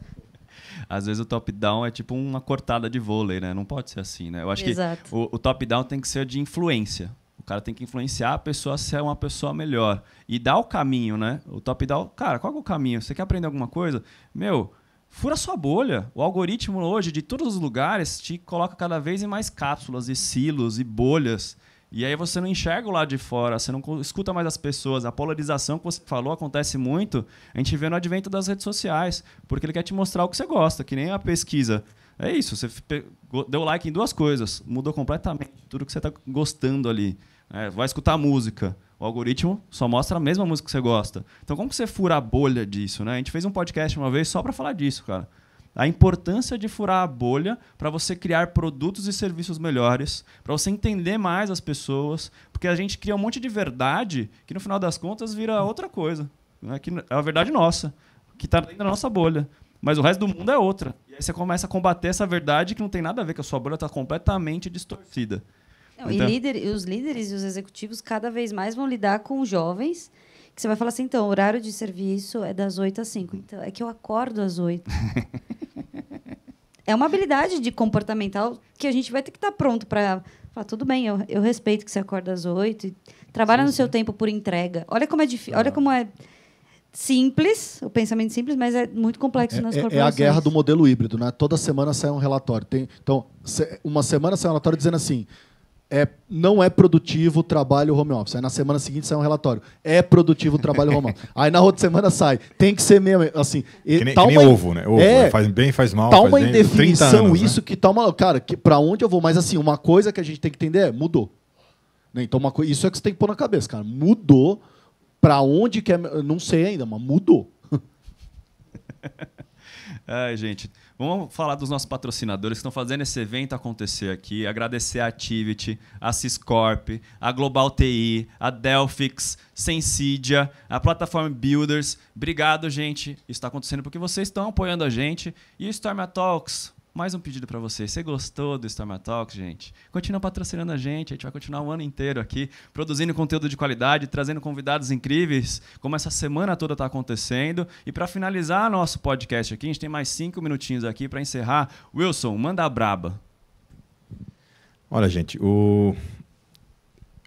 Às 0.94 1.06
vezes 1.06 1.20
o 1.20 1.24
top-down 1.24 1.84
é 1.84 1.90
tipo 1.90 2.14
uma 2.14 2.40
cortada 2.40 2.88
de 2.88 3.00
vôlei, 3.00 3.40
né? 3.40 3.52
Não 3.52 3.64
pode 3.64 3.90
ser 3.90 3.98
assim, 3.98 4.30
né? 4.30 4.42
Eu 4.42 4.50
acho 4.50 4.64
Exato. 4.64 5.02
que 5.02 5.14
o, 5.14 5.28
o 5.32 5.38
top-down 5.38 5.82
tem 5.82 6.00
que 6.00 6.06
ser 6.06 6.24
de 6.24 6.38
influência. 6.38 7.10
O 7.36 7.42
cara 7.42 7.60
tem 7.60 7.74
que 7.74 7.82
influenciar 7.82 8.34
a 8.34 8.38
pessoa 8.38 8.76
a 8.76 8.78
ser 8.78 9.02
uma 9.02 9.16
pessoa 9.16 9.52
melhor. 9.52 10.02
E 10.28 10.38
dar 10.38 10.56
o 10.56 10.64
caminho, 10.64 11.16
né? 11.16 11.40
O 11.46 11.60
top-down, 11.60 12.08
cara, 12.14 12.38
qual 12.38 12.54
é 12.54 12.56
o 12.56 12.62
caminho? 12.62 13.02
Você 13.02 13.12
quer 13.12 13.22
aprender 13.22 13.46
alguma 13.46 13.66
coisa? 13.66 14.04
Meu, 14.32 14.72
fura 15.08 15.34
sua 15.34 15.56
bolha. 15.56 16.10
O 16.14 16.22
algoritmo 16.22 16.78
hoje, 16.80 17.10
de 17.10 17.22
todos 17.22 17.56
os 17.56 17.60
lugares, 17.60 18.20
te 18.20 18.38
coloca 18.38 18.76
cada 18.76 19.00
vez 19.00 19.20
em 19.20 19.26
mais 19.26 19.50
cápsulas 19.50 20.08
e 20.08 20.14
silos 20.14 20.78
e 20.78 20.84
bolhas. 20.84 21.56
E 21.96 22.04
aí 22.04 22.16
você 22.16 22.40
não 22.40 22.48
enxerga 22.48 22.88
o 22.88 22.90
lado 22.90 23.10
de 23.10 23.16
fora, 23.16 23.56
você 23.56 23.70
não 23.70 23.80
escuta 24.00 24.32
mais 24.32 24.48
as 24.48 24.56
pessoas. 24.56 25.04
A 25.04 25.12
polarização 25.12 25.78
que 25.78 25.84
você 25.84 26.02
falou 26.04 26.32
acontece 26.32 26.76
muito, 26.76 27.24
a 27.54 27.58
gente 27.58 27.76
vê 27.76 27.88
no 27.88 27.94
advento 27.94 28.28
das 28.28 28.48
redes 28.48 28.64
sociais, 28.64 29.22
porque 29.46 29.64
ele 29.64 29.72
quer 29.72 29.84
te 29.84 29.94
mostrar 29.94 30.24
o 30.24 30.28
que 30.28 30.36
você 30.36 30.44
gosta, 30.44 30.82
que 30.82 30.96
nem 30.96 31.12
a 31.12 31.20
pesquisa. 31.20 31.84
É 32.18 32.32
isso, 32.32 32.56
você 32.56 32.68
deu 33.48 33.62
like 33.62 33.88
em 33.88 33.92
duas 33.92 34.12
coisas, 34.12 34.60
mudou 34.66 34.92
completamente 34.92 35.52
tudo 35.68 35.86
que 35.86 35.92
você 35.92 35.98
está 35.98 36.12
gostando 36.26 36.88
ali. 36.88 37.16
É, 37.48 37.70
vai 37.70 37.86
escutar 37.86 38.18
música, 38.18 38.76
o 38.98 39.04
algoritmo 39.04 39.62
só 39.70 39.86
mostra 39.86 40.16
a 40.16 40.20
mesma 40.20 40.44
música 40.44 40.66
que 40.66 40.72
você 40.72 40.80
gosta. 40.80 41.24
Então 41.44 41.56
como 41.56 41.68
que 41.68 41.76
você 41.76 41.86
fura 41.86 42.16
a 42.16 42.20
bolha 42.20 42.66
disso? 42.66 43.04
Né? 43.04 43.12
A 43.12 43.16
gente 43.18 43.30
fez 43.30 43.44
um 43.44 43.52
podcast 43.52 43.96
uma 43.96 44.10
vez 44.10 44.26
só 44.26 44.42
para 44.42 44.52
falar 44.52 44.72
disso, 44.72 45.04
cara. 45.04 45.28
A 45.76 45.86
importância 45.88 46.56
de 46.56 46.68
furar 46.68 47.02
a 47.02 47.06
bolha 47.06 47.58
para 47.76 47.90
você 47.90 48.14
criar 48.14 48.48
produtos 48.48 49.08
e 49.08 49.12
serviços 49.12 49.58
melhores, 49.58 50.24
para 50.42 50.52
você 50.52 50.70
entender 50.70 51.18
mais 51.18 51.50
as 51.50 51.58
pessoas, 51.60 52.30
porque 52.52 52.68
a 52.68 52.76
gente 52.76 52.96
cria 52.96 53.14
um 53.14 53.18
monte 53.18 53.40
de 53.40 53.48
verdade 53.48 54.30
que 54.46 54.54
no 54.54 54.60
final 54.60 54.78
das 54.78 54.96
contas 54.96 55.34
vira 55.34 55.62
outra 55.62 55.88
coisa, 55.88 56.30
né? 56.62 56.78
que 56.78 56.90
é 56.90 57.04
a 57.10 57.20
verdade 57.20 57.50
nossa, 57.50 57.92
que 58.38 58.46
está 58.46 58.60
dentro 58.60 58.78
da 58.78 58.84
nossa 58.84 59.08
bolha. 59.10 59.48
Mas 59.80 59.98
o 59.98 60.02
resto 60.02 60.20
do 60.20 60.28
mundo 60.28 60.50
é 60.50 60.56
outra. 60.56 60.94
E 61.08 61.14
aí 61.14 61.20
você 61.22 61.32
começa 61.32 61.66
a 61.66 61.68
combater 61.68 62.08
essa 62.08 62.26
verdade 62.26 62.74
que 62.74 62.80
não 62.80 62.88
tem 62.88 63.02
nada 63.02 63.20
a 63.20 63.24
ver, 63.24 63.34
que 63.34 63.40
a 63.40 63.44
sua 63.44 63.58
bolha 63.60 63.74
está 63.74 63.88
completamente 63.88 64.70
distorcida. 64.70 65.42
Não, 65.98 66.10
e 66.10 66.14
Então- 66.16 66.26
líder, 66.26 66.56
e 66.56 66.68
os 66.68 66.84
líderes 66.84 67.30
e 67.30 67.34
os 67.34 67.42
executivos 67.42 68.00
cada 68.00 68.30
vez 68.30 68.50
mais 68.52 68.74
vão 68.74 68.86
lidar 68.86 69.18
com 69.20 69.44
jovens 69.44 70.10
que 70.54 70.62
você 70.62 70.68
vai 70.68 70.76
falar 70.76 70.90
assim, 70.90 71.02
então, 71.02 71.26
o 71.26 71.28
horário 71.28 71.60
de 71.60 71.72
serviço 71.72 72.44
é 72.44 72.54
das 72.54 72.78
8 72.78 73.00
às 73.00 73.08
5. 73.08 73.36
Então, 73.36 73.62
é 73.62 73.70
que 73.70 73.82
eu 73.82 73.88
acordo 73.88 74.40
às 74.40 74.58
8. 74.58 74.88
é 76.86 76.94
uma 76.94 77.06
habilidade 77.06 77.58
de 77.58 77.72
comportamental 77.72 78.58
que 78.78 78.86
a 78.86 78.92
gente 78.92 79.10
vai 79.10 79.22
ter 79.22 79.30
que 79.30 79.38
estar 79.38 79.52
pronto 79.52 79.86
para 79.86 80.22
falar, 80.52 80.64
tudo 80.64 80.84
bem, 80.84 81.06
eu, 81.06 81.18
eu 81.28 81.42
respeito 81.42 81.84
que 81.84 81.90
você 81.90 81.98
acorda 81.98 82.32
às 82.32 82.44
8 82.44 82.86
e 82.86 82.94
trabalha 83.32 83.64
no 83.64 83.72
seu 83.72 83.88
tempo 83.88 84.12
por 84.12 84.28
entrega. 84.28 84.84
Olha 84.88 85.06
como 85.06 85.22
é 85.22 85.26
difícil, 85.26 85.58
olha 85.58 85.72
como 85.72 85.90
é 85.90 86.06
simples, 86.92 87.80
o 87.82 87.90
pensamento 87.90 88.32
simples, 88.32 88.56
mas 88.56 88.74
é 88.74 88.86
muito 88.86 89.18
complexo 89.18 89.60
nas 89.60 89.74
É, 89.74 89.78
é 89.78 89.80
a 89.80 89.82
corporações. 89.82 90.14
guerra 90.14 90.40
do 90.40 90.50
modelo 90.52 90.86
híbrido, 90.86 91.18
né? 91.18 91.32
Toda 91.32 91.56
semana 91.56 91.92
sai 91.92 92.10
um 92.10 92.18
relatório. 92.18 92.64
Tem, 92.64 92.88
então, 93.02 93.26
uma 93.82 94.04
semana 94.04 94.36
sai 94.36 94.48
um 94.48 94.52
relatório 94.52 94.76
dizendo 94.76 94.94
assim: 94.94 95.26
é, 95.96 96.08
não 96.28 96.62
é 96.62 96.68
produtivo 96.68 97.40
o 97.40 97.42
trabalho 97.42 97.96
home 97.96 98.12
office. 98.12 98.34
Aí 98.34 98.42
na 98.42 98.50
semana 98.50 98.78
seguinte 98.78 99.06
sai 99.06 99.16
um 99.16 99.20
relatório: 99.20 99.62
é 99.84 100.02
produtivo 100.02 100.56
o 100.56 100.58
trabalho 100.58 100.96
home 100.96 101.10
office. 101.10 101.22
Aí 101.34 101.50
na 101.50 101.60
outra 101.60 101.80
semana 101.80 102.10
sai: 102.10 102.38
tem 102.58 102.74
que 102.74 102.82
ser 102.82 103.00
mesmo. 103.00 103.30
Assim, 103.34 103.62
Que 103.84 104.04
nem, 104.04 104.14
tá 104.14 104.22
que 104.22 104.28
nem 104.28 104.38
uma- 104.38 104.50
ovo, 104.52 104.74
né? 104.74 104.86
Ovo, 104.88 105.00
É, 105.00 105.30
faz 105.30 105.46
bem, 105.46 105.70
faz 105.70 105.94
mal. 105.94 106.10
tá 106.10 106.16
faz 106.16 106.28
uma 106.28 106.40
bem, 106.40 106.50
30 106.52 106.58
indefinição 106.58 107.26
anos, 107.26 107.40
né? 107.40 107.46
isso 107.46 107.62
que 107.62 107.76
tá 107.76 107.90
uma. 107.90 108.12
Cara, 108.12 108.40
que, 108.40 108.56
pra 108.56 108.78
onde 108.78 109.04
eu 109.04 109.08
vou? 109.08 109.20
Mas 109.20 109.36
assim, 109.36 109.56
uma 109.56 109.78
coisa 109.78 110.12
que 110.12 110.20
a 110.20 110.24
gente 110.24 110.40
tem 110.40 110.50
que 110.50 110.56
entender 110.56 110.88
é: 110.88 110.92
mudou. 110.92 111.30
Né? 112.12 112.22
Então, 112.24 112.40
uma 112.40 112.52
isso 112.64 112.86
é 112.86 112.90
que 112.90 112.96
você 112.96 113.02
tem 113.02 113.12
que 113.12 113.18
pôr 113.18 113.28
na 113.28 113.36
cabeça, 113.36 113.68
cara. 113.68 113.84
Mudou. 113.84 114.60
Pra 115.20 115.40
onde 115.40 115.80
que 115.80 115.92
é. 115.92 115.96
Não 115.96 116.38
sei 116.38 116.66
ainda, 116.66 116.84
mas 116.84 117.00
mudou. 117.00 117.50
Ai, 120.06 120.36
gente, 120.36 120.70
vamos 120.98 121.34
falar 121.34 121.54
dos 121.54 121.70
nossos 121.70 121.86
patrocinadores 121.86 122.58
que 122.58 122.60
estão 122.60 122.72
fazendo 122.72 123.02
esse 123.02 123.18
evento 123.20 123.54
acontecer 123.54 124.10
aqui. 124.10 124.46
Agradecer 124.46 125.00
a 125.00 125.06
Activity, 125.06 125.78
a 126.00 126.12
Ciscorp, 126.12 127.00
a 127.20 127.32
Global 127.32 127.70
TI, 127.70 128.28
a 128.38 128.50
Delphix, 128.50 129.38
Sensidia, 129.54 130.50
a 130.68 130.80
plataforma 130.80 131.30
Builders. 131.30 131.96
Obrigado, 132.14 132.68
gente. 132.68 133.12
Isso 133.12 133.22
está 133.28 133.48
acontecendo 133.48 133.82
porque 133.82 133.98
vocês 133.98 134.28
estão 134.28 134.48
apoiando 134.48 134.84
a 134.84 134.90
gente. 134.90 135.34
E 135.58 135.66
o 135.66 135.70
Storm 135.70 135.98
Talks, 136.12 136.73
mais 136.94 137.12
um 137.12 137.18
pedido 137.18 137.44
para 137.44 137.58
vocês. 137.58 137.90
Você 137.90 138.04
gostou 138.04 138.56
do 138.56 138.68
Storm 138.68 138.96
Talks, 138.98 139.34
gente? 139.34 139.74
Continua 139.90 140.20
patrocinando 140.20 140.70
a 140.70 140.76
gente. 140.76 141.12
A 141.12 141.14
gente 141.16 141.24
vai 141.24 141.32
continuar 141.32 141.60
o 141.60 141.72
ano 141.72 141.82
inteiro 141.82 142.20
aqui, 142.20 142.48
produzindo 142.72 143.12
conteúdo 143.12 143.48
de 143.48 143.56
qualidade, 143.56 144.06
trazendo 144.06 144.40
convidados 144.40 144.92
incríveis, 144.92 145.60
como 145.80 145.96
essa 145.96 146.08
semana 146.08 146.54
toda 146.54 146.74
está 146.74 146.86
acontecendo. 146.86 147.66
E 147.84 147.90
para 147.90 148.06
finalizar 148.06 148.70
nosso 148.70 149.00
podcast 149.00 149.52
aqui, 149.52 149.66
a 149.66 149.70
gente 149.70 149.80
tem 149.80 149.88
mais 149.88 150.08
cinco 150.08 150.40
minutinhos 150.40 150.84
aqui 150.84 151.08
para 151.08 151.20
encerrar. 151.20 151.68
Wilson, 151.92 152.38
manda 152.38 152.64
a 152.64 152.68
braba. 152.68 153.20
Olha, 154.88 155.08
gente, 155.08 155.36
o... 155.42 155.96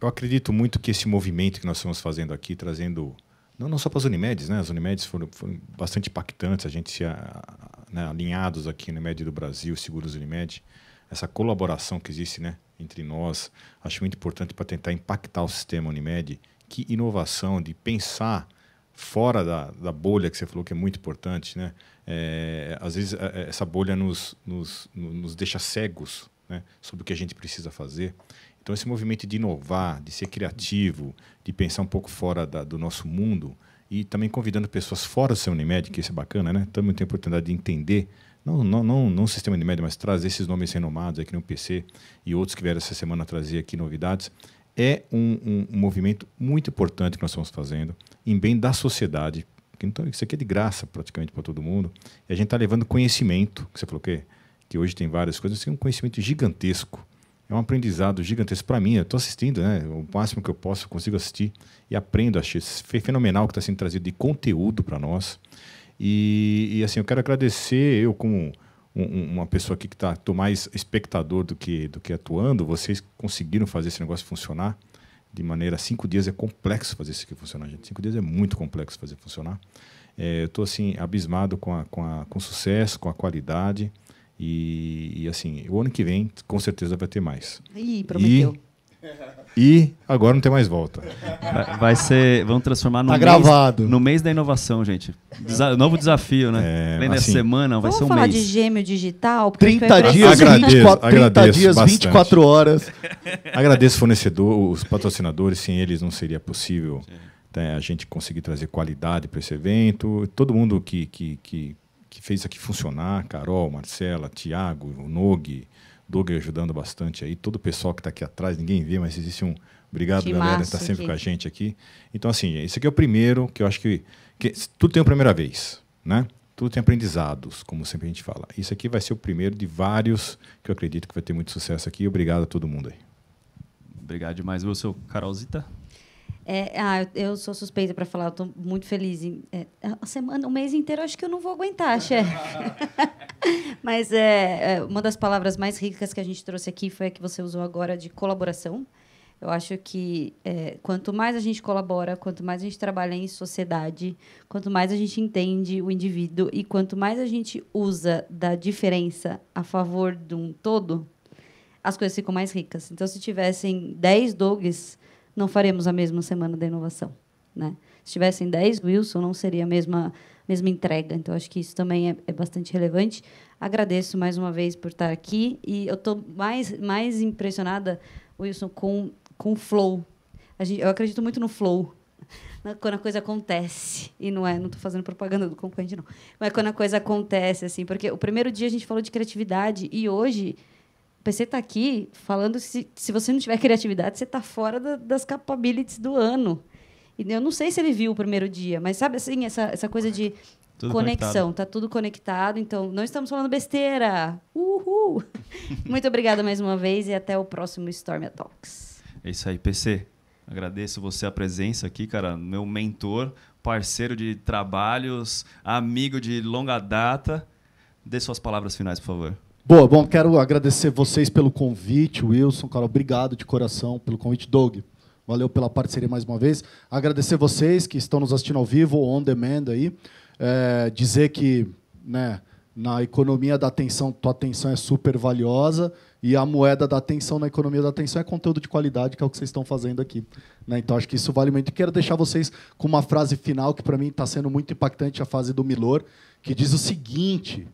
eu 0.02 0.08
acredito 0.08 0.54
muito 0.54 0.80
que 0.80 0.92
esse 0.92 1.10
movimento 1.10 1.60
que 1.60 1.68
nós 1.68 1.76
estamos 1.76 2.00
fazendo 2.00 2.34
aqui, 2.34 2.56
trazendo, 2.56 3.14
não, 3.60 3.68
não 3.68 3.78
só 3.78 3.90
para 3.90 3.98
as 3.98 4.06
Unimedes, 4.06 4.48
né? 4.48 4.62
As 4.62 4.70
Unimedes 4.70 5.04
foram, 5.04 5.28
foram 5.30 5.60
bastante 5.78 6.08
impactantes, 6.08 6.66
a 6.66 6.70
gente 6.70 6.90
se 6.90 7.04
né, 7.92 8.08
alinhados 8.08 8.68
aqui 8.68 8.92
no 8.92 9.00
Unimed 9.00 9.24
do 9.24 9.32
Brasil, 9.32 9.76
Seguros 9.76 10.16
Unimed, 10.16 10.64
essa 11.10 11.28
colaboração 11.28 12.00
que 12.00 12.12
existe 12.12 12.42
né, 12.42 12.58
entre 12.80 13.04
nós, 13.04 13.52
acho 13.84 14.02
muito 14.02 14.16
importante 14.16 14.54
para 14.54 14.66
tentar 14.66 14.92
impactar 14.92 15.44
o 15.44 15.48
sistema 15.48 15.90
Unimed. 15.90 16.40
Que 16.70 16.86
inovação 16.90 17.62
de 17.62 17.74
pensar 17.74 18.48
fora 18.94 19.44
da, 19.44 19.72
da 19.72 19.92
bolha 19.92 20.30
que 20.30 20.38
você 20.38 20.46
falou 20.46 20.64
que 20.64 20.74
é 20.74 20.76
muito 20.76 20.98
importante, 20.98 21.58
né? 21.58 21.74
É, 22.06 22.78
às 22.82 22.96
vezes 22.96 23.14
é, 23.14 23.46
essa 23.48 23.66
bolha 23.66 23.96
nos, 23.96 24.36
nos, 24.46 24.90
nos 24.94 25.36
deixa 25.36 25.60
cegos 25.60 26.30
né, 26.50 26.64
sobre 26.82 27.04
o 27.04 27.06
que 27.06 27.14
a 27.14 27.16
gente 27.16 27.36
precisa 27.36 27.70
fazer. 27.70 28.16
Então 28.62 28.74
esse 28.74 28.88
movimento 28.88 29.26
de 29.28 29.36
inovar, 29.38 30.02
de 30.02 30.12
ser 30.12 30.28
criativo, 30.28 31.16
de 31.44 31.54
pensar 31.54 31.84
um 31.84 31.88
pouco 31.88 32.10
fora 32.10 32.46
da, 32.46 32.64
do 32.64 32.78
nosso 32.78 33.08
mundo 33.08 33.56
e 33.90 34.04
também 34.04 34.30
convidando 34.30 34.68
pessoas 34.68 35.06
fora 35.06 35.34
do 35.34 35.38
seu 35.38 35.54
Unimed, 35.54 35.90
que 35.90 36.02
isso 36.02 36.12
é 36.12 36.16
bacana, 36.16 36.52
né? 36.52 36.68
Também 36.72 36.94
tem 36.94 37.04
a 37.04 37.08
oportunidade 37.08 37.46
de 37.46 37.54
entender 37.54 38.08
não, 38.48 38.64
não, 38.64 38.82
não, 38.82 39.10
não 39.10 39.28
sistema 39.28 39.58
de 39.58 39.66
média, 39.66 39.84
mas 39.84 39.98
trazer 39.98 40.28
esses 40.28 40.48
nomes 40.48 40.72
renomados 40.72 41.20
aqui 41.20 41.34
no 41.34 41.42
PC 41.42 41.84
e 42.26 42.34
outros 42.34 42.56
que 42.56 42.64
vieram 42.64 42.78
essa 42.78 42.96
semana 42.96 43.26
trazer 43.26 43.58
aqui 43.58 43.76
novidades, 43.76 44.32
é 44.76 45.04
um, 45.12 45.38
um, 45.46 45.68
um 45.74 45.78
movimento 45.78 46.26
muito 46.40 46.70
importante 46.70 47.18
que 47.18 47.24
nós 47.24 47.32
estamos 47.32 47.50
fazendo 47.50 47.94
em 48.26 48.40
bem 48.40 48.58
da 48.58 48.72
sociedade. 48.72 49.46
Então, 49.84 50.08
isso 50.08 50.24
aqui 50.24 50.36
é 50.36 50.38
de 50.38 50.46
graça 50.46 50.88
praticamente 50.88 51.34
para 51.34 51.44
todo 51.44 51.62
mundo. 51.62 51.92
E 52.30 52.32
a 52.32 52.36
gente 52.38 52.46
está 52.46 52.56
levando 52.56 52.86
conhecimento, 52.86 53.68
que 53.74 53.80
você 53.82 53.86
falou 53.86 54.00
que, 54.00 54.22
que 54.70 54.78
hoje 54.78 54.96
tem 54.96 55.10
várias 55.10 55.42
coisas, 55.42 55.68
é 55.68 55.72
um 55.72 55.76
conhecimento 55.76 56.22
gigantesco. 56.22 57.06
É 57.50 57.54
um 57.54 57.58
aprendizado 57.58 58.22
gigantesco 58.22 58.66
para 58.66 58.80
mim. 58.80 58.96
Eu 58.96 59.04
estou 59.04 59.18
assistindo, 59.18 59.62
né? 59.62 59.80
O 59.86 60.06
máximo 60.14 60.42
que 60.42 60.50
eu 60.50 60.54
posso, 60.56 60.90
consigo 60.90 61.16
assistir 61.16 61.54
e 61.90 61.96
aprendo. 61.96 62.38
Achei 62.38 62.62
fenomenal 63.00 63.46
o 63.46 63.48
que 63.48 63.52
está 63.52 63.62
sendo 63.62 63.78
trazido 63.78 64.04
de 64.04 64.12
conteúdo 64.12 64.84
para 64.84 65.00
nós. 65.00 65.40
E, 66.00 66.70
e, 66.74 66.84
assim, 66.84 67.00
eu 67.00 67.06
quero 67.06 67.20
agradecer, 67.20 68.04
eu 68.04 68.14
como 68.14 68.52
um, 68.96 69.34
uma 69.34 69.48
pessoa 69.48 69.76
aqui 69.76 69.88
que 69.88 69.96
está 69.96 70.16
mais 70.34 70.70
espectador 70.74 71.44
do 71.44 71.56
que 71.56 71.88
do 71.88 72.00
que 72.00 72.14
atuando, 72.14 72.66
vocês 72.66 73.02
conseguiram 73.18 73.66
fazer 73.66 73.88
esse 73.88 74.00
negócio 74.00 74.26
funcionar 74.26 74.78
de 75.34 75.44
maneira 75.44 75.78
cinco 75.78 76.08
dias 76.08 76.28
é 76.28 76.32
complexo 76.32 76.96
fazer 76.96 77.12
isso 77.12 77.24
aqui 77.24 77.36
funcionar, 77.36 77.68
gente. 77.70 77.88
Cinco 77.88 78.02
dias 78.02 78.16
é 78.16 78.22
muito 78.22 78.58
complexo 78.58 79.00
fazer 79.00 79.16
funcionar. 79.16 79.60
É, 80.18 80.42
eu 80.42 80.46
estou 80.48 80.64
assim 80.64 80.96
abismado 80.98 81.58
com 81.58 81.74
a, 81.74 81.86
com 81.86 82.04
a 82.04 82.26
com 82.26 82.40
o 82.40 82.42
sucesso, 82.42 83.00
com 83.00 83.08
a 83.08 83.14
qualidade 83.14 83.92
e, 84.40 85.24
e, 85.24 85.28
assim 85.28 85.66
o 85.70 85.80
ano 85.82 85.90
que 85.90 86.04
vem 86.04 86.30
com 86.48 86.60
certeza 86.60 86.96
vai 86.96 87.08
ter 87.08 87.20
mais. 87.20 87.62
Ih, 87.76 88.04
prometeu. 88.04 88.56
E, 89.56 89.60
e 89.60 89.94
agora 90.08 90.34
não 90.34 90.42
tem 90.42 90.52
mais 90.52 90.68
volta. 90.68 91.02
Vai 91.80 91.96
ser. 91.96 92.44
Vamos 92.46 92.64
transformar 92.64 93.04
no, 93.04 93.08
Tá 93.10 93.14
mês, 93.14 93.22
gravado. 93.22 93.88
no 93.88 94.00
mês 94.00 94.22
da 94.22 94.30
inovação, 94.32 94.84
gente. 94.84 95.14
Desa- 95.40 95.78
novo 95.78 95.98
desafio, 95.98 96.52
né? 96.52 96.62
É, 96.64 96.96
Além 96.98 97.10
da 97.10 97.16
assim, 97.16 97.32
semana, 97.32 97.76
vai 97.80 97.84
Vamos 97.92 97.98
ser 97.98 98.04
um 98.04 98.08
falar 98.08 98.28
mês. 98.28 98.34
de 98.36 98.42
gêmeo 98.42 98.84
digital? 98.84 99.52
porque 99.52 99.66
30 99.66 99.88
vai- 99.88 100.12
dias, 100.12 100.32
Agradeço, 100.34 100.66
24, 100.76 101.10
30 101.10 101.26
agradeço 101.26 101.60
dias, 101.60 101.76
bastante. 101.76 101.92
24 102.08 102.42
horas. 102.46 102.92
Agradeço 103.54 103.96
o 103.96 104.00
fornecedor, 104.00 104.70
os 104.72 104.84
patrocinadores, 104.84 105.60
sem 105.60 105.80
eles 105.80 106.02
não 106.02 106.12
seria 106.12 106.40
possível 106.40 107.02
né, 107.56 107.76
a 107.76 107.80
gente 107.80 108.06
conseguir 108.06 108.42
trazer 108.42 108.68
qualidade 108.68 109.28
para 109.28 109.40
esse 109.40 109.54
evento. 109.54 110.28
Todo 110.36 110.54
mundo 110.54 110.80
que, 110.82 111.06
que, 111.08 111.40
que, 111.42 111.76
que 112.18 112.24
fez 112.24 112.42
isso 112.42 112.48
aqui 112.48 112.58
funcionar, 112.58 113.28
Carol, 113.28 113.70
Marcela, 113.70 114.28
Tiago, 114.28 114.88
o 114.98 115.08
Nog, 115.08 115.68
Doug 116.10 116.32
ajudando 116.32 116.74
bastante 116.74 117.24
aí, 117.24 117.36
todo 117.36 117.58
o 117.58 117.60
pessoal 117.60 117.94
que 117.94 118.00
está 118.00 118.10
aqui 118.10 118.24
atrás, 118.24 118.58
ninguém 118.58 118.84
vê, 118.84 118.98
mas 118.98 119.18
existe 119.18 119.46
um. 119.46 119.54
Obrigado, 119.92 120.24
Timaço 120.24 120.40
galera, 120.40 120.58
que 120.58 120.64
está 120.64 120.80
sempre 120.80 121.04
aqui. 121.04 121.06
com 121.06 121.12
a 121.12 121.18
gente 121.18 121.48
aqui. 121.48 121.78
Então, 122.14 122.30
assim, 122.30 122.58
esse 122.58 122.80
aqui 122.80 122.88
é 122.88 122.90
o 122.90 122.94
primeiro 122.94 123.48
que 123.54 123.62
eu 123.62 123.68
acho 123.68 123.80
que, 123.80 124.04
que 124.38 124.52
tudo 124.78 124.94
tem 124.94 125.00
uma 125.00 125.06
primeira 125.06 125.34
vez, 125.34 125.82
né? 126.04 126.28
Tudo 126.56 126.72
tem 126.72 126.82
aprendizados, 126.82 127.62
como 127.62 127.86
sempre 127.86 128.08
a 128.08 128.10
gente 128.10 128.24
fala. 128.24 128.48
Isso 128.58 128.74
aqui 128.74 128.90
vai 128.90 129.00
ser 129.00 129.14
o 129.14 129.16
primeiro 129.16 129.56
de 129.56 129.68
vários 129.68 130.40
que 130.64 130.72
eu 130.72 130.74
acredito 130.74 131.08
que 131.08 131.14
vai 131.14 131.22
ter 131.22 131.34
muito 131.34 131.52
sucesso 131.52 131.88
aqui. 131.88 132.08
Obrigado 132.08 132.44
a 132.44 132.46
todo 132.48 132.68
mundo 132.68 132.90
aí. 132.90 132.98
Obrigado 134.02 134.36
demais, 134.36 134.64
Wilson. 134.64 134.94
Carolzita? 135.08 135.66
É, 136.50 136.80
ah, 136.80 137.06
eu, 137.14 137.36
sou 137.36 137.54
suspeita 137.54 137.94
para 137.94 138.06
falar, 138.06 138.28
eu 138.28 138.32
tô 138.32 138.50
muito 138.56 138.86
feliz. 138.86 139.22
Em, 139.22 139.44
é, 139.52 139.68
a 140.02 140.06
semana, 140.06 140.48
o 140.48 140.50
mês 140.50 140.74
inteiro, 140.74 141.02
acho 141.02 141.18
que 141.18 141.26
eu 141.26 141.28
não 141.28 141.42
vou 141.42 141.52
aguentar, 141.52 142.00
chefe. 142.00 142.32
Mas 143.84 144.14
é, 144.14 144.76
é, 144.76 144.84
uma 144.84 145.02
das 145.02 145.18
palavras 145.18 145.58
mais 145.58 145.78
ricas 145.78 146.14
que 146.14 146.22
a 146.22 146.24
gente 146.24 146.46
trouxe 146.46 146.70
aqui 146.70 146.90
foi 146.90 147.08
a 147.08 147.12
que 147.12 147.22
você 147.22 147.42
usou 147.42 147.62
agora 147.62 147.98
de 147.98 148.10
colaboração. 148.10 148.88
Eu 149.42 149.50
acho 149.50 149.78
que 149.78 150.34
é, 150.42 150.78
quanto 150.82 151.12
mais 151.12 151.36
a 151.36 151.42
gente 151.42 151.62
colabora, 151.62 152.16
quanto 152.16 152.42
mais 152.46 152.62
a 152.62 152.64
gente 152.64 152.80
trabalha 152.80 153.14
em 153.14 153.28
sociedade, 153.28 154.18
quanto 154.48 154.72
mais 154.72 154.90
a 154.90 154.96
gente 154.96 155.20
entende 155.20 155.82
o 155.82 155.92
indivíduo 155.92 156.50
e 156.54 156.64
quanto 156.64 156.96
mais 156.96 157.20
a 157.20 157.26
gente 157.26 157.62
usa 157.74 158.26
da 158.30 158.56
diferença 158.56 159.42
a 159.54 159.64
favor 159.64 160.16
de 160.16 160.34
um 160.34 160.54
todo, 160.54 161.06
as 161.84 161.98
coisas 161.98 162.16
ficam 162.16 162.34
mais 162.34 162.54
ricas. 162.54 162.90
Então, 162.90 163.06
se 163.06 163.20
tivessem 163.20 163.94
10 163.98 164.34
dogs, 164.34 164.98
não 165.38 165.48
faremos 165.48 165.88
a 165.88 165.94
mesma 165.94 166.22
semana 166.22 166.58
da 166.58 166.66
inovação. 166.66 167.16
Né? 167.56 167.76
Se 168.04 168.14
tivessem 168.14 168.50
10 168.50 168.84
Wilson, 168.84 169.22
não 169.22 169.34
seria 169.34 169.64
a 169.64 169.68
mesma, 169.68 170.12
mesma 170.48 170.70
entrega. 170.70 171.16
Então, 171.16 171.36
acho 171.36 171.50
que 171.50 171.60
isso 171.60 171.76
também 171.76 172.10
é, 172.10 172.18
é 172.26 172.34
bastante 172.34 172.74
relevante. 172.74 173.24
Agradeço 173.62 174.18
mais 174.18 174.38
uma 174.38 174.52
vez 174.52 174.76
por 174.76 174.90
estar 174.90 175.12
aqui. 175.12 175.60
E 175.66 175.88
eu 175.88 175.94
estou 175.94 176.24
mais, 176.36 176.78
mais 176.80 177.22
impressionada, 177.22 178.00
Wilson, 178.40 178.68
com, 178.68 179.12
com 179.38 179.54
o 179.54 179.56
flow. 179.56 180.04
Gente, 180.60 180.82
eu 180.82 180.90
acredito 180.90 181.22
muito 181.22 181.40
no 181.40 181.48
flow. 181.48 181.94
né, 182.64 182.76
Quando 182.80 182.96
a 182.96 183.00
coisa 183.00 183.20
acontece. 183.20 184.12
E 184.20 184.32
não 184.32 184.46
é, 184.46 184.58
não 184.58 184.68
estou 184.68 184.82
fazendo 184.82 185.04
propaganda 185.04 185.48
do 185.48 185.56
concorrente, 185.56 185.96
não. 185.96 186.06
Mas 186.40 186.52
quando 186.52 186.68
a 186.68 186.74
coisa 186.74 186.98
acontece, 186.98 187.66
assim. 187.66 187.86
Porque 187.86 188.10
o 188.10 188.18
primeiro 188.18 188.52
dia 188.52 188.68
a 188.68 188.72
gente 188.72 188.88
falou 188.88 189.02
de 189.02 189.12
criatividade. 189.12 189.88
E 189.92 190.10
hoje 190.10 190.56
PC 191.28 191.44
está 191.44 191.58
aqui 191.58 192.10
falando 192.14 192.58
se, 192.60 192.88
se 192.96 193.12
você 193.12 193.34
não 193.34 193.40
tiver 193.40 193.58
criatividade, 193.60 194.18
você 194.18 194.24
está 194.24 194.42
fora 194.42 194.80
da- 194.80 194.96
das 194.96 195.26
capabilities 195.26 195.98
do 196.00 196.16
ano. 196.16 196.64
E 197.20 197.30
eu 197.32 197.42
não 197.42 197.52
sei 197.52 197.70
se 197.72 197.80
ele 197.82 197.92
viu 197.92 198.12
o 198.12 198.16
primeiro 198.16 198.48
dia, 198.48 198.80
mas 198.80 198.96
sabe 198.98 199.18
assim, 199.18 199.44
essa, 199.44 199.64
essa 199.64 199.90
coisa 199.90 200.10
de 200.12 200.34
Tudo 200.78 200.92
conexão, 200.94 201.52
tá 201.52 201.66
tudo 201.66 201.90
conectado, 201.90 202.60
então 202.60 202.92
não 202.92 203.04
estamos 203.04 203.30
falando 203.30 203.50
besteira. 203.50 204.40
Uhul! 204.56 205.24
Muito 205.86 206.08
obrigada 206.08 206.42
mais 206.44 206.60
uma 206.62 206.78
vez 206.78 207.08
e 207.08 207.14
até 207.14 207.38
o 207.38 207.44
próximo 207.44 207.90
Storm 207.90 208.24
Talks. 208.36 209.02
É 209.24 209.30
isso 209.32 209.50
aí, 209.50 209.58
PC. 209.58 210.06
Agradeço 210.46 211.02
você 211.02 211.26
a 211.26 211.32
presença 211.32 211.88
aqui, 211.88 212.08
cara. 212.08 212.38
Meu 212.38 212.66
mentor, 212.66 213.34
parceiro 213.62 214.16
de 214.16 214.36
trabalhos, 214.36 215.44
amigo 215.64 216.22
de 216.22 216.40
longa 216.40 216.80
data. 216.80 217.46
Dê 218.06 218.18
suas 218.20 218.40
palavras 218.40 218.76
finais, 218.78 219.00
por 219.00 219.08
favor. 219.08 219.38
Boa, 219.70 219.86
bom, 219.86 220.08
quero 220.08 220.40
agradecer 220.40 220.90
vocês 220.90 221.30
pelo 221.30 221.52
convite, 221.52 222.26
Wilson, 222.26 222.70
cara, 222.70 222.86
obrigado 222.86 223.36
de 223.36 223.44
coração 223.44 224.00
pelo 224.00 224.18
convite, 224.18 224.50
Doug. 224.50 224.78
Valeu 225.28 225.50
pela 225.50 225.70
parceria 225.70 226.08
mais 226.08 226.24
uma 226.24 226.40
vez. 226.40 226.64
Agradecer 226.90 227.36
vocês 227.36 227.86
que 227.86 227.98
estão 227.98 228.22
nos 228.22 228.32
assistindo 228.32 228.58
ao 228.60 228.64
vivo 228.64 228.98
on 228.98 229.22
demand 229.22 229.66
aí. 229.68 229.94
É, 230.40 230.90
dizer 230.90 231.28
que, 231.34 231.68
né, 232.02 232.40
na 232.74 233.04
economia 233.04 233.58
da 233.58 233.68
atenção, 233.68 234.10
tua 234.10 234.32
atenção 234.32 234.72
é 234.72 234.78
super 234.78 235.18
valiosa 235.18 235.92
e 236.24 236.34
a 236.34 236.46
moeda 236.46 236.88
da 236.88 236.96
atenção 236.96 237.38
na 237.38 237.48
economia 237.48 237.82
da 237.82 237.90
atenção 237.90 238.22
é 238.22 238.24
conteúdo 238.24 238.62
de 238.62 238.70
qualidade, 238.70 239.18
que 239.18 239.24
é 239.24 239.26
o 239.26 239.30
que 239.30 239.36
vocês 239.36 239.50
estão 239.50 239.66
fazendo 239.66 240.02
aqui. 240.02 240.24
né? 240.66 240.80
Então, 240.80 240.96
acho 240.96 241.10
que 241.10 241.18
isso 241.18 241.34
vale 241.34 241.52
muito. 241.52 241.68
E 241.68 241.72
quero 241.74 241.92
deixar 241.92 242.16
vocês 242.16 242.54
com 242.78 242.88
uma 242.88 243.02
frase 243.02 243.36
final 243.36 243.74
que, 243.74 243.84
para 243.84 243.98
mim, 243.98 244.08
está 244.08 244.26
sendo 244.26 244.50
muito 244.50 244.72
impactante, 244.72 245.22
a 245.22 245.26
frase 245.26 245.52
do 245.52 245.62
Milor, 245.62 246.06
que 246.42 246.56
diz 246.56 246.72
o 246.72 246.78
seguinte: 246.78 247.68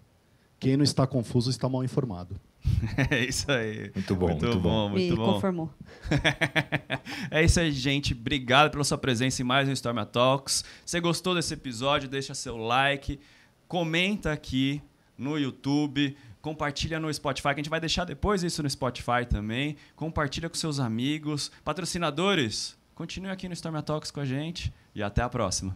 quem 0.63 0.77
não 0.77 0.83
está 0.83 1.05
confuso 1.05 1.49
está 1.49 1.67
mal 1.67 1.83
informado. 1.83 2.39
É 3.09 3.25
isso 3.25 3.51
aí. 3.51 3.91
Muito 3.93 4.15
bom, 4.15 4.27
muito, 4.27 4.45
muito 4.45 4.59
bom, 4.59 4.69
bom. 4.69 4.89
Me 4.89 5.07
muito 5.07 5.15
bom. 5.17 5.33
conformou. 5.33 5.69
é 7.29 7.43
isso 7.43 7.59
aí, 7.59 7.71
gente. 7.71 8.13
Obrigado 8.13 8.71
pela 8.71 8.83
sua 8.83 8.97
presença 8.97 9.41
em 9.41 9.45
mais 9.45 9.67
um 9.67 9.71
Storm 9.73 9.97
Talks. 10.05 10.63
Se 10.85 10.99
gostou 10.99 11.35
desse 11.35 11.53
episódio, 11.53 12.07
deixa 12.07 12.33
seu 12.33 12.55
like, 12.57 13.19
comenta 13.67 14.31
aqui 14.31 14.81
no 15.17 15.37
YouTube, 15.37 16.15
compartilha 16.41 16.99
no 16.99 17.13
Spotify, 17.13 17.49
que 17.49 17.53
a 17.53 17.63
gente 17.63 17.69
vai 17.69 17.79
deixar 17.79 18.05
depois 18.05 18.43
isso 18.43 18.63
no 18.63 18.69
Spotify 18.69 19.25
também. 19.29 19.75
Compartilha 19.95 20.49
com 20.49 20.55
seus 20.55 20.79
amigos, 20.79 21.51
patrocinadores. 21.63 22.77
Continue 22.95 23.31
aqui 23.31 23.47
no 23.47 23.53
Storm 23.53 23.81
Talks 23.81 24.11
com 24.11 24.21
a 24.21 24.25
gente 24.25 24.73
e 24.95 25.03
até 25.03 25.21
a 25.21 25.29
próxima. 25.29 25.75